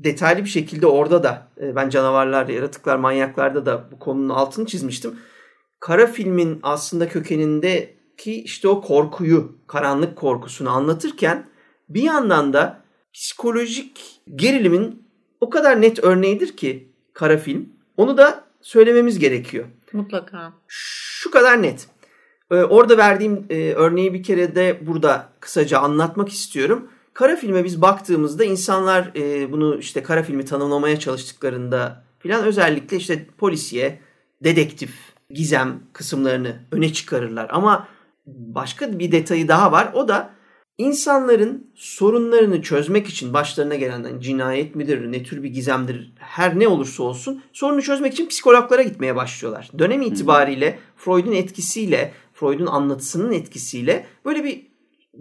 Detaylı 0.03 0.43
bir 0.43 0.49
şekilde 0.49 0.87
orada 0.87 1.23
da 1.23 1.47
e, 1.61 1.75
ben 1.75 1.89
canavarlar, 1.89 2.47
yaratıklar, 2.47 2.95
manyaklarda 2.95 3.65
da 3.65 3.91
bu 3.91 3.99
konunun 3.99 4.29
altını 4.29 4.65
çizmiştim. 4.65 5.19
Kara 5.79 6.07
filmin 6.07 6.59
aslında 6.63 7.09
kökenindeki 7.09 8.43
işte 8.43 8.67
o 8.67 8.81
korkuyu, 8.81 9.57
karanlık 9.67 10.15
korkusunu 10.15 10.69
anlatırken 10.69 11.49
bir 11.89 12.01
yandan 12.01 12.53
da 12.53 12.81
psikolojik 13.13 14.21
gerilimin 14.35 15.09
o 15.41 15.49
kadar 15.49 15.81
net 15.81 16.03
örneğidir 16.03 16.57
ki 16.57 16.93
kara 17.13 17.37
film. 17.37 17.69
Onu 17.97 18.17
da 18.17 18.43
söylememiz 18.61 19.19
gerekiyor. 19.19 19.65
Mutlaka. 19.93 20.53
Şu 20.67 21.31
kadar 21.31 21.61
net. 21.61 21.87
Ee, 22.51 22.55
orada 22.55 22.97
verdiğim 22.97 23.45
e, 23.49 23.73
örneği 23.73 24.13
bir 24.13 24.23
kere 24.23 24.55
de 24.55 24.79
burada 24.87 25.29
kısaca 25.39 25.79
anlatmak 25.79 26.29
istiyorum. 26.29 26.91
Kara 27.19 27.35
filme 27.35 27.63
biz 27.63 27.81
baktığımızda 27.81 28.43
insanlar 28.43 29.11
e, 29.15 29.51
bunu 29.51 29.77
işte 29.79 30.03
kara 30.03 30.23
filmi 30.23 30.45
tanımlamaya 30.45 30.99
çalıştıklarında 30.99 32.03
filan 32.19 32.43
özellikle 32.43 32.97
işte 32.97 33.25
polisiye, 33.37 33.99
dedektif, 34.43 34.91
gizem 35.29 35.79
kısımlarını 35.93 36.59
öne 36.71 36.93
çıkarırlar. 36.93 37.47
Ama 37.49 37.87
başka 38.25 38.99
bir 38.99 39.11
detayı 39.11 39.47
daha 39.47 39.71
var. 39.71 39.91
O 39.93 40.07
da 40.07 40.29
insanların 40.77 41.71
sorunlarını 41.75 42.61
çözmek 42.61 43.07
için 43.07 43.33
başlarına 43.33 43.75
gelenden 43.75 44.19
cinayet 44.19 44.75
midir, 44.75 45.11
ne 45.11 45.23
tür 45.23 45.43
bir 45.43 45.49
gizemdir, 45.49 46.13
her 46.19 46.59
ne 46.59 46.67
olursa 46.67 47.03
olsun 47.03 47.43
sorunu 47.53 47.81
çözmek 47.81 48.13
için 48.13 48.27
psikologlara 48.27 48.81
gitmeye 48.81 49.15
başlıyorlar. 49.15 49.69
Dönem 49.79 50.01
itibariyle 50.01 50.79
Freud'un 50.95 51.31
etkisiyle 51.31 52.13
Freud'un 52.33 52.65
anlatısının 52.65 53.31
etkisiyle 53.31 54.05
böyle 54.25 54.43
bir 54.43 54.67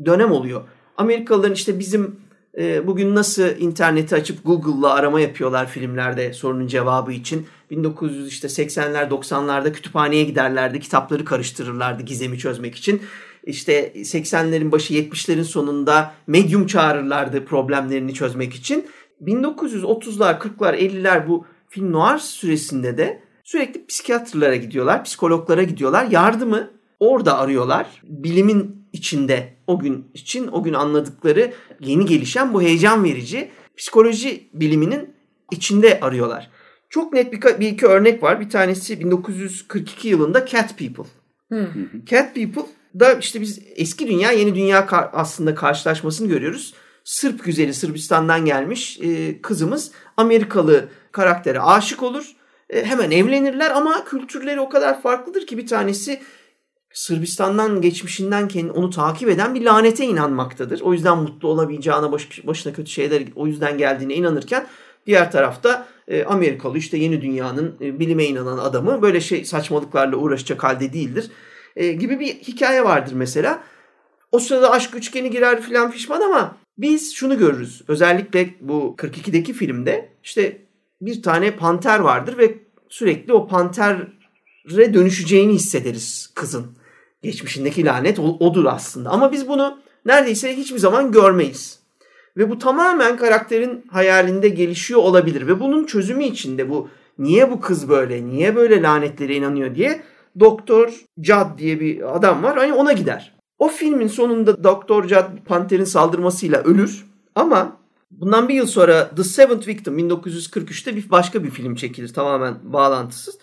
dönem 0.05 0.33
oluyor. 0.33 0.69
Amerikalıların 0.99 1.55
işte 1.55 1.79
bizim 1.79 2.17
e, 2.59 2.87
bugün 2.87 3.15
nasıl 3.15 3.43
interneti 3.59 4.15
açıp 4.15 4.45
Google'la 4.45 4.95
arama 4.95 5.21
yapıyorlar 5.21 5.69
filmlerde 5.69 6.33
sorunun 6.33 6.67
cevabı 6.67 7.13
için. 7.13 7.47
1980'ler 7.71 9.09
90'larda 9.09 9.73
kütüphaneye 9.73 10.25
giderlerdi, 10.25 10.81
kitapları 10.81 11.25
karıştırırlardı 11.25 12.03
gizemi 12.03 12.39
çözmek 12.39 12.75
için. 12.75 13.03
İşte 13.45 13.93
80'lerin 13.95 14.73
başı 14.73 14.95
70'lerin 14.95 15.45
sonunda 15.45 16.15
medyum 16.27 16.67
çağırırlardı 16.67 17.45
problemlerini 17.45 18.15
çözmek 18.15 18.55
için. 18.55 18.87
1930'lar, 19.25 20.39
40'lar, 20.39 20.77
50'ler 20.77 21.29
bu 21.29 21.47
film 21.69 21.93
noir 21.93 22.19
süresinde 22.19 22.99
de 22.99 23.23
sürekli 23.45 23.87
psikiyatrlara 23.87 24.57
gidiyorlar, 24.57 25.05
psikologlara 25.05 25.63
gidiyorlar. 25.63 26.07
Yardımı 26.11 26.71
orada 27.01 27.39
arıyorlar. 27.39 27.87
Bilimin 28.03 28.87
içinde 28.93 29.58
o 29.69 29.79
gün 29.79 30.11
için 30.15 30.49
o 30.49 30.63
gün 30.63 30.75
anladıkları 30.75 31.53
yeni 31.81 32.07
gelişen 32.07 32.55
bu 32.55 32.63
heyecan 32.63 33.05
verici 33.05 33.51
psikoloji 33.77 34.49
biliminin 34.53 35.15
içinde 35.53 36.01
arıyorlar. 36.01 36.51
Çok 36.91 37.13
net 37.13 37.33
bir, 37.33 37.61
bir 37.61 37.69
iki 37.69 37.87
örnek 37.87 38.23
var. 38.23 38.41
Bir 38.41 38.51
tanesi 38.51 39.01
1942 39.01 40.09
yılında 40.09 40.47
Cat 40.47 40.79
People. 40.79 41.05
Cat 42.05 42.35
People 42.35 42.67
da 43.01 43.13
işte 43.13 43.41
biz 43.41 43.61
eski 43.77 44.09
dünya 44.09 44.33
yeni 44.33 44.55
dünya 44.55 44.87
aslında 45.13 45.55
karşılaşmasını 45.55 46.29
görüyoruz. 46.29 46.75
Sırp 47.05 47.45
güzeli 47.45 47.75
Sırbistan'dan 47.75 48.45
gelmiş 48.45 49.01
e, 49.01 49.43
kızımız 49.43 49.91
Amerikalı 50.17 50.89
karaktere 51.13 51.61
aşık 51.61 52.03
olur. 52.03 52.33
E, 52.71 52.85
hemen 52.85 53.11
evlenirler 53.11 53.71
ama 53.71 54.05
kültürleri 54.05 54.61
o 54.61 54.69
kadar 54.69 55.03
farklıdır 55.03 55.47
ki 55.47 55.59
bir 55.59 55.67
tanesi 55.67 56.21
Sırbistan'dan 56.99 57.81
geçmişinden 57.81 58.49
kendi 58.49 58.73
onu 58.73 58.91
takip 58.91 59.29
eden 59.29 59.55
bir 59.55 59.65
lanete 59.65 60.05
inanmaktadır. 60.05 60.81
O 60.81 60.93
yüzden 60.93 61.19
mutlu 61.19 61.49
olabileceğine 61.49 62.13
baş, 62.13 62.47
başına 62.47 62.73
kötü 62.73 62.91
şeyler 62.91 63.23
o 63.37 63.47
yüzden 63.47 63.79
geldiğine 63.79 64.15
inanırken 64.15 64.67
diğer 65.07 65.33
tarafta 65.33 65.89
e, 66.09 66.25
Amerikalı 66.25 66.79
işte 66.79 66.97
yeni 66.97 67.23
dünyanın 67.23 67.77
e, 67.81 68.01
bilime 68.01 68.25
inanan 68.25 68.59
adamı 68.59 69.03
böyle 69.03 69.21
şey 69.21 69.45
saçmalıklarla 69.45 70.17
uğraşacak 70.17 70.65
halde 70.65 70.93
değildir 70.93 71.31
e, 71.77 71.93
gibi 71.93 72.21
bir 72.21 72.35
hikaye 72.35 72.85
vardır 72.85 73.13
mesela. 73.13 73.63
O 74.33 74.39
sırada 74.39 74.71
aşk 74.71 74.95
üçgeni 74.95 75.31
girer 75.31 75.63
filan 75.63 75.91
pişman 75.91 76.21
ama 76.21 76.57
biz 76.79 77.15
şunu 77.15 77.39
görürüz. 77.39 77.83
Özellikle 77.89 78.55
bu 78.61 78.95
42'deki 78.99 79.53
filmde 79.53 80.13
işte 80.25 80.63
bir 81.01 81.23
tane 81.23 81.57
panter 81.57 81.99
vardır 81.99 82.39
ve 82.39 82.59
sürekli 82.89 83.33
o 83.33 83.49
pantere 83.49 84.09
dönüşeceğini 84.95 85.53
hissederiz 85.53 86.31
kızın 86.35 86.78
geçmişindeki 87.23 87.85
lanet 87.85 88.19
odur 88.19 88.65
aslında. 88.65 89.11
Ama 89.11 89.33
biz 89.33 89.49
bunu 89.49 89.79
neredeyse 90.05 90.57
hiçbir 90.57 90.79
zaman 90.79 91.13
görmeyiz. 91.13 91.79
Ve 92.37 92.51
bu 92.51 92.59
tamamen 92.59 93.17
karakterin 93.17 93.85
hayalinde 93.91 94.49
gelişiyor 94.49 95.01
olabilir. 95.01 95.47
Ve 95.47 95.61
bunun 95.61 95.85
çözümü 95.85 96.25
için 96.25 96.59
de 96.59 96.71
bu 96.71 96.89
niye 97.19 97.51
bu 97.51 97.61
kız 97.61 97.89
böyle, 97.89 98.27
niye 98.27 98.57
böyle 98.57 98.83
lanetlere 98.83 99.35
inanıyor 99.35 99.75
diye 99.75 100.03
Doktor 100.41 100.93
Judd 101.23 101.59
diye 101.59 101.81
bir 101.81 102.17
adam 102.17 102.43
var. 102.43 102.57
Hani 102.57 102.73
ona 102.73 102.93
gider. 102.93 103.35
O 103.59 103.69
filmin 103.69 104.09
sonunda 104.09 104.65
Doktor 104.65 105.09
Judd 105.09 105.45
Panter'in 105.47 105.85
saldırmasıyla 105.85 106.63
ölür. 106.63 107.07
Ama 107.35 107.77
bundan 108.11 108.49
bir 108.49 108.55
yıl 108.55 108.67
sonra 108.67 109.11
The 109.17 109.25
Seventh 109.25 109.69
Victim 109.69 109.99
1943'te 109.99 110.97
bir 110.97 111.11
başka 111.11 111.45
bir 111.45 111.51
film 111.51 111.75
çekilir 111.75 112.13
tamamen 112.13 112.55
bağlantısız. 112.63 113.39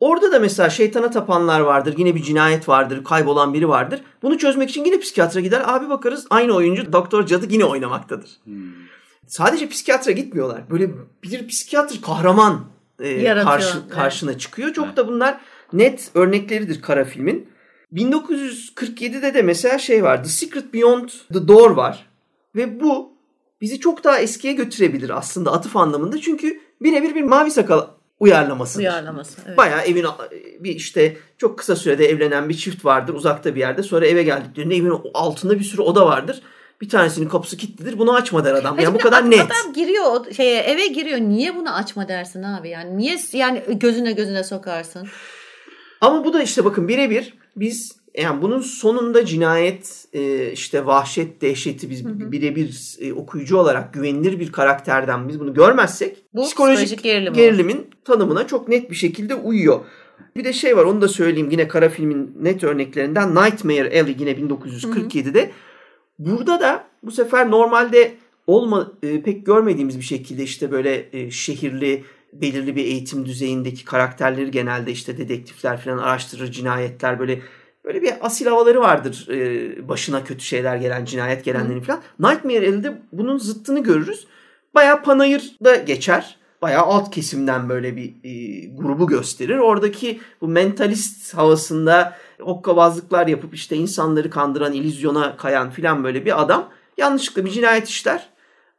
Orada 0.00 0.32
da 0.32 0.38
mesela 0.38 0.70
şeytana 0.70 1.10
tapanlar 1.10 1.60
vardır. 1.60 1.94
Yine 1.98 2.14
bir 2.14 2.22
cinayet 2.22 2.68
vardır. 2.68 3.04
Kaybolan 3.04 3.54
biri 3.54 3.68
vardır. 3.68 4.00
Bunu 4.22 4.38
çözmek 4.38 4.70
için 4.70 4.84
yine 4.84 4.98
psikiyatra 4.98 5.40
gider. 5.40 5.62
Abi 5.66 5.88
bakarız 5.88 6.26
aynı 6.30 6.52
oyuncu 6.52 6.92
Doktor 6.92 7.26
Cadı 7.26 7.46
yine 7.48 7.64
oynamaktadır. 7.64 8.30
Hmm. 8.44 8.72
Sadece 9.26 9.68
psikiyatra 9.68 10.12
gitmiyorlar. 10.12 10.70
Böyle 10.70 10.90
bir 11.22 11.48
psikiyatr 11.48 12.00
kahraman 12.02 12.64
e, 13.00 13.24
karşı, 13.24 13.88
karşına 13.88 14.30
evet. 14.30 14.40
çıkıyor. 14.40 14.72
Çok 14.72 14.86
evet. 14.86 14.96
da 14.96 15.08
bunlar 15.08 15.40
net 15.72 16.10
örnekleridir 16.14 16.82
kara 16.82 17.04
filmin. 17.04 17.48
1947'de 17.92 19.34
de 19.34 19.42
mesela 19.42 19.78
şey 19.78 20.04
var. 20.04 20.24
The 20.24 20.28
Secret 20.28 20.74
Beyond 20.74 21.08
the 21.32 21.48
Door 21.48 21.70
var. 21.70 22.06
Ve 22.56 22.80
bu 22.80 23.12
bizi 23.60 23.80
çok 23.80 24.04
daha 24.04 24.18
eskiye 24.18 24.52
götürebilir 24.52 25.10
aslında 25.10 25.52
atıf 25.52 25.76
anlamında. 25.76 26.20
Çünkü 26.20 26.60
birebir 26.82 27.14
bir 27.14 27.22
mavi 27.22 27.50
sakal 27.50 27.86
uyarlaması. 28.20 28.78
Uyarlaması. 28.78 29.40
Evet. 29.46 29.58
Bayağı 29.58 29.82
evin 29.82 30.06
bir 30.60 30.74
işte 30.74 31.16
çok 31.38 31.58
kısa 31.58 31.76
sürede 31.76 32.06
evlenen 32.06 32.48
bir 32.48 32.56
çift 32.56 32.84
vardır 32.84 33.14
uzakta 33.14 33.54
bir 33.54 33.60
yerde. 33.60 33.82
Sonra 33.82 34.06
eve 34.06 34.22
geldiklerinde 34.22 34.76
evin 34.76 34.92
altında 35.14 35.58
bir 35.58 35.64
sürü 35.64 35.82
oda 35.82 36.06
vardır. 36.06 36.42
Bir 36.80 36.88
tanesinin 36.88 37.28
kapısı 37.28 37.56
kilitlidir. 37.56 37.98
Bunu 37.98 38.14
açma 38.14 38.44
der 38.44 38.54
adam. 38.54 38.78
Yani 38.78 38.94
bu 38.94 38.98
kadar 38.98 39.30
net. 39.30 39.40
Adam 39.40 39.72
giriyor 39.74 40.32
şeye 40.32 40.60
eve 40.60 40.86
giriyor. 40.86 41.18
Niye 41.18 41.56
bunu 41.56 41.74
açma 41.74 42.08
dersin 42.08 42.42
abi? 42.42 42.68
Yani 42.68 42.98
niye 42.98 43.18
yani 43.32 43.62
gözüne 43.68 44.12
gözüne 44.12 44.44
sokarsın? 44.44 45.08
Ama 46.00 46.24
bu 46.24 46.32
da 46.32 46.42
işte 46.42 46.64
bakın 46.64 46.88
birebir 46.88 47.34
biz 47.56 47.97
yani 48.18 48.42
bunun 48.42 48.60
sonunda 48.60 49.24
cinayet, 49.24 50.04
e, 50.12 50.52
işte 50.52 50.86
vahşet, 50.86 51.40
dehşeti 51.40 51.90
biz 51.90 52.06
birebir 52.06 52.96
e, 53.00 53.12
okuyucu 53.12 53.56
olarak 53.56 53.94
güvenilir 53.94 54.40
bir 54.40 54.52
karakterden 54.52 55.28
biz 55.28 55.40
bunu 55.40 55.54
görmezsek 55.54 56.16
Bu 56.34 56.42
psikolojik, 56.42 56.76
psikolojik 56.76 57.02
gerilim 57.02 57.32
gerilimin 57.32 57.76
olur. 57.76 57.84
tanımına 58.04 58.46
çok 58.46 58.68
net 58.68 58.90
bir 58.90 58.96
şekilde 58.96 59.34
uyuyor. 59.34 59.80
Bir 60.36 60.44
de 60.44 60.52
şey 60.52 60.76
var 60.76 60.84
onu 60.84 61.00
da 61.00 61.08
söyleyeyim 61.08 61.50
yine 61.50 61.68
kara 61.68 61.88
filmin 61.88 62.36
net 62.40 62.64
örneklerinden 62.64 63.34
Nightmare 63.34 64.00
Alley 64.00 64.16
yine 64.18 64.30
1947'de. 64.30 65.50
Burada 66.18 66.60
da 66.60 66.84
bu 67.02 67.10
sefer 67.10 67.50
normalde 67.50 68.14
olma 68.46 68.92
e, 69.02 69.22
pek 69.22 69.46
görmediğimiz 69.46 69.98
bir 69.98 70.04
şekilde 70.04 70.42
işte 70.42 70.70
böyle 70.70 71.08
e, 71.12 71.30
şehirli 71.30 72.04
belirli 72.32 72.76
bir 72.76 72.84
eğitim 72.84 73.26
düzeyindeki 73.26 73.84
karakterleri 73.84 74.50
genelde 74.50 74.92
işte 74.92 75.18
dedektifler 75.18 75.80
falan 75.80 75.98
araştırır 75.98 76.52
cinayetler 76.52 77.18
böyle 77.18 77.40
böyle 77.88 78.02
bir 78.02 78.14
asil 78.20 78.46
havaları 78.46 78.80
vardır 78.80 79.28
e, 79.30 79.88
başına 79.88 80.24
kötü 80.24 80.44
şeyler 80.44 80.76
gelen, 80.76 81.04
cinayet 81.04 81.44
gelenlerin 81.44 81.80
falan. 81.80 82.00
Nightmare 82.20 82.68
Alley'de 82.68 83.02
bunun 83.12 83.38
zıttını 83.38 83.82
görürüz. 83.82 84.26
Bayağı 84.74 85.02
Panayır'da 85.02 85.76
geçer. 85.76 86.38
Bayağı 86.62 86.82
alt 86.82 87.14
kesimden 87.14 87.68
böyle 87.68 87.96
bir 87.96 88.14
e, 88.24 88.66
grubu 88.66 89.06
gösterir. 89.06 89.58
Oradaki 89.58 90.20
bu 90.40 90.48
mentalist 90.48 91.34
havasında 91.34 92.16
hokkabazlıklar 92.40 93.26
yapıp 93.26 93.54
işte 93.54 93.76
insanları 93.76 94.30
kandıran, 94.30 94.72
illüzyona 94.72 95.36
kayan 95.36 95.70
filan 95.70 96.04
böyle 96.04 96.24
bir 96.24 96.42
adam 96.42 96.68
yanlışlıkla 96.96 97.44
bir 97.44 97.50
cinayet 97.50 97.88
işler. 97.88 98.28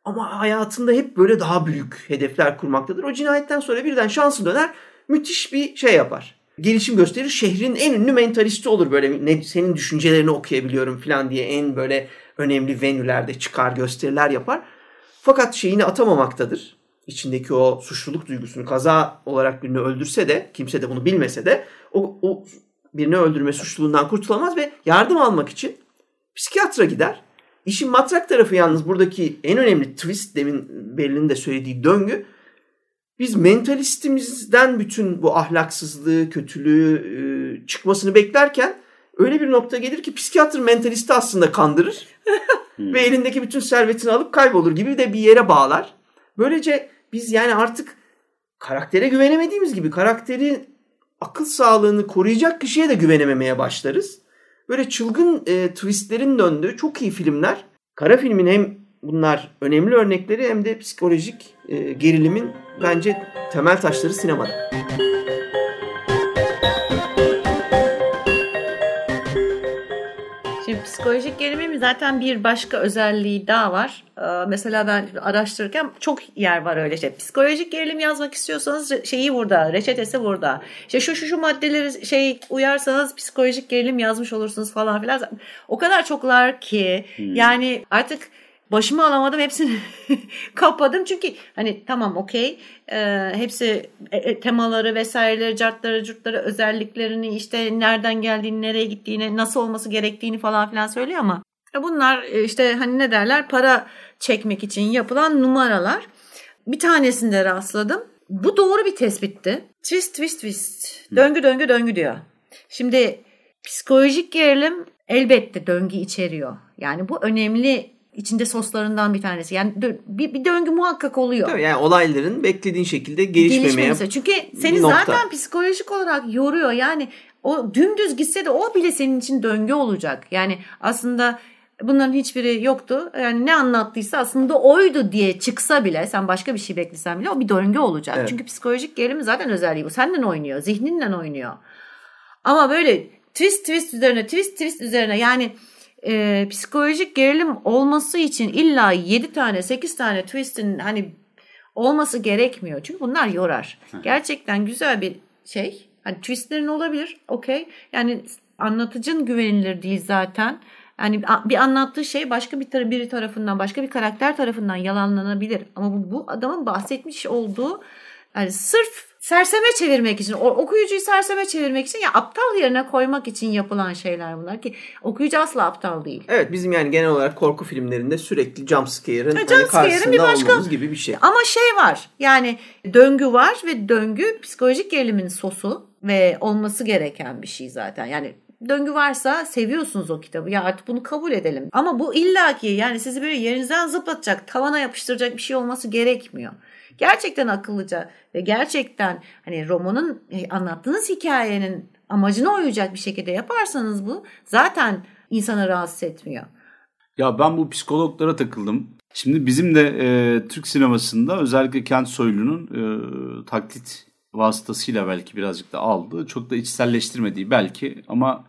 Ama 0.05 0.39
hayatında 0.39 0.91
hep 0.91 1.17
böyle 1.17 1.39
daha 1.39 1.65
büyük 1.65 2.05
hedefler 2.07 2.57
kurmaktadır. 2.57 3.03
O 3.03 3.13
cinayetten 3.13 3.59
sonra 3.59 3.85
birden 3.85 4.07
şansı 4.07 4.45
döner 4.45 4.69
müthiş 5.07 5.53
bir 5.53 5.75
şey 5.75 5.95
yapar. 5.95 6.38
Gelişim 6.61 6.95
gösterir. 6.95 7.29
Şehrin 7.29 7.75
en 7.75 7.93
ünlü 7.93 8.11
mentalisti 8.11 8.69
olur 8.69 8.91
böyle 8.91 9.25
ne, 9.25 9.43
senin 9.43 9.75
düşüncelerini 9.75 10.31
okuyabiliyorum 10.31 10.99
falan 10.99 11.29
diye 11.29 11.45
en 11.45 11.75
böyle 11.75 12.07
önemli 12.37 12.81
venülerde 12.81 13.39
çıkar 13.39 13.71
gösteriler 13.71 14.29
yapar. 14.29 14.61
Fakat 15.21 15.55
şeyini 15.55 15.85
atamamaktadır. 15.85 16.75
İçindeki 17.07 17.53
o 17.53 17.81
suçluluk 17.81 18.27
duygusunu 18.27 18.65
kaza 18.65 19.21
olarak 19.25 19.63
birini 19.63 19.79
öldürse 19.79 20.27
de 20.27 20.49
kimse 20.53 20.81
de 20.81 20.89
bunu 20.89 21.05
bilmese 21.05 21.45
de 21.45 21.65
o, 21.93 22.19
o 22.21 22.45
birini 22.93 23.17
öldürme 23.17 23.53
suçluluğundan 23.53 24.07
kurtulamaz 24.07 24.57
ve 24.57 24.71
yardım 24.85 25.17
almak 25.17 25.49
için 25.49 25.77
psikiyatra 26.35 26.85
gider. 26.85 27.21
İşin 27.65 27.91
matrak 27.91 28.29
tarafı 28.29 28.55
yalnız 28.55 28.87
buradaki 28.87 29.39
en 29.43 29.57
önemli 29.57 29.95
twist 29.95 30.35
demin 30.35 30.67
Berlin'in 30.97 31.29
de 31.29 31.35
söylediği 31.35 31.83
döngü. 31.83 32.25
Biz 33.19 33.35
mentalistimizden 33.35 34.79
bütün 34.79 35.21
bu 35.21 35.37
ahlaksızlığı, 35.37 36.29
kötülüğü 36.29 36.95
e, 37.63 37.67
çıkmasını 37.67 38.15
beklerken 38.15 38.75
öyle 39.17 39.41
bir 39.41 39.51
nokta 39.51 39.77
gelir 39.77 40.03
ki 40.03 40.13
psikiyatr 40.13 40.59
mentalisti 40.59 41.13
aslında 41.13 41.51
kandırır 41.51 42.07
ve 42.79 43.01
elindeki 43.01 43.41
bütün 43.41 43.59
servetini 43.59 44.11
alıp 44.11 44.33
kaybolur 44.33 44.71
gibi 44.71 44.97
de 44.97 45.13
bir 45.13 45.19
yere 45.19 45.49
bağlar. 45.49 45.93
Böylece 46.37 46.89
biz 47.13 47.31
yani 47.31 47.55
artık 47.55 47.95
karaktere 48.59 49.07
güvenemediğimiz 49.07 49.73
gibi 49.73 49.89
karakteri 49.89 50.65
akıl 51.21 51.45
sağlığını 51.45 52.07
koruyacak 52.07 52.61
kişiye 52.61 52.89
de 52.89 52.93
güvenememeye 52.93 53.57
başlarız. 53.57 54.19
Böyle 54.69 54.89
çılgın 54.89 55.43
e, 55.47 55.73
twistlerin 55.73 56.39
döndüğü 56.39 56.77
çok 56.77 57.01
iyi 57.01 57.11
filmler. 57.11 57.65
Kara 57.95 58.17
filmin 58.17 58.47
hem 58.47 58.77
bunlar 59.03 59.57
önemli 59.61 59.95
örnekleri 59.95 60.49
hem 60.49 60.65
de 60.65 60.79
psikolojik 60.79 61.55
e, 61.67 61.93
gerilimin 61.93 62.51
bence 62.81 63.23
temel 63.51 63.81
taşları 63.81 64.13
sinemada. 64.13 64.69
Şimdi 70.65 70.83
psikolojik 70.83 71.39
gerilimin 71.39 71.77
zaten 71.77 72.21
bir 72.21 72.43
başka 72.43 72.77
özelliği 72.77 73.47
daha 73.47 73.71
var. 73.71 74.03
Ee, 74.17 74.21
mesela 74.47 74.87
ben 74.87 75.07
araştırırken 75.21 75.91
çok 75.99 76.37
yer 76.37 76.61
var 76.61 76.77
öyle 76.77 76.97
şey. 76.97 77.15
Psikolojik 77.15 77.71
gerilim 77.71 77.99
yazmak 77.99 78.33
istiyorsanız 78.33 79.05
şeyi 79.05 79.33
burada, 79.33 79.73
reçetesi 79.73 80.21
burada. 80.21 80.61
İşte 80.87 80.99
şu 80.99 81.15
şu 81.15 81.25
şu 81.25 81.37
maddeleri 81.37 82.05
şey 82.05 82.39
uyarsanız 82.49 83.15
psikolojik 83.15 83.69
gerilim 83.69 83.99
yazmış 83.99 84.33
olursunuz 84.33 84.73
falan 84.73 85.01
filan. 85.01 85.21
O 85.67 85.77
kadar 85.77 86.05
çoklar 86.05 86.61
ki 86.61 87.05
hmm. 87.15 87.35
yani 87.35 87.85
artık 87.91 88.29
başımı 88.71 89.05
alamadım 89.05 89.39
hepsini 89.39 89.79
kapadım. 90.55 91.03
Çünkü 91.03 91.33
hani 91.55 91.85
tamam 91.85 92.17
okey. 92.17 92.59
E, 92.91 93.31
hepsi 93.35 93.89
e, 94.11 94.17
e, 94.17 94.39
temaları 94.39 94.95
vesaireleri 94.95 95.55
cartları 95.55 96.03
curtları 96.03 96.37
özelliklerini 96.37 97.35
işte 97.35 97.79
nereden 97.79 98.21
geldiğini 98.21 98.61
nereye 98.61 98.85
gittiğini 98.85 99.37
nasıl 99.37 99.59
olması 99.59 99.89
gerektiğini 99.89 100.37
falan 100.39 100.69
filan 100.69 100.87
söylüyor 100.87 101.19
ama 101.19 101.43
bunlar 101.83 102.23
e, 102.23 102.43
işte 102.43 102.73
hani 102.73 102.97
ne 102.99 103.11
derler 103.11 103.47
para 103.47 103.87
çekmek 104.19 104.63
için 104.63 104.81
yapılan 104.81 105.41
numaralar. 105.41 106.07
Bir 106.67 106.79
tanesinde 106.79 107.45
rastladım. 107.45 108.03
Bu 108.29 108.57
doğru 108.57 108.85
bir 108.85 108.95
tespitti. 108.95 109.65
Twist 109.83 110.15
twist 110.15 110.35
twist. 110.35 111.11
Döngü 111.15 111.43
döngü 111.43 111.69
döngü 111.69 111.95
diyor. 111.95 112.15
Şimdi 112.69 113.23
psikolojik 113.63 114.31
gerilim 114.31 114.85
elbette 115.07 115.67
döngü 115.67 115.97
içeriyor. 115.97 116.57
Yani 116.77 117.09
bu 117.09 117.23
önemli 117.23 117.98
içinde 118.19 118.45
soslarından 118.45 119.13
bir 119.13 119.21
tanesi. 119.21 119.55
Yani 119.55 119.73
bir, 120.07 120.33
bir 120.33 120.45
döngü 120.45 120.71
muhakkak 120.71 121.17
oluyor. 121.17 121.57
yani 121.57 121.75
olayların 121.75 122.43
beklediğin 122.43 122.85
şekilde 122.85 123.25
gelişmemeye 123.25 124.09
Çünkü 124.09 124.31
seni 124.61 124.79
zaten 124.79 125.29
psikolojik 125.29 125.91
olarak 125.91 126.33
yoruyor. 126.33 126.71
Yani 126.71 127.07
o 127.43 127.73
dümdüz 127.73 128.15
gitse 128.15 128.45
de 128.45 128.49
o 128.49 128.75
bile 128.75 128.91
senin 128.91 129.19
için 129.19 129.43
döngü 129.43 129.73
olacak. 129.73 130.27
Yani 130.31 130.59
aslında 130.81 131.39
bunların 131.83 132.13
hiçbiri 132.13 132.63
yoktu. 132.63 133.11
Yani 133.19 133.45
ne 133.45 133.55
anlattıysa 133.55 134.17
aslında 134.17 134.61
oydu 134.61 135.11
diye 135.11 135.39
çıksa 135.39 135.85
bile 135.85 136.07
sen 136.07 136.27
başka 136.27 136.53
bir 136.53 136.59
şey 136.59 136.75
beklesen 136.75 137.19
bile 137.19 137.29
o 137.29 137.39
bir 137.39 137.49
döngü 137.49 137.79
olacak. 137.79 138.15
Evet. 138.19 138.29
Çünkü 138.29 138.45
psikolojik 138.45 138.95
gerilim 138.95 139.21
zaten 139.21 139.49
özelliği 139.49 139.85
bu. 139.85 139.89
Senden 139.89 140.21
oynuyor, 140.21 140.61
zihninle 140.61 141.15
oynuyor. 141.15 141.53
Ama 142.43 142.69
böyle 142.69 143.07
twist 143.33 143.59
twist 143.59 143.93
üzerine 143.93 144.23
twist 144.23 144.51
twist 144.51 144.81
üzerine 144.81 145.17
yani 145.17 145.51
e, 146.07 146.47
psikolojik 146.49 147.15
gerilim 147.15 147.57
olması 147.65 148.17
için 148.17 148.49
illa 148.49 148.91
7 148.91 149.33
tane 149.33 149.61
8 149.61 149.95
tane 149.95 150.25
twist'in 150.25 150.79
hani 150.79 151.11
olması 151.75 152.17
gerekmiyor. 152.17 152.83
Çünkü 152.83 152.99
bunlar 152.99 153.27
yorar. 153.27 153.79
Gerçekten 154.03 154.65
güzel 154.65 155.01
bir 155.01 155.15
şey. 155.45 155.89
Hani 156.03 156.15
twistlerin 156.15 156.67
olabilir. 156.67 157.17
Okey. 157.27 157.67
Yani 157.93 158.21
anlatıcın 158.57 159.25
güvenilir 159.25 159.81
değil 159.81 160.01
zaten. 160.05 160.59
Yani 160.99 161.21
bir 161.45 161.55
anlattığı 161.55 162.05
şey 162.05 162.29
başka 162.29 162.59
bir 162.59 162.65
tar- 162.65 162.91
biri 162.91 163.09
tarafından, 163.09 163.59
başka 163.59 163.83
bir 163.83 163.89
karakter 163.89 164.37
tarafından 164.37 164.75
yalanlanabilir. 164.75 165.61
Ama 165.75 165.93
bu, 165.93 166.11
bu 166.11 166.25
adamın 166.27 166.65
bahsetmiş 166.65 167.25
olduğu 167.27 167.83
yani 168.35 168.51
sırf 168.51 169.08
serseme 169.19 169.67
çevirmek 169.77 170.21
için, 170.21 170.33
okuyucuyu 170.33 171.01
serseme 171.01 171.45
çevirmek 171.45 171.87
için 171.87 171.99
ya 171.99 172.09
aptal 172.13 172.55
yerine 172.59 172.87
koymak 172.87 173.27
için 173.27 173.51
yapılan 173.51 173.93
şeyler 173.93 174.37
bunlar 174.37 174.61
ki 174.61 174.75
okuyucu 175.01 175.39
asla 175.39 175.65
aptal 175.65 176.05
değil. 176.05 176.23
Evet 176.27 176.51
bizim 176.51 176.71
yani 176.71 176.91
genel 176.91 177.09
olarak 177.09 177.35
korku 177.35 177.65
filmlerinde 177.65 178.17
sürekli 178.17 178.67
jumpscare'ın 178.67 179.35
hani 179.35 179.67
karşısında 179.67 180.13
bir 180.13 180.19
başka, 180.19 180.45
olmamız 180.45 180.69
gibi 180.69 180.91
bir 180.91 180.95
şey. 180.95 181.15
Ama 181.21 181.43
şey 181.45 181.75
var 181.75 182.09
yani 182.19 182.57
döngü 182.93 183.33
var 183.33 183.61
ve 183.65 183.89
döngü 183.89 184.41
psikolojik 184.41 184.91
gerilimin 184.91 185.27
sosu 185.27 185.89
ve 186.03 186.37
olması 186.41 186.83
gereken 186.83 187.41
bir 187.41 187.47
şey 187.47 187.69
zaten. 187.69 188.05
Yani 188.05 188.33
döngü 188.69 188.93
varsa 188.93 189.45
seviyorsunuz 189.45 190.11
o 190.11 190.21
kitabı. 190.21 190.49
Ya 190.49 190.63
artık 190.63 190.87
bunu 190.87 191.03
kabul 191.03 191.31
edelim. 191.31 191.69
Ama 191.71 191.99
bu 191.99 192.15
illaki 192.15 192.67
yani 192.67 192.99
sizi 192.99 193.21
böyle 193.21 193.35
yerinizden 193.35 193.87
zıplatacak, 193.87 194.47
tavana 194.47 194.79
yapıştıracak 194.79 195.37
bir 195.37 195.41
şey 195.41 195.55
olması 195.55 195.87
gerekmiyor 195.87 196.51
gerçekten 196.97 197.47
akıllıca 197.47 198.09
ve 198.35 198.41
gerçekten 198.41 199.23
hani 199.45 199.69
romanın 199.69 200.23
e, 200.31 200.49
anlattığınız 200.49 201.09
hikayenin 201.09 201.89
amacına 202.09 202.55
uyacak 202.55 202.93
bir 202.93 202.99
şekilde 202.99 203.31
yaparsanız 203.31 204.05
bu 204.05 204.25
zaten 204.45 205.05
insanı 205.29 205.67
rahatsız 205.67 206.03
etmiyor. 206.03 206.45
Ya 207.17 207.39
ben 207.39 207.57
bu 207.57 207.69
psikologlara 207.69 208.35
takıldım. 208.35 208.87
Şimdi 209.13 209.45
bizim 209.45 209.75
de 209.75 209.95
e, 209.99 210.47
Türk 210.47 210.67
sinemasında 210.67 211.39
özellikle 211.39 211.83
Kent 211.83 212.07
Soylu'nun 212.07 212.63
e, 212.63 212.81
taklit 213.45 214.07
vasıtasıyla 214.33 215.07
belki 215.07 215.37
birazcık 215.37 215.73
da 215.73 215.79
aldığı, 215.79 216.25
çok 216.27 216.49
da 216.49 216.55
içselleştirmediği 216.55 217.51
belki 217.51 218.03
ama 218.07 218.45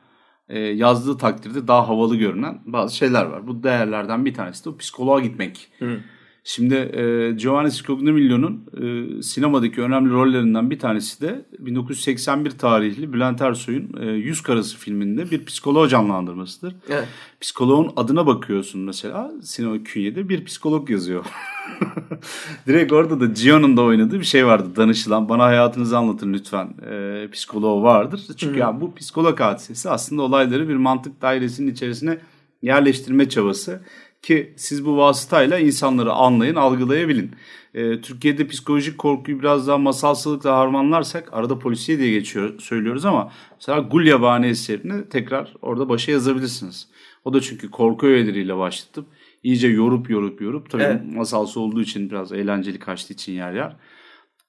e, 0.48 0.58
yazdığı 0.58 1.18
takdirde 1.18 1.68
daha 1.68 1.88
havalı 1.88 2.16
görünen 2.16 2.60
bazı 2.64 2.96
şeyler 2.96 3.24
var. 3.24 3.46
Bu 3.46 3.62
değerlerden 3.62 4.24
bir 4.24 4.34
tanesi 4.34 4.64
de 4.64 4.68
o 4.68 4.76
psikoloğa 4.76 5.20
gitmek. 5.20 5.68
Hı. 5.78 6.00
Şimdi 6.44 6.74
e, 6.74 7.32
Giovanni 7.36 7.70
Scognamiglio'nun 7.70 8.64
e, 8.80 9.22
sinemadaki 9.22 9.82
önemli 9.82 10.10
rollerinden 10.10 10.70
bir 10.70 10.78
tanesi 10.78 11.20
de 11.20 11.44
1981 11.58 12.50
tarihli 12.50 13.12
Bülent 13.12 13.40
Ersoy'un 13.42 13.96
e, 14.00 14.06
Yüz 14.06 14.42
Karası 14.42 14.78
filminde 14.78 15.30
bir 15.30 15.44
psikolog 15.44 15.90
canlandırmasıdır. 15.90 16.74
Evet. 16.88 17.08
Psikoloğun 17.40 17.92
adına 17.96 18.26
bakıyorsun 18.26 18.80
mesela 18.80 19.32
sinema 19.42 19.82
künyede 19.82 20.28
bir 20.28 20.44
psikolog 20.44 20.90
yazıyor. 20.90 21.24
Direkt 22.66 22.92
orada 22.92 23.20
da 23.20 23.26
Gio'nun 23.26 23.76
da 23.76 23.82
oynadığı 23.82 24.20
bir 24.20 24.24
şey 24.24 24.46
vardı 24.46 24.68
danışılan. 24.76 25.28
Bana 25.28 25.44
hayatınızı 25.44 25.98
anlatın 25.98 26.32
lütfen 26.32 26.74
e, 26.90 27.28
psikoloğu 27.32 27.82
vardır. 27.82 28.20
Çünkü 28.36 28.54
hmm. 28.54 28.60
yani 28.60 28.80
bu 28.80 28.94
psikolog 28.94 29.40
hadisesi 29.40 29.90
aslında 29.90 30.22
olayları 30.22 30.68
bir 30.68 30.76
mantık 30.76 31.22
dairesinin 31.22 31.72
içerisine 31.72 32.18
yerleştirme 32.62 33.28
çabası 33.28 33.80
ki 34.22 34.54
siz 34.56 34.86
bu 34.86 34.96
vasıtayla 34.96 35.58
insanları 35.58 36.12
anlayın, 36.12 36.54
algılayabilin. 36.54 37.34
E, 37.74 38.00
Türkiye'de 38.00 38.46
psikolojik 38.46 38.98
korkuyu 38.98 39.38
biraz 39.40 39.68
daha 39.68 39.78
masalsılıkla 39.78 40.56
harmanlarsak 40.56 41.28
arada 41.32 41.58
polisiye 41.58 41.98
diye 41.98 42.10
geçiyor 42.10 42.58
söylüyoruz 42.58 43.04
ama 43.04 43.32
mesela 43.56 43.78
Gul 43.78 44.04
Yabani 44.06 44.46
eserini 44.46 45.08
tekrar 45.08 45.54
orada 45.62 45.88
başa 45.88 46.12
yazabilirsiniz. 46.12 46.88
O 47.24 47.34
da 47.34 47.40
çünkü 47.40 47.70
korku 47.70 48.06
öğeleriyle 48.06 48.56
başlatıp 48.56 49.06
iyice 49.42 49.68
yorup 49.68 50.10
yorup 50.10 50.40
yorup 50.40 50.70
tabii 50.70 50.82
evet. 50.82 51.00
masalsı 51.16 51.60
olduğu 51.60 51.80
için 51.80 52.10
biraz 52.10 52.32
eğlenceli 52.32 52.78
kaçtığı 52.78 53.12
için 53.12 53.32
yer 53.32 53.52
yer. 53.52 53.76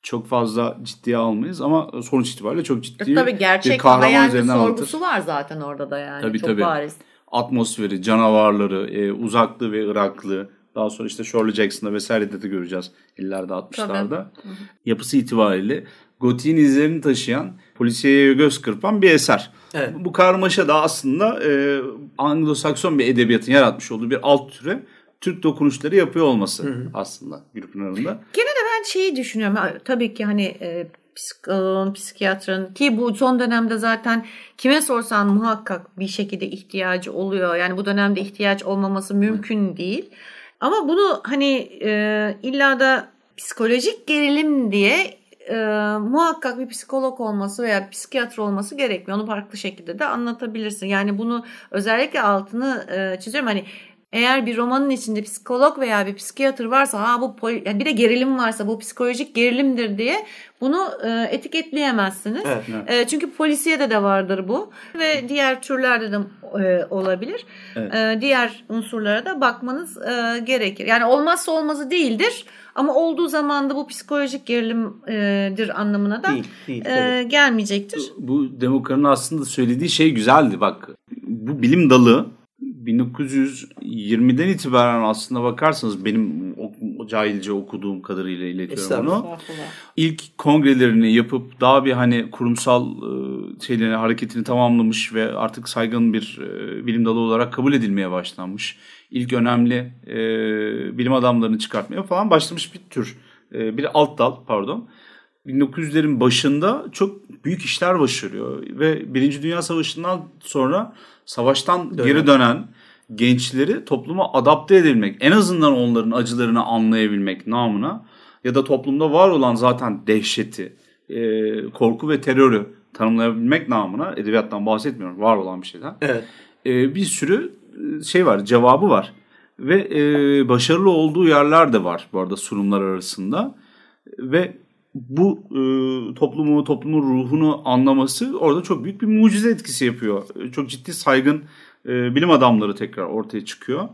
çok 0.04 0.28
fazla 0.28 0.78
ciddiye 0.84 1.18
almayız 1.18 1.62
ama 1.62 1.92
sonuç 2.04 2.30
itibariyle 2.30 2.64
çok 2.64 2.84
ciddi 2.84 3.12
E, 3.12 3.16
Tabii 3.16 3.34
bir 3.34 3.40
gerçek 3.40 3.80
kahraman 3.80 4.04
hayal 4.04 4.28
üzerinden 4.28 4.54
sorgusu 4.54 4.98
anlatır. 4.98 5.16
var 5.16 5.20
zaten 5.20 5.62
orada 5.62 5.92
da 5.92 6.00
yani. 6.00 6.22
Tabii, 6.22 6.40
Çok 6.40 6.50
tabii. 6.50 6.62
bariz. 6.62 6.96
Atmosferi, 7.32 8.02
canavarları, 8.02 8.90
e, 8.90 9.12
uzaklığı 9.12 9.72
ve 9.72 9.90
ıraklığı 9.90 10.50
daha 10.76 10.90
sonra 10.90 11.08
işte 11.08 11.24
Shirley 11.24 11.54
Jackson'da 11.54 11.94
vesairede 11.94 12.42
de 12.42 12.48
göreceğiz 12.48 12.92
ileride 13.18 13.54
60'larda. 13.54 14.26
Yapısı 14.86 15.18
itibariyle 15.18 15.84
gotiğin 16.20 16.58
izlerini 16.58 17.02
taşıyan, 17.02 17.52
polisiyeye 17.76 18.34
göz 18.34 18.62
kırpan 18.62 19.02
bir 19.02 19.12
eser. 19.12 19.52
Evet. 19.74 19.94
Bu 20.00 20.12
karmaşa 20.12 20.68
da 20.68 20.82
aslında 20.82 21.44
e, 21.44 21.82
Anglo-Sakson 22.18 23.00
bir 23.00 23.08
edebiyatın 23.08 23.52
yaratmış 23.52 23.92
olduğu 23.92 24.10
bir 24.10 24.20
alt 24.22 24.52
türe 24.52 24.84
Türk 25.22 25.44
dokunuşları 25.44 25.96
yapıyor 25.96 26.26
olması 26.26 26.76
aslında 26.94 27.44
Gülpınar'ın 27.54 27.96
da. 28.06 28.24
Gene 28.34 28.46
de 28.46 28.62
ben 28.78 28.84
şeyi 28.84 29.16
düşünüyorum. 29.16 29.58
Tabii 29.86 30.14
ki 30.14 30.26
hani 30.26 30.44
e, 30.44 30.88
psikoloğun, 31.16 31.94
psikiyatrın 31.94 32.74
ki 32.74 32.98
bu 32.98 33.16
son 33.16 33.40
dönemde 33.40 33.78
zaten 33.78 34.26
kime 34.58 34.82
sorsan 34.82 35.28
muhakkak 35.28 36.00
bir 36.00 36.08
şekilde 36.08 36.46
ihtiyacı 36.46 37.14
oluyor. 37.14 37.56
Yani 37.56 37.78
bu 37.78 37.86
dönemde 37.86 38.22
ihtiyaç 38.22 38.64
olmaması 38.64 39.16
mümkün 39.16 39.78
değil. 39.78 40.10
Ama 40.60 40.88
bunu 40.88 41.22
hani 41.24 41.70
e, 41.82 42.38
illa 42.44 42.80
da 42.80 43.08
psikolojik 43.38 44.08
gerilim 44.08 44.72
diye 44.72 45.22
e, 45.50 45.56
muhakkak 46.00 46.60
bir 46.60 46.68
psikolog 46.68 47.22
olması 47.22 47.64
veya 47.64 47.90
psikiyatr 47.90 48.40
olması 48.40 48.76
gerekmiyor. 48.76 49.20
Onu 49.20 49.28
farklı 49.28 49.58
şekilde 49.58 50.00
de 50.00 50.06
anlatabilirsin. 50.06 50.88
Yani 50.88 51.18
bunu 51.18 51.46
özellikle 51.72 52.22
altını 52.22 52.88
e, 52.92 53.20
çiziyorum. 53.20 53.48
Hani 53.48 53.66
eğer 54.12 54.46
bir 54.46 54.58
romanın 54.58 54.90
içinde 54.90 55.22
psikolog 55.22 55.80
veya 55.80 56.08
bir 56.08 56.16
psikiyatr 56.16 56.64
varsa 56.64 57.00
ha 57.00 57.22
bu 57.22 57.50
yani 57.50 57.80
bir 57.80 57.86
de 57.86 57.92
gerilim 57.92 58.38
varsa 58.38 58.68
bu 58.68 58.80
psikolojik 58.80 59.36
gerilimdir 59.36 59.98
diye 59.98 60.26
bunu 60.62 60.90
e, 61.04 61.28
etiketleyemezsiniz. 61.32 62.44
Evet. 62.46 62.90
E, 62.90 63.08
çünkü 63.08 63.32
polisiyede 63.32 63.90
de 63.90 64.04
vardır 64.04 64.48
bu 64.48 64.72
ve 65.00 65.30
diğer 65.30 65.62
türlerde 65.62 66.12
de 66.12 66.18
e, 66.64 66.86
olabilir. 66.90 67.46
Evet. 67.76 67.96
E, 67.96 68.18
diğer 68.22 68.64
unsurlara 68.70 69.26
da 69.26 69.42
bakmanız 69.42 69.98
e, 69.98 70.40
gerekir. 70.40 70.86
Yani 70.88 71.06
olmazsa 71.06 71.52
olmazı 71.52 71.92
değildir 71.92 72.46
ama 72.76 72.94
olduğu 72.96 73.28
zaman 73.28 73.70
da 73.70 73.76
bu 73.76 73.88
psikolojik 73.88 74.46
gerilimdir 74.46 75.82
anlamına 75.82 76.24
da 76.24 76.32
Değil, 76.32 76.48
değil. 76.68 76.86
e, 76.86 77.24
gelmeyecektir. 77.24 78.02
Bu 78.18 78.62
Demokra'nın 78.62 79.04
aslında 79.04 79.46
söylediği 79.46 79.90
şey 79.90 80.12
güzeldi 80.12 80.60
bak. 80.60 80.90
Bu 81.22 81.62
bilim 81.62 81.90
dalı 81.90 82.26
1920'den 82.86 84.48
itibaren 84.48 85.04
aslında 85.04 85.44
bakarsanız 85.44 86.06
benim 86.06 86.54
o, 86.58 87.08
cahilce 87.08 87.52
okuduğum 87.52 88.02
kadarıyla 88.02 88.46
iletiyorum 88.48 89.08
onu. 89.08 89.38
İlk 89.98 90.38
kongrelerini 90.38 91.14
yapıp 91.14 91.62
daha 91.62 91.86
bir 91.86 91.92
hani 91.92 92.32
kurumsal 92.32 92.88
e, 92.88 93.60
şeylerini 93.62 93.96
hareketini 93.96 94.44
tamamlamış 94.44 95.14
ve 95.14 95.36
artık 95.36 95.70
saygın 95.70 96.14
bir 96.14 96.40
e, 96.42 96.86
bilim 96.88 97.06
dalı 97.06 97.20
olarak 97.20 97.54
kabul 97.54 97.74
edilmeye 97.74 98.12
başlanmış. 98.12 98.78
İlk 99.12 99.34
önemli 99.34 99.94
e, 100.08 100.18
bilim 100.98 101.14
adamlarını 101.14 101.58
çıkartmaya 101.58 102.04
falan 102.04 102.30
başlamış 102.30 102.74
bir 102.74 102.80
tür. 102.90 103.18
E, 103.54 103.78
bir 103.78 103.88
alt 103.94 104.18
dal 104.18 104.36
pardon. 104.48 104.90
1900'lerin 105.48 106.20
başında 106.20 106.86
çok 106.92 107.30
büyük 107.46 107.62
işler 107.62 108.00
başarıyor 108.00 108.64
ve 108.70 109.14
Birinci 109.14 109.44
Dünya 109.44 109.62
Savaşı'ndan 109.62 110.22
sonra 110.40 110.94
savaştan 111.26 111.98
Dönen. 111.98 112.08
geri 112.08 112.28
dönen 112.28 112.68
gençleri 113.16 113.86
topluma 113.86 114.34
adapte 114.34 114.76
edebilmek, 114.76 115.18
en 115.20 115.32
azından 115.32 115.78
onların 115.78 116.12
acılarını 116.12 116.64
anlayabilmek 116.64 117.48
namına 117.48 118.06
ya 118.44 118.56
da 118.56 118.64
toplumda 118.64 119.12
var 119.12 119.30
olan 119.30 119.56
zaten 119.56 120.08
dehşeti, 120.08 120.76
e, 121.10 121.70
korku 121.70 122.10
ve 122.10 122.22
terörü 122.22 122.66
tanımlayabilmek 122.94 123.70
namına 123.70 124.14
edebiyattan 124.18 124.66
bahsetmiyorum, 124.66 125.22
var 125.22 125.38
olan 125.38 125.62
bir 125.62 125.68
şeyden. 125.68 125.96
Evet. 126.02 126.24
E, 126.66 126.96
bir 126.96 127.06
sürü 127.06 127.54
e, 128.00 128.04
şey 128.04 128.26
var, 128.26 128.46
cevabı 128.46 128.90
var 128.90 129.14
ve 129.60 129.88
e, 129.92 130.50
başarılı 130.50 130.90
olduğu 130.90 131.28
yerler 131.28 131.74
de 131.74 131.84
var 131.84 132.08
bu 132.14 132.20
arada 132.20 132.38
sunumlar 132.38 132.82
arasında 132.82 133.56
ve 134.20 134.58
bu 134.96 135.40
e, 135.50 135.60
toplumu, 136.16 136.64
toplumun 136.64 137.02
ruhunu 137.02 137.62
anlaması 137.66 138.40
orada 138.40 138.64
çok 138.64 138.84
büyük 138.84 139.02
bir 139.02 139.08
mucize 139.08 139.50
etkisi 139.50 139.86
yapıyor. 139.86 140.24
E, 140.40 140.52
Çok 140.52 140.70
ciddi 140.70 140.94
saygın 140.94 141.44
e, 141.86 142.16
bilim 142.16 142.30
adamları 142.30 142.76
tekrar 142.76 143.04
ortaya 143.04 143.46
çıkıyor. 143.46 143.90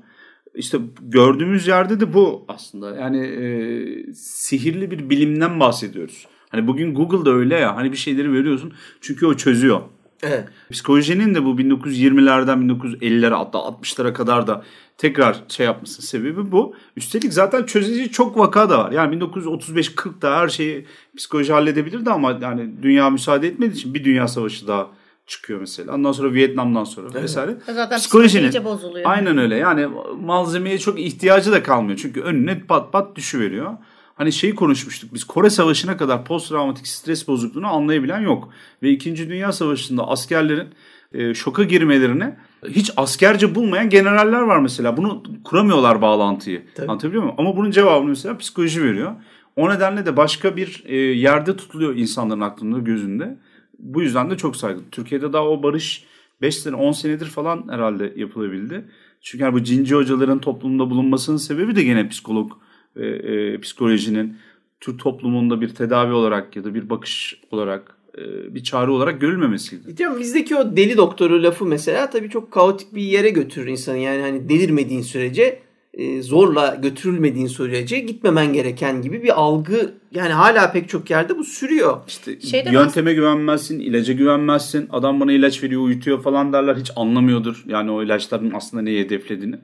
İşte 0.56 0.78
gördüğümüz 1.02 1.68
yerde 1.68 2.00
de 2.00 2.14
bu 2.14 2.46
aslında. 2.48 2.96
Yani 2.96 3.20
e, 3.28 4.14
sihirli 4.14 4.92
bir 4.92 5.10
bilimden 5.10 5.60
bahsediyoruz. 5.60 6.28
Hani 6.50 6.68
bugün 6.68 6.96
Google'da 6.96 7.32
öyle 7.32 7.56
ya 7.56 7.76
hani 7.76 7.92
bir 7.92 7.98
şeyleri 7.98 8.34
veriyorsun 8.34 8.74
çünkü 9.02 9.26
o 9.26 9.34
çözüyor. 9.34 9.82
Evet. 10.24 10.44
Psikolojinin 10.72 11.36
de 11.36 11.46
bu 11.46 11.50
1920'lerden 11.60 12.58
1950'lere 12.70 13.34
hatta 13.34 13.58
60'lara 13.58 14.14
kadar 14.14 14.48
da 14.48 14.64
tekrar 14.98 15.44
şey 15.48 15.66
yapmasının 15.66 16.06
sebebi 16.06 16.52
bu. 16.52 16.76
Üstelik 16.96 17.34
zaten 17.34 17.64
çözücü 17.64 18.12
çok 18.12 18.38
vaka 18.38 18.70
da 18.70 18.80
var. 18.80 18.92
Yani 18.92 19.16
1935-40'da 19.16 20.40
her 20.40 20.48
şeyi 20.48 20.86
psikoloji 21.18 21.54
halledebilirdi 21.54 22.10
ama 22.10 22.40
yani 22.42 22.70
dünya 22.82 23.10
müsaade 23.10 23.48
etmediği 23.48 23.78
için 23.78 23.94
bir 23.94 24.04
dünya 24.04 24.28
savaşı 24.28 24.68
daha 24.68 24.88
çıkıyor 25.28 25.60
mesela. 25.60 25.94
Ondan 25.96 26.12
sonra 26.12 26.34
Vietnam'dan 26.34 26.84
sonra 26.84 27.14
vesaire. 27.24 27.58
Zaten 27.66 27.98
Psikolojinin- 28.00 28.64
bozuluyor. 28.64 29.06
Aynen 29.10 29.38
öyle. 29.38 29.56
Yani 29.56 29.88
malzemeye 30.22 30.78
çok 30.80 31.00
ihtiyacı 31.00 31.52
da 31.52 31.64
kalmıyor. 31.64 32.00
Çünkü 32.02 32.22
önüne 32.22 32.60
pat 32.60 32.92
pat 32.92 33.16
düşüveriyor. 33.16 33.74
Hani 34.18 34.32
şeyi 34.32 34.56
konuşmuştuk 34.56 35.14
biz 35.14 35.24
Kore 35.24 35.50
Savaşı'na 35.50 35.98
kadar 35.98 36.26
post 36.26 36.50
travmatik 36.50 36.88
stres 36.88 37.28
bozukluğunu 37.28 37.68
anlayabilen 37.68 38.20
yok. 38.20 38.50
Ve 38.84 38.90
2. 38.90 39.30
Dünya 39.30 39.52
Savaşı'nda 39.52 40.08
askerlerin 40.08 40.68
e, 41.14 41.34
şoka 41.34 41.64
girmelerini 41.64 42.36
hiç 42.70 42.92
askerce 42.98 43.56
bulmayan 43.56 43.90
generaller 43.90 44.42
var 44.42 44.60
mesela. 44.60 44.98
Bunu 44.98 45.24
kuramıyorlar 45.44 46.02
bağlantıyı. 46.02 46.64
Tabii. 46.76 46.88
Anlatabiliyor 46.88 47.24
muyum? 47.24 47.36
Ama 47.38 47.58
bunun 47.58 47.72
cevabını 47.72 48.10
mesela 48.10 48.38
psikoloji 48.38 48.84
veriyor. 48.84 49.12
O 49.56 49.70
nedenle 49.70 50.06
de 50.06 50.18
başka 50.18 50.58
bir 50.58 50.84
e, 50.86 50.96
yerde 50.96 51.56
tutuluyor 51.58 51.96
insanların 51.96 52.42
aklında, 52.42 52.80
gözünde. 52.80 53.38
Bu 53.80 54.02
yüzden 54.02 54.30
de 54.30 54.38
çok 54.38 54.56
saygın. 54.56 54.84
Türkiye'de 54.92 55.34
daha 55.34 55.44
o 55.44 55.64
barış 55.64 56.04
5 56.42 56.58
sene 56.58 56.76
10 56.76 56.92
senedir 56.92 57.26
falan 57.26 57.68
herhalde 57.70 58.14
yapılabildi. 58.16 58.86
Çünkü 59.22 59.44
yani 59.44 59.54
bu 59.54 59.64
cinci 59.64 59.96
hocaların 59.96 60.40
toplumda 60.40 60.90
bulunmasının 60.90 61.38
sebebi 61.38 61.76
de 61.76 61.84
gene 61.84 62.10
psikolog 62.10 62.52
e, 63.00 63.06
e, 63.06 63.62
psikolojinin 63.62 64.38
Türk 64.80 65.00
toplumunda 65.00 65.62
bir 65.62 65.70
tedavi 65.70 66.14
olarak 66.14 66.56
ya 66.56 66.64
da 66.64 66.74
bir 66.74 66.90
bakış 66.90 67.42
olarak 67.52 67.98
e, 68.18 68.56
bir 68.56 68.64
çare 68.64 68.92
olarak 68.92 69.22
görülmemesiydi. 69.22 69.98
Diyorum 69.98 70.20
bizdeki 70.20 70.56
o 70.56 70.78
deli 70.78 70.98
doktoru 70.98 71.44
lafı 71.44 71.66
mesela 71.66 72.10
tabii 72.10 72.30
çok 72.30 72.52
kaotik 72.52 72.96
bir 72.96 73.02
yere 73.02 73.30
götürür 73.30 73.68
insanı. 73.68 73.98
Yani 73.98 74.22
hani 74.22 74.50
delirmediğin 74.50 75.02
sürece 75.02 75.60
e, 75.98 76.22
zorla 76.22 76.78
götürülmediğin 76.82 77.48
sürece 77.48 78.00
gitmemen 78.00 78.54
gereken 78.54 79.02
gibi 79.02 79.24
bir 79.24 79.40
algı 79.40 79.94
yani 80.12 80.34
hala 80.34 80.72
pek 80.72 80.90
çok 80.90 81.10
yerde 81.10 81.38
bu 81.38 81.44
sürüyor. 81.44 81.98
İşte 82.08 82.42
Şeyde 82.42 82.70
yönteme 82.70 83.14
güvenmezsin, 83.14 83.80
ilaca 83.80 84.14
güvenmezsin. 84.14 84.88
Adam 84.90 85.20
bana 85.20 85.32
ilaç 85.32 85.64
veriyor, 85.64 85.82
uyutuyor 85.82 86.24
falan 86.24 86.54
derler. 86.54 86.76
Hiç 86.76 86.92
anlamıyordur 86.96 87.64
yani 87.68 87.92
o 87.92 88.04
ilaçların 88.04 88.52
aslında 88.56 88.84
neyi 88.84 89.06
hedeflediğini. 89.06 89.56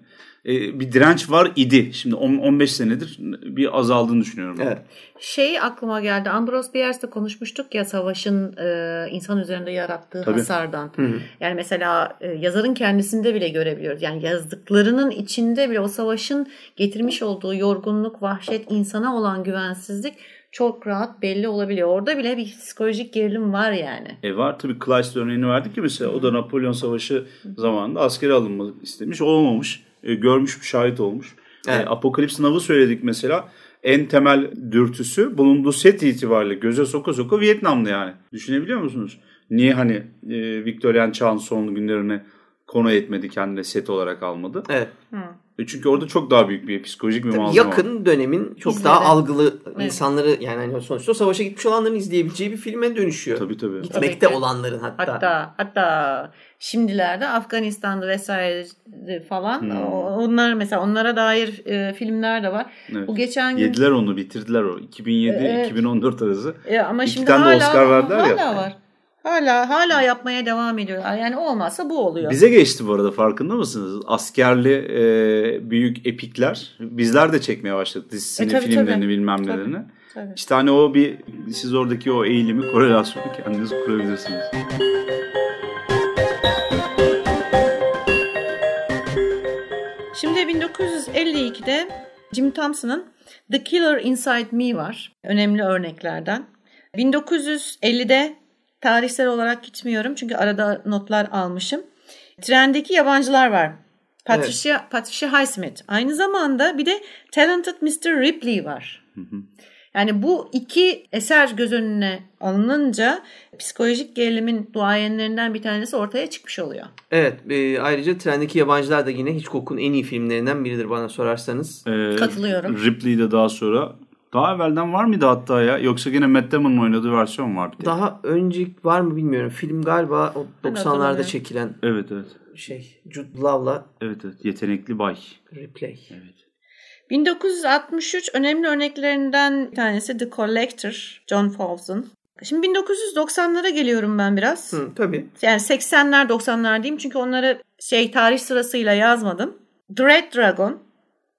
E, 0.46 0.80
bir 0.80 0.92
direnç 0.92 1.30
var 1.30 1.52
idi. 1.56 1.94
Şimdi 1.94 2.16
10 2.16 2.38
15 2.38 2.72
senedir 2.72 3.18
bir 3.42 3.80
azaldığını 3.80 4.22
düşünüyorum. 4.22 4.58
ben. 4.60 4.66
Evet. 4.66 4.78
Şey 5.20 5.60
aklıma 5.60 6.02
geldi. 6.02 6.30
Ambrose 6.30 6.74
Bierce'de 6.74 7.10
konuşmuştuk 7.10 7.76
ya 7.76 7.86
savaşın 7.86 8.58
e, 8.58 9.08
insan 9.12 9.40
üzerinde 9.40 9.72
yarattığı 9.72 10.22
Tabii. 10.26 10.40
hasardan. 10.40 10.92
hı. 10.96 11.14
Yani 11.40 11.56
mesela 11.56 12.18
e, 12.22 12.28
yazarın 12.28 12.74
kendisinde 12.74 13.36
bile 13.36 13.50
görebiliyoruz. 13.50 14.02
Yani 14.02 14.26
yazdıklarının 14.26 15.12
içinde 15.12 15.70
bile 15.70 15.80
o 15.80 15.88
savaşın 15.88 16.48
getirmiş 16.76 17.22
olduğu 17.22 17.56
yorgunluk, 17.56 18.22
vahşet, 18.22 18.72
insana 18.72 19.16
olan 19.16 19.44
güvensizlik 19.44 20.14
çok 20.52 20.88
rahat 20.88 21.22
belli 21.22 21.48
olabiliyor. 21.48 21.88
Orada 21.88 22.18
bile 22.18 22.38
bir 22.38 22.46
psikolojik 22.46 23.14
gerilim 23.14 23.54
var 23.54 23.72
yani. 23.72 24.18
E 24.24 24.38
var 24.38 24.60
tabii 24.60 24.80
Kleist 24.80 25.18
örneğini 25.18 25.48
verdik 25.48 25.78
ya 25.78 25.84
mesela 25.84 26.12
o 26.12 26.24
da 26.24 26.34
Napolyon 26.34 26.72
Savaşı 26.72 27.26
zamanında 27.58 28.02
askere 28.02 28.34
alınmak 28.34 28.84
istemiş 28.84 29.22
olmamış. 29.22 29.84
E, 30.04 30.14
görmüş 30.16 30.60
şahit 30.62 31.00
olmuş. 31.00 31.36
Evet. 31.68 31.86
E, 31.86 31.90
Apokalips 31.90 32.40
Now'ı 32.40 32.60
söyledik 32.60 33.04
mesela. 33.04 33.50
En 33.84 34.06
temel 34.06 34.52
dürtüsü 34.72 35.38
bulunduğu 35.38 35.72
set 35.72 36.04
itibariyle 36.04 36.54
göze 36.54 36.86
soka 36.86 37.14
soka 37.14 37.40
Vietnamlı 37.40 37.90
yani. 37.90 38.14
Düşünebiliyor 38.34 38.82
musunuz? 38.82 39.20
Niye 39.50 39.74
hani 39.74 39.94
e, 40.30 40.66
Victorian 40.66 41.12
çağın 41.12 41.38
son 41.38 41.76
günlerini 41.76 42.22
konu 42.68 42.92
etmedi 42.92 43.30
kendine 43.30 43.64
set 43.64 43.90
olarak 43.90 44.24
almadı? 44.24 44.64
Evet. 44.70 44.88
E 45.14 45.16
E 45.16 45.43
çünkü 45.68 45.90
orada 45.90 46.08
çok 46.08 46.32
daha 46.32 46.50
büyük 46.50 46.68
bir 46.68 46.84
psikolojik 46.84 47.26
bir 47.26 47.32
Tabii 47.32 47.42
malzeme 47.42 47.66
var. 47.66 47.72
yakın 47.72 48.06
dönemin 48.06 48.56
çok 48.60 48.74
İzleri. 48.74 48.86
daha 48.86 49.02
algılı 49.02 49.54
Evet. 49.76 49.86
insanları 49.86 50.38
yani 50.40 50.58
hani 50.72 50.82
sonuçta 50.82 51.14
savaşa 51.14 51.44
gitmiş 51.44 51.66
olanların 51.66 51.96
izleyebileceği 51.96 52.52
bir 52.52 52.58
filme 52.58 52.96
dönüşüyor. 52.96 53.38
Tabii 53.38 53.58
tabii. 53.58 53.82
Gitmekte 53.82 54.20
Tabii 54.20 54.32
ki. 54.34 54.38
olanların 54.38 54.80
hatta. 54.80 55.14
Hatta 55.14 55.54
hatta 55.58 56.32
şimdilerde 56.60 57.28
Afganistan'da 57.28 58.08
vesaire 58.08 58.66
falan 59.30 59.62
Hmm. 59.62 59.86
onlar 59.94 60.54
mesela 60.54 60.82
onlara 60.82 61.16
dair 61.16 61.62
e, 61.66 61.94
filmler 61.94 62.44
de 62.44 62.52
var. 62.52 62.66
Evet. 62.92 63.08
Bu 63.08 63.16
geçen 63.16 63.58
gün 63.58 63.64
Yediler 63.64 63.90
onu 63.92 64.18
bitirdiler 64.18 64.64
o. 64.64 64.80
2007-2014 64.80 66.26
arası. 66.26 66.56
E, 66.66 66.80
ama 66.80 67.04
İki 67.04 67.12
şimdi 67.14 67.26
tane 67.28 67.46
de 67.46 67.50
hala 67.64 67.68
Oscar 67.68 67.90
verdiler 67.90 68.18
ya. 68.18 68.24
hala 68.48 68.56
var. 68.56 68.78
Hala 69.24 69.70
hala 69.70 70.02
yapmaya 70.02 70.46
devam 70.46 70.80
ediyorlar. 70.80 71.18
Yani 71.18 71.38
olmazsa 71.38 71.90
bu 71.90 72.00
oluyor. 72.08 72.32
Bize 72.32 72.50
geçti 72.50 72.88
bu 72.88 72.94
arada 72.94 73.12
farkında 73.12 73.56
mısınız? 73.56 74.04
Askerli 74.08 74.74
e, 74.74 75.70
büyük 75.70 76.08
epikler. 76.08 76.76
Bizler 76.80 77.34
de 77.34 77.42
çekmeye 77.42 77.76
başladık 77.76 78.12
dizisini, 78.12 78.46
E, 78.48 78.50
tabii, 78.50 78.66
filmlerini 78.66 78.94
tabii. 79.02 79.08
bilmem 79.08 79.38
Tabii. 79.44 79.48
nelerini. 79.58 79.78
Tabii. 80.14 80.34
İşte 80.36 80.56
hani 80.56 80.72
o 80.72 80.94
bir 80.94 81.18
siz 81.54 81.74
oradaki 81.74 82.12
o 82.12 82.26
eğilimi, 82.26 82.72
korelasyonu 82.72 83.26
kendiniz 83.44 83.70
kurabilirsiniz. 83.70 84.44
Şimdi 90.16 90.40
1952'de 90.40 91.88
Jim 92.34 92.52
Thompson'ın 92.52 93.06
The 93.52 93.64
Killer 93.64 94.02
Inside 94.04 94.48
Me 94.52 94.76
var. 94.76 95.12
Önemli 95.24 95.64
örneklerden. 95.64 96.46
1950'de 96.98 98.36
tarihsel 98.84 99.28
olarak 99.28 99.64
gitmiyorum 99.64 100.16
çünkü 100.16 100.36
arada 100.36 100.82
notlar 100.86 101.28
almışım. 101.32 101.82
Trendeki 102.42 102.94
yabancılar 102.94 103.52
var. 103.52 103.72
Patricia, 104.26 104.90
Patricia 104.90 105.42
Highsmith. 105.42 105.82
Aynı 105.88 106.16
zamanda 106.16 106.78
bir 106.78 106.86
de 106.86 107.02
Talented 107.32 107.76
Mr. 107.82 108.22
Ripley 108.22 108.66
var. 108.66 109.04
Yani 109.96 110.24
bu 110.24 110.50
iki 110.54 111.06
eser 111.12 111.50
göz 111.58 111.72
önüne 111.72 112.20
alınınca 112.42 113.24
psikolojik 113.60 114.16
gerilimin 114.16 114.70
duayenlerinden 114.74 115.54
bir 115.54 115.62
tanesi 115.62 115.96
ortaya 115.96 116.30
çıkmış 116.30 116.60
oluyor. 116.60 116.86
Evet 117.12 117.34
e, 117.50 117.80
ayrıca 117.80 118.18
trendeki 118.18 118.60
yabancılar 118.60 119.06
da 119.06 119.10
yine 119.10 119.36
Hitchcock'un 119.36 119.78
en 119.78 119.94
iyi 119.94 120.04
filmlerinden 120.04 120.66
biridir 120.66 120.90
bana 120.90 121.10
sorarsanız. 121.10 121.88
Ee, 121.88 122.16
Katılıyorum. 122.16 122.84
Ripley 122.84 123.18
de 123.18 123.32
daha 123.32 123.50
sonra. 123.50 123.96
Daha 124.34 124.56
evvelden 124.56 124.94
var 124.94 125.06
mıydı 125.06 125.26
hatta 125.26 125.62
ya? 125.62 125.78
Yoksa 125.78 126.10
yine 126.10 126.28
Matt 126.28 126.52
Damon'ın 126.52 126.78
oynadığı 126.78 127.12
versiyon 127.12 127.58
var 127.58 127.72
bir 127.72 127.78
tek. 127.78 127.86
Daha 127.86 128.20
önce 128.24 128.68
var 128.84 129.02
mı 129.02 129.16
bilmiyorum. 129.16 129.50
Film 129.50 129.82
galiba 129.82 130.34
o 130.36 130.46
Ben 130.64 130.72
90'larda 130.72 130.76
hatırlamıyorum. 130.78 131.24
çekilen 131.24 131.70
Evet 131.84 132.12
evet. 132.12 132.26
şey 132.56 133.02
Jude 133.10 133.42
Law'la 133.42 133.86
Evet 134.02 134.18
evet. 134.26 134.46
Yetenekli 134.46 135.00
bay. 135.00 135.18
Replay. 135.56 136.00
Evet. 136.12 136.34
1963 137.10 138.30
önemli 138.34 138.68
örneklerinden 138.68 139.72
bir 139.72 139.76
tanesi 139.76 140.18
The 140.18 140.30
Collector, 140.30 141.22
John 141.28 141.50
Fawles'ın. 141.50 142.08
Şimdi 142.44 142.68
1990'lara 142.68 143.70
geliyorum 143.70 144.18
ben 144.18 144.38
biraz. 144.38 144.74
Hı, 144.74 144.90
tabii. 144.96 145.26
Yani 145.42 145.60
80'ler 145.60 146.28
90'lar 146.28 146.84
diyeyim 146.84 146.98
çünkü 146.98 147.18
onları 147.18 147.62
şey 147.80 148.12
tarih 148.12 148.40
sırasıyla 148.40 148.94
yazmadım. 148.94 149.58
The 149.98 150.06
Red 150.06 150.36
Dragon 150.36 150.80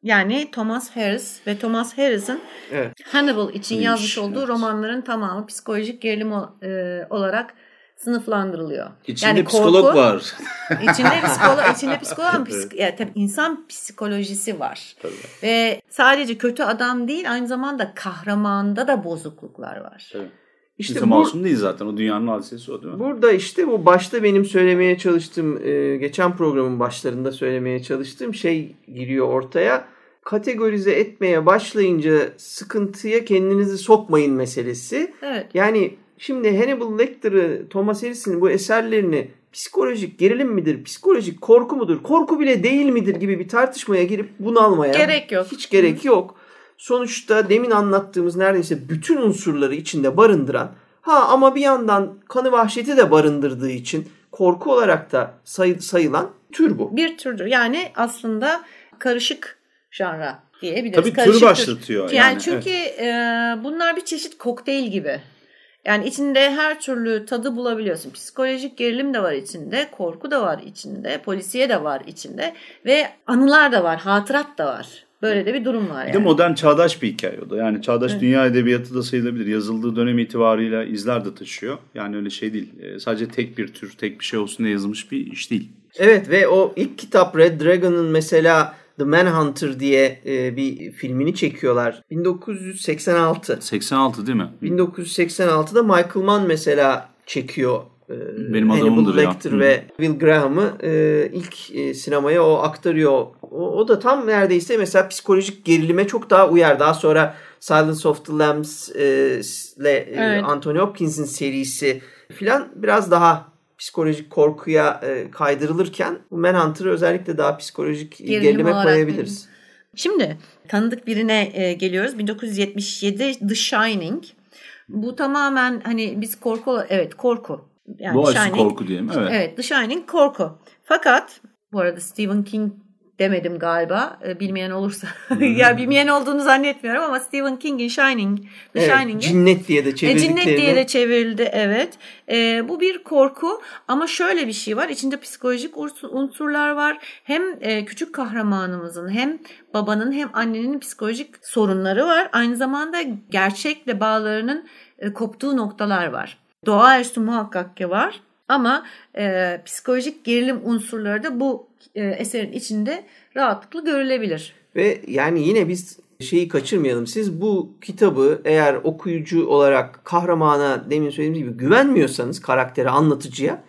yani 0.04 0.48
Thomas 0.52 0.96
Harris 0.96 1.46
ve 1.46 1.58
Thomas 1.58 1.98
Harris'in 1.98 2.40
Evet. 2.72 2.92
Hannibal 3.12 3.50
için 3.54 3.74
İyiymiş, 3.74 3.86
yazmış 3.86 4.18
olduğu 4.18 4.38
evet. 4.38 4.48
romanların 4.48 5.00
tamamı 5.00 5.46
psikolojik 5.46 6.02
gerilim 6.02 6.32
e, 6.62 7.06
olarak 7.10 7.54
sınıflandırılıyor. 7.96 8.90
İçinde 9.06 9.28
Yani 9.28 9.44
psikolog 9.44 9.84
korku- 9.84 9.98
var. 9.98 10.34
İçinde 10.82 11.20
psikolog, 11.24 11.76
içinde 11.76 11.98
psikolog 11.98 12.28
ama 12.34 12.44
psik- 12.44 12.76
yani 12.76 12.94
tabii 12.98 13.12
insan 13.14 13.66
psikolojisi 13.68 14.60
var. 14.60 14.94
Tabii. 15.02 15.12
Ve 15.42 15.80
sadece 15.88 16.38
kötü 16.38 16.62
adam 16.62 17.08
değil 17.08 17.32
aynı 17.32 17.46
zamanda 17.46 17.92
kahramanda 17.94 18.88
da 18.88 19.04
bozukluklar 19.04 19.76
var. 19.80 20.10
Tabii. 20.12 20.28
İşte 20.78 20.94
Kimse 20.94 21.10
bu, 21.10 21.14
masum 21.14 21.44
değil 21.44 21.56
zaten. 21.56 21.86
O 21.86 21.96
dünyanın 21.96 22.26
hadisesi 22.28 22.72
o 22.72 22.82
değil 22.82 22.94
mi? 22.94 23.00
burada 23.00 23.32
işte 23.32 23.66
bu 23.66 23.86
başta 23.86 24.22
benim 24.22 24.44
söylemeye 24.44 24.98
çalıştığım 24.98 25.66
e, 25.66 25.96
geçen 25.96 26.36
programın 26.36 26.80
başlarında 26.80 27.32
söylemeye 27.32 27.82
çalıştığım 27.82 28.34
şey 28.34 28.76
giriyor 28.94 29.28
ortaya. 29.28 29.93
Kategorize 30.24 30.92
etmeye 30.92 31.46
başlayınca 31.46 32.32
sıkıntıya 32.36 33.24
kendinizi 33.24 33.78
sokmayın 33.78 34.32
meselesi. 34.34 35.14
Evet. 35.22 35.46
Yani 35.54 35.94
şimdi 36.18 36.58
Hannibal 36.58 36.98
Lecter'ı, 36.98 37.62
Thomas 37.70 38.02
Harris'in 38.02 38.40
bu 38.40 38.50
eserlerini 38.50 39.30
psikolojik 39.52 40.18
gerilim 40.18 40.48
midir, 40.48 40.84
psikolojik 40.84 41.40
korku 41.40 41.76
mudur, 41.76 42.02
korku 42.02 42.40
bile 42.40 42.62
değil 42.62 42.86
midir 42.86 43.14
gibi 43.16 43.38
bir 43.38 43.48
tartışmaya 43.48 44.04
girip 44.04 44.30
bunalmaya 44.38 44.92
Gerek 44.92 45.32
yok. 45.32 45.46
hiç 45.52 45.70
gerek 45.70 46.04
yok. 46.04 46.34
Sonuçta 46.78 47.48
demin 47.48 47.70
anlattığımız 47.70 48.36
neredeyse 48.36 48.88
bütün 48.88 49.16
unsurları 49.16 49.74
içinde 49.74 50.16
barındıran, 50.16 50.72
ha 51.00 51.24
ama 51.28 51.54
bir 51.54 51.60
yandan 51.60 52.14
kanı 52.28 52.52
vahşeti 52.52 52.96
de 52.96 53.10
barındırdığı 53.10 53.70
için 53.70 54.08
korku 54.32 54.72
olarak 54.72 55.12
da 55.12 55.34
say- 55.44 55.80
sayılan 55.80 56.30
tür 56.52 56.78
bu. 56.78 56.96
Bir 56.96 57.18
türdür. 57.18 57.46
Yani 57.46 57.92
aslında 57.96 58.64
karışık 58.98 59.58
janra 59.94 60.42
diyebiliriz. 60.62 60.94
Tabii 60.94 61.10
tür 61.10 61.16
Karışık 61.16 61.42
başlatıyor 61.42 62.10
Yani, 62.10 62.16
yani, 62.16 62.40
çünkü 62.40 62.70
e, 62.70 63.06
bunlar 63.64 63.96
bir 63.96 64.04
çeşit 64.04 64.38
kokteyl 64.38 64.90
gibi. 64.90 65.20
Yani 65.86 66.06
içinde 66.06 66.50
her 66.50 66.80
türlü 66.80 67.26
tadı 67.26 67.56
bulabiliyorsun. 67.56 68.10
Psikolojik 68.10 68.76
gerilim 68.76 69.14
de 69.14 69.22
var 69.22 69.32
içinde, 69.32 69.88
korku 69.92 70.30
da 70.30 70.42
var 70.42 70.60
içinde, 70.66 71.20
polisiye 71.24 71.68
de 71.68 71.84
var 71.84 72.02
içinde 72.06 72.54
ve 72.86 73.08
anılar 73.26 73.72
da 73.72 73.84
var, 73.84 74.00
hatırat 74.00 74.58
da 74.58 74.66
var. 74.66 75.04
Böyle 75.22 75.46
de 75.46 75.54
bir 75.54 75.64
durum 75.64 75.90
var 75.90 76.06
Bir 76.06 76.12
yani. 76.12 76.14
de 76.14 76.24
modern 76.24 76.54
çağdaş 76.54 77.02
bir 77.02 77.08
hikaye 77.08 77.40
o 77.46 77.50
da. 77.50 77.56
Yani 77.56 77.82
çağdaş 77.82 78.20
dünya 78.20 78.46
edebiyatı 78.46 78.94
da 78.94 79.02
sayılabilir. 79.02 79.46
Yazıldığı 79.46 79.96
dönem 79.96 80.18
itibarıyla 80.18 80.84
izler 80.84 81.24
de 81.24 81.34
taşıyor. 81.34 81.78
Yani 81.94 82.16
öyle 82.16 82.30
şey 82.30 82.52
değil. 82.52 82.68
Ee, 82.80 83.00
sadece 83.00 83.28
tek 83.28 83.58
bir 83.58 83.68
tür, 83.68 83.92
tek 83.92 84.20
bir 84.20 84.24
şey 84.24 84.38
olsun 84.38 84.64
diye 84.64 84.72
yazılmış 84.72 85.12
bir 85.12 85.32
iş 85.32 85.50
değil. 85.50 85.68
Evet 85.96 86.28
ve 86.28 86.48
o 86.48 86.72
ilk 86.76 86.98
kitap 86.98 87.36
Red 87.36 87.60
Dragon'ın 87.60 88.06
mesela 88.06 88.74
The 88.98 89.04
Manhunter 89.04 89.80
diye 89.80 90.20
e, 90.26 90.56
bir 90.56 90.92
filmini 90.92 91.34
çekiyorlar. 91.34 92.02
1986. 92.10 93.58
86 93.60 94.26
değil 94.26 94.38
mi? 94.38 94.48
1986'da 94.62 95.82
Michael 95.82 96.24
Mann 96.24 96.46
mesela 96.46 97.08
çekiyor. 97.26 97.80
e, 98.10 98.14
Benim 98.54 98.70
Hannibal 98.70 98.86
adamımdır 98.86 99.22
ya. 99.22 99.30
Lecter 99.30 99.50
Hı. 99.52 99.58
ve 99.58 99.84
Will 99.96 100.18
Graham'ı 100.18 100.72
e, 100.82 101.30
ilk 101.32 101.74
e, 101.74 101.94
sinemaya 101.94 102.44
o 102.46 102.54
aktarıyor. 102.54 103.26
O, 103.42 103.70
o 103.78 103.88
da 103.88 103.98
tam 103.98 104.26
neredeyse 104.26 104.76
mesela 104.76 105.08
psikolojik 105.08 105.64
gerilime 105.64 106.06
çok 106.06 106.30
daha 106.30 106.48
uyar. 106.48 106.80
Daha 106.80 106.94
sonra 106.94 107.34
Silence 107.60 108.08
of 108.08 108.24
the 108.26 108.32
Lambs 108.32 108.90
e, 108.96 109.40
ile 109.80 109.90
e, 109.92 110.14
Evet. 110.16 110.44
Anthony 110.44 110.78
Hopkins'in 110.78 111.24
serisi 111.24 112.00
filan 112.32 112.68
biraz 112.74 113.10
daha 113.10 113.53
psikolojik 113.78 114.30
korkuya 114.30 115.00
e, 115.02 115.30
kaydırılırken 115.30 116.18
bu 116.30 116.36
Manhunter'ı 116.36 116.90
özellikle 116.90 117.38
daha 117.38 117.56
psikolojik 117.56 118.18
Gerilim 118.18 118.42
gerilime 118.42 118.72
koyabiliriz. 118.72 119.48
Şimdi 119.96 120.38
tanıdık 120.68 121.06
birine 121.06 121.50
e, 121.54 121.72
geliyoruz. 121.72 122.18
1977 122.18 123.48
The 123.48 123.54
Shining. 123.54 124.24
Bu 124.88 125.16
tamamen 125.16 125.80
hani 125.84 126.20
biz 126.20 126.40
korku 126.40 126.80
evet 126.88 127.14
korku. 127.14 127.68
Yani 127.98 128.20
açısı 128.20 128.38
Shining- 128.38 128.56
korku 128.56 128.86
diyelim. 128.86 129.10
Evet. 129.16 129.28
Evet 129.32 129.56
The 129.56 129.62
Shining 129.62 130.10
korku. 130.10 130.58
Fakat 130.82 131.40
bu 131.72 131.80
arada 131.80 132.00
Stephen 132.00 132.42
King 132.42 132.72
demedim 133.18 133.58
galiba. 133.58 134.18
E, 134.28 134.40
bilmeyen 134.40 134.70
olursa. 134.70 135.08
ya 135.40 135.76
bilmeyen 135.76 136.08
olduğunu 136.08 136.40
zannetmiyorum 136.40 137.02
ama 137.02 137.20
Stephen 137.20 137.56
King'in 137.56 137.88
Shining, 137.88 138.38
The 138.72 138.80
Evet, 138.80 138.98
Shining'i 138.98 139.20
cinnet 139.20 139.68
diye 139.68 139.84
de 139.84 139.88
e, 139.88 139.94
çevirdiklerini. 139.94 140.40
Cinnet 140.44 140.58
diye 140.58 140.76
de 140.76 140.86
çevrildi 140.86 141.50
evet. 141.52 141.92
E, 142.30 142.68
bu 142.68 142.80
bir 142.80 143.04
korku 143.04 143.62
ama 143.88 144.06
şöyle 144.06 144.46
bir 144.46 144.52
şey 144.52 144.76
var. 144.76 144.88
İçinde 144.88 145.20
psikolojik 145.20 145.76
unsur- 145.76 146.10
unsurlar 146.10 146.70
var. 146.70 146.98
Hem 147.24 147.42
e, 147.60 147.84
küçük 147.84 148.14
kahramanımızın 148.14 149.08
hem 149.08 149.38
babanın 149.74 150.12
hem 150.12 150.30
annenin 150.32 150.78
psikolojik 150.78 151.34
sorunları 151.42 152.06
var. 152.06 152.28
Aynı 152.32 152.56
zamanda 152.56 152.98
gerçekle 153.30 154.00
bağlarının 154.00 154.66
e, 154.98 155.12
koptuğu 155.12 155.56
noktalar 155.56 156.06
var. 156.06 156.38
Doğaüstü 156.66 157.20
muhakkak 157.20 157.76
ki 157.76 157.90
var. 157.90 158.20
Ama 158.48 158.86
e, 159.18 159.60
psikolojik 159.66 160.24
gerilim 160.24 160.60
unsurları 160.64 161.22
da 161.22 161.40
bu 161.40 161.68
e, 161.94 162.04
eserin 162.04 162.52
içinde 162.52 163.04
rahatlıkla 163.36 163.80
görülebilir. 163.80 164.52
Ve 164.76 165.00
yani 165.08 165.48
yine 165.48 165.68
biz 165.68 165.98
şeyi 166.20 166.48
kaçırmayalım. 166.48 167.06
Siz 167.06 167.40
bu 167.40 167.70
kitabı 167.80 168.42
eğer 168.44 168.74
okuyucu 168.74 169.46
olarak 169.46 170.04
kahramana 170.04 170.90
demin 170.90 171.10
söylediğim 171.10 171.46
gibi 171.48 171.56
güvenmiyorsanız 171.56 172.40
karaktere, 172.40 172.88
anlatıcıya 172.88 173.64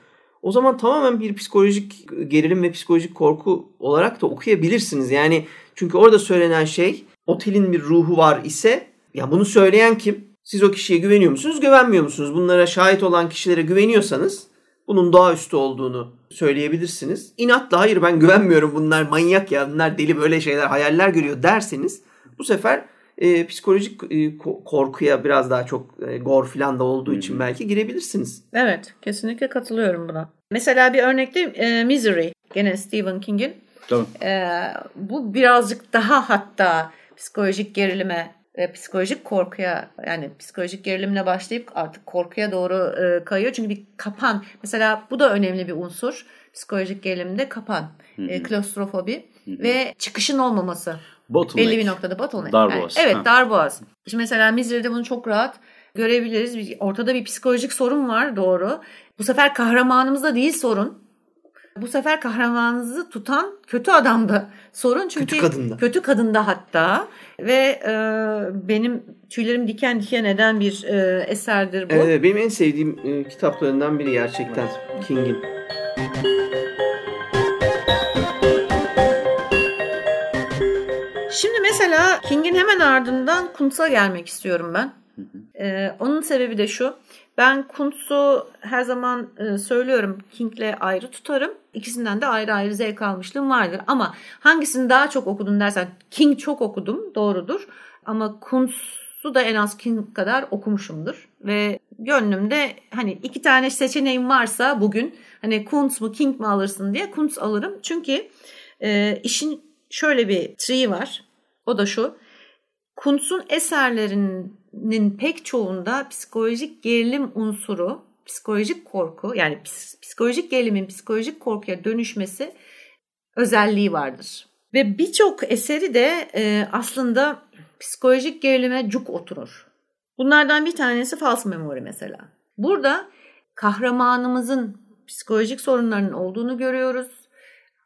o 0.46 0.52
zaman 0.52 0.78
tamamen 0.78 1.20
bir 1.20 1.36
psikolojik 1.36 2.10
gerilim 2.28 2.64
ve 2.64 2.72
psikolojik 2.72 3.16
korku 3.16 3.70
olarak 3.80 4.22
da 4.22 4.28
okuyabilirsiniz. 4.28 5.12
Yani 5.12 5.46
çünkü 5.76 5.98
orada 5.98 6.20
söylenen 6.20 6.66
şey 6.66 7.06
otelin 7.28 7.74
bir 7.74 7.82
ruhu 7.82 8.18
var 8.18 8.42
ise 8.44 8.88
ya 9.14 9.32
bunu 9.32 9.46
söyleyen 9.46 9.98
kim? 9.98 10.26
Siz 10.44 10.64
o 10.64 10.72
kişiye 10.72 11.00
güveniyor 11.00 11.32
musunuz, 11.32 11.60
güvenmiyor 11.60 12.04
musunuz? 12.04 12.34
Bunlara 12.34 12.68
şahit 12.68 13.04
olan 13.04 13.30
kişilere 13.30 13.62
güveniyorsanız 13.62 14.48
bunun 14.88 15.14
doğaüstü 15.14 15.56
olduğunu 15.56 16.16
söyleyebilirsiniz. 16.30 17.34
İnatla 17.38 17.80
hayır 17.80 18.02
ben 18.02 18.20
güvenmiyorum 18.20 18.72
bunlar 18.76 19.02
manyak 19.02 19.52
ya 19.52 19.72
bunlar 19.72 19.98
deli 19.98 20.18
böyle 20.18 20.42
şeyler 20.42 20.68
hayaller 20.68 21.10
görüyor 21.10 21.44
derseniz 21.44 22.02
bu 22.40 22.44
sefer 22.44 22.86
e, 23.18 23.48
psikolojik 23.48 24.02
e, 24.10 24.38
korkuya 24.66 25.24
biraz 25.24 25.50
daha 25.50 25.66
çok 25.66 25.90
e, 26.08 26.18
gor 26.18 26.48
falan 26.48 26.80
da 26.80 26.84
olduğu 26.84 27.14
için 27.14 27.40
belki 27.40 27.68
girebilirsiniz. 27.68 28.44
Evet 28.54 28.94
kesinlikle 29.02 29.50
katılıyorum 29.50 30.10
buna. 30.10 30.30
Mesela 30.52 30.94
bir 30.94 31.04
örnekte 31.04 31.40
e, 31.40 31.84
Misery 31.84 32.32
gene 32.54 32.78
Stephen 32.78 33.22
King'in. 33.22 33.54
Tamam. 33.88 34.08
E, 34.22 34.50
bu 34.96 35.34
birazcık 35.34 35.94
daha 35.94 36.30
hatta 36.30 36.92
psikolojik 37.18 37.76
gerilime 37.76 38.36
ve 38.58 38.72
psikolojik 38.72 39.26
korkuya 39.26 39.90
yani 40.08 40.30
psikolojik 40.40 40.84
gerilimle 40.86 41.26
başlayıp 41.26 41.72
artık 41.76 42.06
korkuya 42.06 42.52
doğru 42.52 42.96
e, 43.04 43.24
kayıyor. 43.26 43.54
Çünkü 43.54 43.70
bir 43.70 43.84
kapan 43.98 44.44
mesela 44.64 45.04
bu 45.12 45.20
da 45.20 45.34
önemli 45.34 45.68
bir 45.68 45.74
unsur. 45.74 46.26
Psikolojik 46.54 47.04
gerilimde 47.04 47.50
kapan, 47.50 47.92
e, 48.18 48.44
klostrofobi 48.44 49.26
ve 49.48 49.96
çıkışın 49.98 50.40
olmaması. 50.40 50.96
Bottleneck. 51.30 51.72
Belli 51.72 51.80
bir 51.80 51.88
noktada 51.88 52.20
bottleneck. 52.20 52.54
Darboğaz. 52.54 52.98
Yani, 52.98 53.06
evet 53.06 53.16
Ha. 53.16 53.26
darboğaz. 53.26 53.82
Şimdi 54.08 54.22
mesela 54.22 54.52
Misery'de 54.52 54.92
bunu 54.92 55.04
çok 55.04 55.28
rahat 55.28 55.56
görebiliriz. 55.96 56.78
Ortada 56.80 57.14
bir 57.14 57.24
psikolojik 57.24 57.74
sorun 57.74 58.10
var 58.10 58.36
doğru. 58.36 58.82
Bu 59.20 59.24
sefer 59.24 59.54
kahramanımızda 59.54 60.36
değil 60.36 60.54
sorun. 60.54 61.05
Bu 61.82 61.88
sefer 61.88 62.22
kahramanınızı 62.22 63.10
tutan 63.10 63.52
kötü 63.68 63.92
adamda 63.92 64.50
sorun. 64.74 65.08
Çünkü 65.08 65.26
Kötü 65.26 65.42
kadında. 65.42 65.78
Kötü 65.78 66.02
kadında 66.02 66.48
hatta. 66.48 67.08
Ve 67.40 67.80
e, 67.86 67.92
benim 68.68 69.04
tüylerim 69.30 69.68
diken 69.68 70.02
diken 70.02 70.24
eden 70.24 70.60
bir 70.60 70.84
e, 70.84 71.26
eserdir 71.28 71.90
bu. 71.90 71.94
Evet, 71.94 72.24
benim 72.24 72.38
en 72.38 72.50
sevdiğim 72.50 73.00
e, 73.04 73.30
kitaplarından 73.30 74.00
biri 74.00 74.12
gerçekten 74.12 74.68
King'in. 75.08 75.38
Şimdi 81.32 81.60
mesela 81.62 82.22
King'in 82.22 82.56
hemen 82.56 82.80
ardından 82.80 83.54
Kuntz'a 83.54 83.88
gelmek 83.88 84.28
istiyorum 84.28 84.72
ben. 84.74 85.05
Ee, 85.60 85.92
onun 86.00 86.22
sebebi 86.22 86.58
de 86.58 86.68
şu. 86.68 86.96
Ben 87.38 87.68
Kuntz'u 87.68 88.48
her 88.60 88.82
zaman 88.82 89.30
e, 89.38 89.58
söylüyorum 89.58 90.18
King'le 90.32 90.76
ayrı 90.80 91.12
tutarım. 91.12 91.52
İkisinden 91.74 92.22
de 92.22 92.26
ayrı 92.26 92.54
ayrı 92.54 92.76
zevk 92.76 93.02
almışlığım 93.02 93.50
vardır. 93.50 93.82
Ama 93.88 94.14
hangisini 94.40 94.90
daha 94.90 95.10
çok 95.10 95.28
okudun 95.28 95.60
dersen 95.60 95.88
King 96.12 96.40
çok 96.40 96.62
okudum 96.62 97.16
doğrudur. 97.16 97.68
Ama 98.06 98.40
Kuntz'u 98.40 99.34
da 99.34 99.42
en 99.42 99.56
az 99.56 99.78
King 99.78 100.14
kadar 100.14 100.46
okumuşumdur. 100.52 101.30
Ve 101.42 101.80
gönlümde 102.00 102.76
hani 102.96 103.20
iki 103.24 103.42
tane 103.42 103.70
seçeneğim 103.70 104.30
varsa 104.30 104.82
bugün 104.82 105.16
hani 105.42 105.66
Kuntz 105.66 106.02
mu 106.02 106.12
King 106.12 106.40
mi 106.40 106.48
alırsın 106.48 106.94
diye 106.94 107.12
Kuntz 107.12 107.38
alırım. 107.38 107.80
Çünkü 107.84 108.28
e, 108.84 109.20
işin 109.24 109.62
şöyle 109.90 110.28
bir 110.28 110.56
tree 110.58 110.90
var. 110.90 111.24
O 111.66 111.78
da 111.78 111.86
şu. 111.86 112.18
Kuntz'un 112.96 113.44
eserlerinin 113.50 114.58
pek 115.20 115.46
çoğunda 115.46 116.10
psikolojik 116.10 116.84
gerilim 116.84 117.32
unsuru, 117.36 118.02
psikolojik 118.26 118.86
korku 118.86 119.36
yani 119.36 119.56
ps- 119.66 120.00
psikolojik 120.02 120.52
gerilimin 120.52 120.86
psikolojik 120.86 121.40
korkuya 121.40 121.84
dönüşmesi 121.84 122.54
özelliği 123.36 123.92
vardır. 123.92 124.48
Ve 124.74 124.98
birçok 124.98 125.52
eseri 125.52 125.94
de 125.94 126.30
e, 126.36 126.68
aslında 126.72 127.42
psikolojik 127.80 128.42
gerilime 128.42 128.90
cuk 128.90 129.10
oturur. 129.10 129.68
Bunlardan 130.18 130.66
bir 130.66 130.76
tanesi 130.76 131.18
False 131.18 131.50
Memory 131.50 131.82
mesela. 131.82 132.18
Burada 132.58 133.08
kahramanımızın 133.56 134.78
psikolojik 135.08 135.62
sorunlarının 135.62 136.14
olduğunu 136.14 136.58
görüyoruz. 136.58 137.08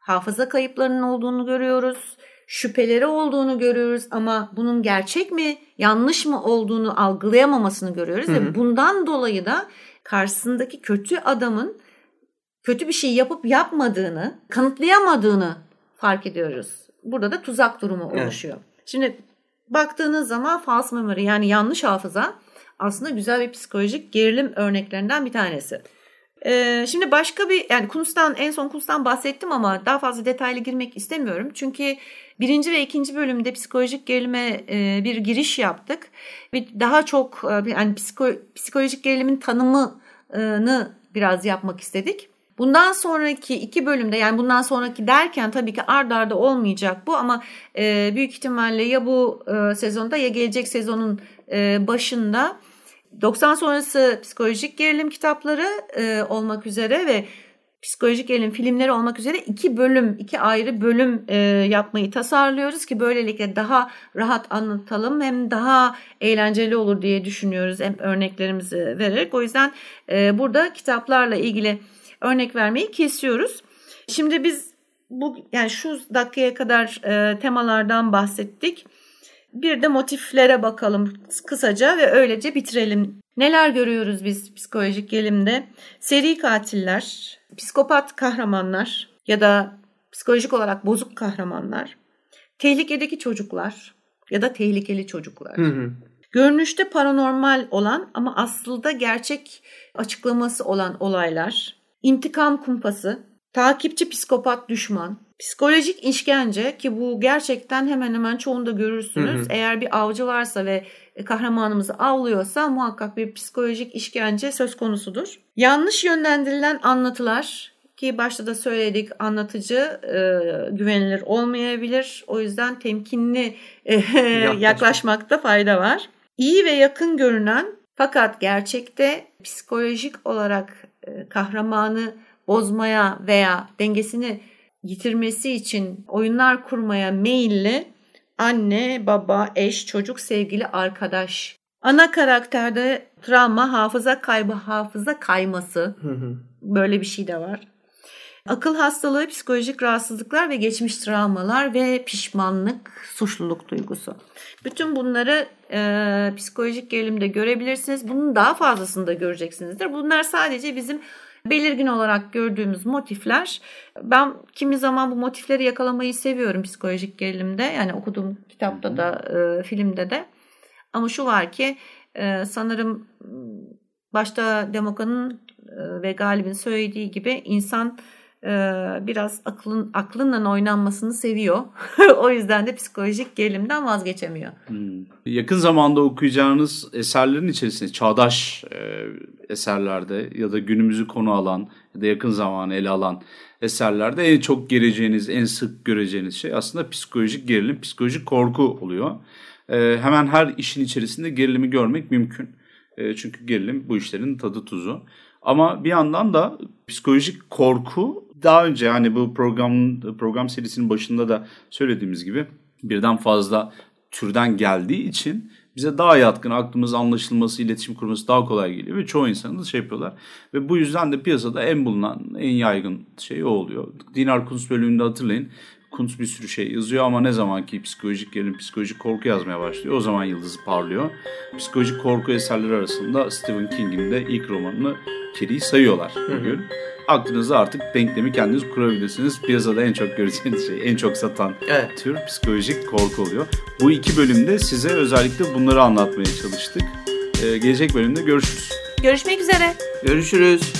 Hafıza 0.00 0.48
kayıplarının 0.48 1.02
olduğunu 1.02 1.46
görüyoruz. 1.46 2.16
Şüpheleri 2.52 3.06
olduğunu 3.06 3.58
görüyoruz 3.58 4.06
ama 4.10 4.50
bunun 4.56 4.82
gerçek 4.82 5.32
mi, 5.32 5.58
yanlış 5.78 6.26
mı 6.26 6.42
olduğunu 6.44 7.02
algılayamamasını 7.02 7.94
görüyoruz. 7.94 8.28
Hı 8.28 8.32
hı. 8.32 8.34
Ve 8.34 8.54
bundan 8.54 9.06
dolayı 9.06 9.44
da 9.44 9.66
karşısındaki 10.04 10.80
kötü 10.80 11.18
adamın 11.18 11.80
kötü 12.62 12.88
bir 12.88 12.92
şey 12.92 13.14
yapıp 13.14 13.44
yapmadığını, 13.44 14.38
kanıtlayamadığını 14.48 15.56
fark 15.96 16.26
ediyoruz. 16.26 16.68
Burada 17.02 17.32
da 17.32 17.42
tuzak 17.42 17.82
durumu 17.82 18.10
Evet. 18.12 18.24
oluşuyor. 18.24 18.56
Şimdi 18.86 19.16
baktığınız 19.68 20.28
zaman 20.28 20.60
false 20.60 20.96
memory 20.96 21.24
yani 21.24 21.48
yanlış 21.48 21.84
hafıza 21.84 22.34
aslında 22.78 23.10
güzel 23.10 23.40
bir 23.40 23.52
psikolojik 23.52 24.12
gerilim 24.12 24.52
örneklerinden 24.56 25.26
bir 25.26 25.32
tanesi. 25.32 25.82
Ee, 26.46 26.86
şimdi 26.88 27.10
başka 27.10 27.48
bir 27.48 27.66
yani 27.70 27.88
Kuntz'tan 27.88 28.34
en 28.34 28.50
son 28.50 28.68
Kuntz'tan 28.68 29.04
bahsettim 29.04 29.52
ama 29.52 29.86
daha 29.86 29.98
fazla 29.98 30.24
detaylı 30.24 30.58
girmek 30.58 30.96
istemiyorum. 30.96 31.50
Çünkü 31.54 31.96
birinci 32.40 32.72
ve 32.72 32.82
ikinci 32.82 33.16
bölümde 33.16 33.52
psikolojik 33.52 34.06
gerilime 34.06 34.64
e, 34.70 35.00
bir 35.04 35.16
giriş 35.16 35.58
yaptık. 35.58 36.08
Ve 36.54 36.80
daha 36.80 37.06
çok 37.06 37.44
e, 37.44 37.70
yani 37.70 37.94
psiko, 37.94 38.28
psikolojik 38.54 39.04
gerilimin 39.04 39.36
tanımını 39.36 40.92
biraz 41.14 41.44
yapmak 41.44 41.80
istedik. 41.80 42.28
Bundan 42.58 42.92
sonraki 42.92 43.54
iki 43.54 43.86
bölümde 43.86 44.16
yani 44.16 44.38
bundan 44.38 44.62
sonraki 44.62 45.06
derken 45.06 45.50
tabii 45.50 45.74
ki 45.74 45.82
ard 45.82 46.10
arda 46.10 46.38
olmayacak 46.38 47.06
bu 47.06 47.16
ama 47.16 47.42
e, 47.78 48.12
büyük 48.14 48.32
ihtimalle 48.32 48.82
ya 48.82 49.06
bu 49.06 49.44
sezonda 49.76 50.16
ya 50.16 50.28
gelecek 50.28 50.68
sezonun 50.68 51.20
başında 51.86 52.56
90 53.20 53.54
sonrası 53.54 54.20
psikolojik 54.22 54.78
gerilim 54.78 55.10
kitapları 55.10 55.66
olmak 56.28 56.66
üzere 56.66 57.06
ve 57.06 57.24
psikolojik 57.82 58.28
gerilim 58.28 58.50
filmleri 58.50 58.92
olmak 58.92 59.18
üzere 59.18 59.38
iki 59.38 59.76
bölüm, 59.76 60.16
iki 60.18 60.40
ayrı 60.40 60.80
bölüm 60.80 61.24
e, 61.28 61.36
yapmayı 61.70 62.10
tasarlıyoruz 62.10 62.86
ki 62.86 63.00
böylelikle 63.00 63.56
daha 63.56 63.90
rahat 64.16 64.46
anlatalım 64.50 65.20
hem 65.20 65.50
daha 65.50 65.96
eğlenceli 66.20 66.76
olur 66.76 67.02
diye 67.02 67.24
düşünüyoruz 67.24 67.80
hem 67.80 67.98
örneklerimizi 67.98 68.76
vererek. 68.76 69.34
O 69.34 69.42
yüzden 69.42 69.72
e, 70.08 70.38
burada 70.38 70.72
kitaplarla 70.72 71.36
ilgili 71.36 71.78
örnek 72.20 72.56
vermeyi 72.56 72.90
kesiyoruz. 72.90 73.62
Şimdi 74.08 74.44
biz 74.44 74.70
bu 75.10 75.36
yani 75.52 75.70
şu 75.70 76.00
dakikaya 76.14 76.54
kadar 76.54 77.00
e, 77.04 77.38
temalardan 77.38 78.12
bahsettik. 78.12 78.86
Bir 79.52 79.82
de 79.82 79.88
motiflere 79.88 80.62
bakalım 80.62 81.14
kısaca 81.46 81.98
ve 81.98 82.10
öylece 82.10 82.54
bitirelim. 82.54 83.20
Neler 83.36 83.70
görüyoruz 83.70 84.24
biz 84.24 84.54
psikolojik 84.54 85.10
gerilimde? 85.10 85.64
Seri 86.00 86.38
katiller, 86.38 87.39
psikopat 87.56 88.16
kahramanlar 88.16 89.08
ya 89.26 89.40
da 89.40 89.78
psikolojik 90.12 90.52
olarak 90.52 90.86
bozuk 90.86 91.16
kahramanlar, 91.16 91.96
tehlikedeki 92.58 93.18
çocuklar 93.18 93.94
ya 94.30 94.42
da 94.42 94.52
tehlikeli 94.52 95.06
çocuklar. 95.06 95.58
Hı 95.58 95.64
hı. 95.64 95.90
Görünüşte 96.32 96.88
paranormal 96.88 97.66
olan 97.70 98.10
ama 98.14 98.36
aslında 98.36 98.90
gerçek 98.90 99.62
açıklaması 99.94 100.64
olan 100.64 100.96
olaylar, 101.00 101.76
intikam 102.02 102.62
kumpası, 102.62 103.26
takipçi 103.52 104.08
psikopat 104.08 104.68
düşman, 104.68 105.18
psikolojik 105.40 106.04
işkence 106.04 106.76
ki 106.78 107.00
bu 107.00 107.20
gerçekten 107.20 107.88
hemen 107.88 108.14
hemen 108.14 108.36
çoğunda 108.36 108.70
görürsünüz. 108.70 109.40
Hı 109.40 109.42
hı. 109.42 109.46
Eğer 109.50 109.80
bir 109.80 109.98
avcı 109.98 110.26
varsa 110.26 110.64
ve 110.64 110.84
kahramanımızı 111.24 111.94
avlıyorsa 111.94 112.68
muhakkak 112.68 113.16
bir 113.16 113.34
psikolojik 113.34 113.94
işkence 113.94 114.52
söz 114.52 114.76
konusudur. 114.76 115.40
Yanlış 115.56 116.04
yönlendirilen 116.04 116.80
anlatılar 116.82 117.72
ki 117.96 118.18
başta 118.18 118.46
da 118.46 118.54
söyledik 118.54 119.08
anlatıcı 119.18 120.00
e, 120.02 120.18
güvenilir 120.70 121.22
olmayabilir. 121.26 122.24
O 122.26 122.40
yüzden 122.40 122.78
temkinli 122.78 123.54
e, 123.84 123.96
yaklaşmakta 124.58 125.38
fayda 125.38 125.80
var. 125.80 126.08
İyi 126.38 126.64
ve 126.64 126.70
yakın 126.70 127.16
görünen 127.16 127.66
fakat 127.94 128.40
gerçekte 128.40 129.24
psikolojik 129.44 130.14
olarak 130.24 130.88
e, 131.06 131.28
kahramanı 131.28 132.14
bozmaya 132.46 133.18
veya 133.26 133.68
dengesini 133.78 134.40
yitirmesi 134.82 135.52
için 135.52 136.04
oyunlar 136.08 136.64
kurmaya 136.64 137.12
meyilli 137.12 137.84
anne, 138.40 139.06
baba, 139.06 139.48
eş, 139.56 139.86
çocuk, 139.86 140.20
sevgili, 140.20 140.66
arkadaş. 140.66 141.56
Ana 141.82 142.10
karakterde 142.10 143.06
travma, 143.22 143.72
hafıza 143.72 144.20
kaybı, 144.20 144.52
hafıza 144.52 145.20
kayması. 145.20 145.94
Hı 146.00 146.08
hı. 146.08 146.36
Böyle 146.62 147.00
bir 147.00 147.06
şey 147.06 147.26
de 147.26 147.36
var. 147.36 147.60
Akıl 148.48 148.76
hastalığı, 148.76 149.26
psikolojik 149.26 149.82
rahatsızlıklar 149.82 150.50
ve 150.50 150.56
geçmiş 150.56 150.96
travmalar 150.96 151.74
ve 151.74 152.04
pişmanlık, 152.04 152.90
suçluluk 153.14 153.68
duygusu. 153.68 154.14
Bütün 154.64 154.96
bunları 154.96 155.46
e, 155.72 156.32
psikolojik 156.36 156.90
gerilimde 156.90 157.26
görebilirsiniz. 157.26 158.08
Bunun 158.08 158.34
daha 158.36 158.54
fazlasını 158.54 159.06
da 159.06 159.12
göreceksinizdir. 159.12 159.92
Bunlar 159.92 160.22
sadece 160.22 160.76
bizim 160.76 161.00
belirgin 161.46 161.86
olarak 161.86 162.32
gördüğümüz 162.32 162.86
motifler. 162.86 163.60
Ben 164.02 164.34
kimi 164.52 164.78
zaman 164.78 165.10
bu 165.10 165.16
motifleri 165.16 165.64
yakalamayı 165.64 166.14
seviyorum 166.14 166.62
psikolojik 166.62 167.18
gerilimde. 167.18 167.62
Yani 167.62 167.94
okuduğum 167.94 168.38
kitapta 168.48 168.96
da, 168.96 169.24
e, 169.38 169.62
filmde 169.62 170.10
de. 170.10 170.26
Ama 170.92 171.08
şu 171.08 171.24
var 171.24 171.52
ki 171.52 171.76
e, 172.14 172.44
sanırım 172.44 173.06
başta 174.12 174.74
Demoka'nın 174.74 175.40
e, 175.68 176.02
ve 176.02 176.12
Galip'in 176.12 176.52
söylediği 176.52 177.10
gibi 177.10 177.42
insan 177.44 177.98
biraz 179.06 179.40
aklın 179.44 179.90
aklınla 179.94 180.50
oynanmasını 180.50 181.12
seviyor. 181.12 181.64
o 182.16 182.30
yüzden 182.30 182.66
de 182.66 182.74
psikolojik 182.74 183.36
gerilimden 183.36 183.86
vazgeçemiyor. 183.86 184.52
Hmm. 184.66 185.04
Yakın 185.26 185.56
zamanda 185.56 186.00
okuyacağınız 186.00 186.88
eserlerin 186.92 187.48
içerisinde 187.48 187.92
çağdaş 187.92 188.64
e, 188.64 189.06
eserlerde 189.48 190.30
ya 190.34 190.52
da 190.52 190.58
günümüzü 190.58 191.06
konu 191.06 191.32
alan 191.32 191.68
ya 191.94 192.00
da 192.00 192.06
yakın 192.06 192.30
zamanı 192.30 192.74
ele 192.74 192.88
alan 192.88 193.22
eserlerde 193.62 194.24
en 194.24 194.40
çok 194.40 194.70
geleceğiniz, 194.70 195.28
en 195.28 195.44
sık 195.44 195.84
göreceğiniz 195.84 196.34
şey 196.34 196.54
aslında 196.54 196.90
psikolojik 196.90 197.48
gerilim, 197.48 197.80
psikolojik 197.80 198.26
korku 198.26 198.62
oluyor. 198.62 199.16
E, 199.68 199.98
hemen 200.02 200.26
her 200.26 200.54
işin 200.58 200.84
içerisinde 200.84 201.30
gerilimi 201.30 201.70
görmek 201.70 202.10
mümkün. 202.10 202.50
E, 202.96 203.16
çünkü 203.16 203.46
gerilim 203.46 203.84
bu 203.88 203.96
işlerin 203.96 204.38
tadı 204.38 204.64
tuzu. 204.64 205.02
Ama 205.42 205.84
bir 205.84 205.88
yandan 205.88 206.34
da 206.34 206.58
psikolojik 206.88 207.50
korku 207.50 208.29
daha 208.42 208.66
önce 208.66 208.88
hani 208.88 209.14
bu 209.14 209.34
program 209.34 210.00
program 210.00 210.48
serisinin 210.48 210.90
başında 210.90 211.28
da 211.28 211.46
söylediğimiz 211.70 212.24
gibi 212.24 212.46
birden 212.82 213.16
fazla 213.16 213.72
türden 214.10 214.56
geldiği 214.56 215.08
için 215.08 215.52
bize 215.76 215.98
daha 215.98 216.16
yatkın, 216.16 216.50
aklımız 216.50 216.94
anlaşılması, 216.94 217.62
iletişim 217.62 217.94
kurması 217.94 218.28
daha 218.28 218.44
kolay 218.44 218.74
geliyor 218.74 218.96
ve 218.96 219.06
çoğu 219.06 219.28
insanın 219.28 219.58
da 219.58 219.64
şey 219.64 219.80
yapıyorlar. 219.80 220.12
Ve 220.54 220.68
bu 220.68 220.76
yüzden 220.76 221.12
de 221.12 221.22
piyasada 221.22 221.62
en 221.62 221.84
bulunan, 221.84 222.34
en 222.38 222.50
yaygın 222.50 223.06
şey 223.18 223.44
o 223.44 223.48
oluyor. 223.48 223.88
Dinar 224.14 224.46
Kuntz 224.46 224.70
bölümünde 224.70 225.02
hatırlayın. 225.02 225.48
Kuntz 225.90 226.20
bir 226.20 226.26
sürü 226.26 226.48
şey 226.48 226.72
yazıyor 226.72 227.04
ama 227.04 227.20
ne 227.20 227.32
zaman 227.32 227.66
ki 227.66 227.82
psikolojik 227.82 228.32
gerilim, 228.32 228.58
psikolojik 228.58 228.98
korku 228.98 229.28
yazmaya 229.28 229.60
başlıyor 229.60 229.96
o 229.96 230.00
zaman 230.00 230.24
yıldızı 230.24 230.64
parlıyor. 230.64 231.10
Psikolojik 231.58 232.02
korku 232.02 232.32
eserleri 232.32 232.74
arasında 232.74 233.30
Stephen 233.30 233.70
King'in 233.70 234.10
de 234.10 234.26
ilk 234.28 234.50
romanını 234.50 234.96
Carrie'yi 235.40 235.60
sayıyorlar 235.60 236.12
bugün. 236.28 236.60
Aklınızda 237.08 237.58
artık 237.58 237.82
denklemi 237.94 238.32
kendiniz 238.32 238.62
kurabilirsiniz. 238.74 239.40
Piyasada 239.42 239.82
en 239.82 239.92
çok 239.92 240.16
göreceğiniz 240.16 240.66
şey, 240.66 240.90
en 240.90 240.96
çok 240.96 241.16
satan 241.16 241.54
Evet. 241.68 241.90
tür 242.02 242.16
psikolojik 242.28 242.86
korku 242.90 243.22
oluyor. 243.22 243.46
Bu 243.80 243.90
iki 243.90 244.16
bölümde 244.16 244.58
size 244.58 244.88
özellikle 244.88 245.54
bunları 245.54 245.82
anlatmaya 245.82 246.24
çalıştık. 246.42 246.82
Ee, 247.44 247.58
gelecek 247.58 247.94
bölümde 247.94 248.22
görüşürüz. 248.22 248.70
Görüşmek 249.02 249.40
üzere. 249.40 249.74
Görüşürüz. 250.06 250.72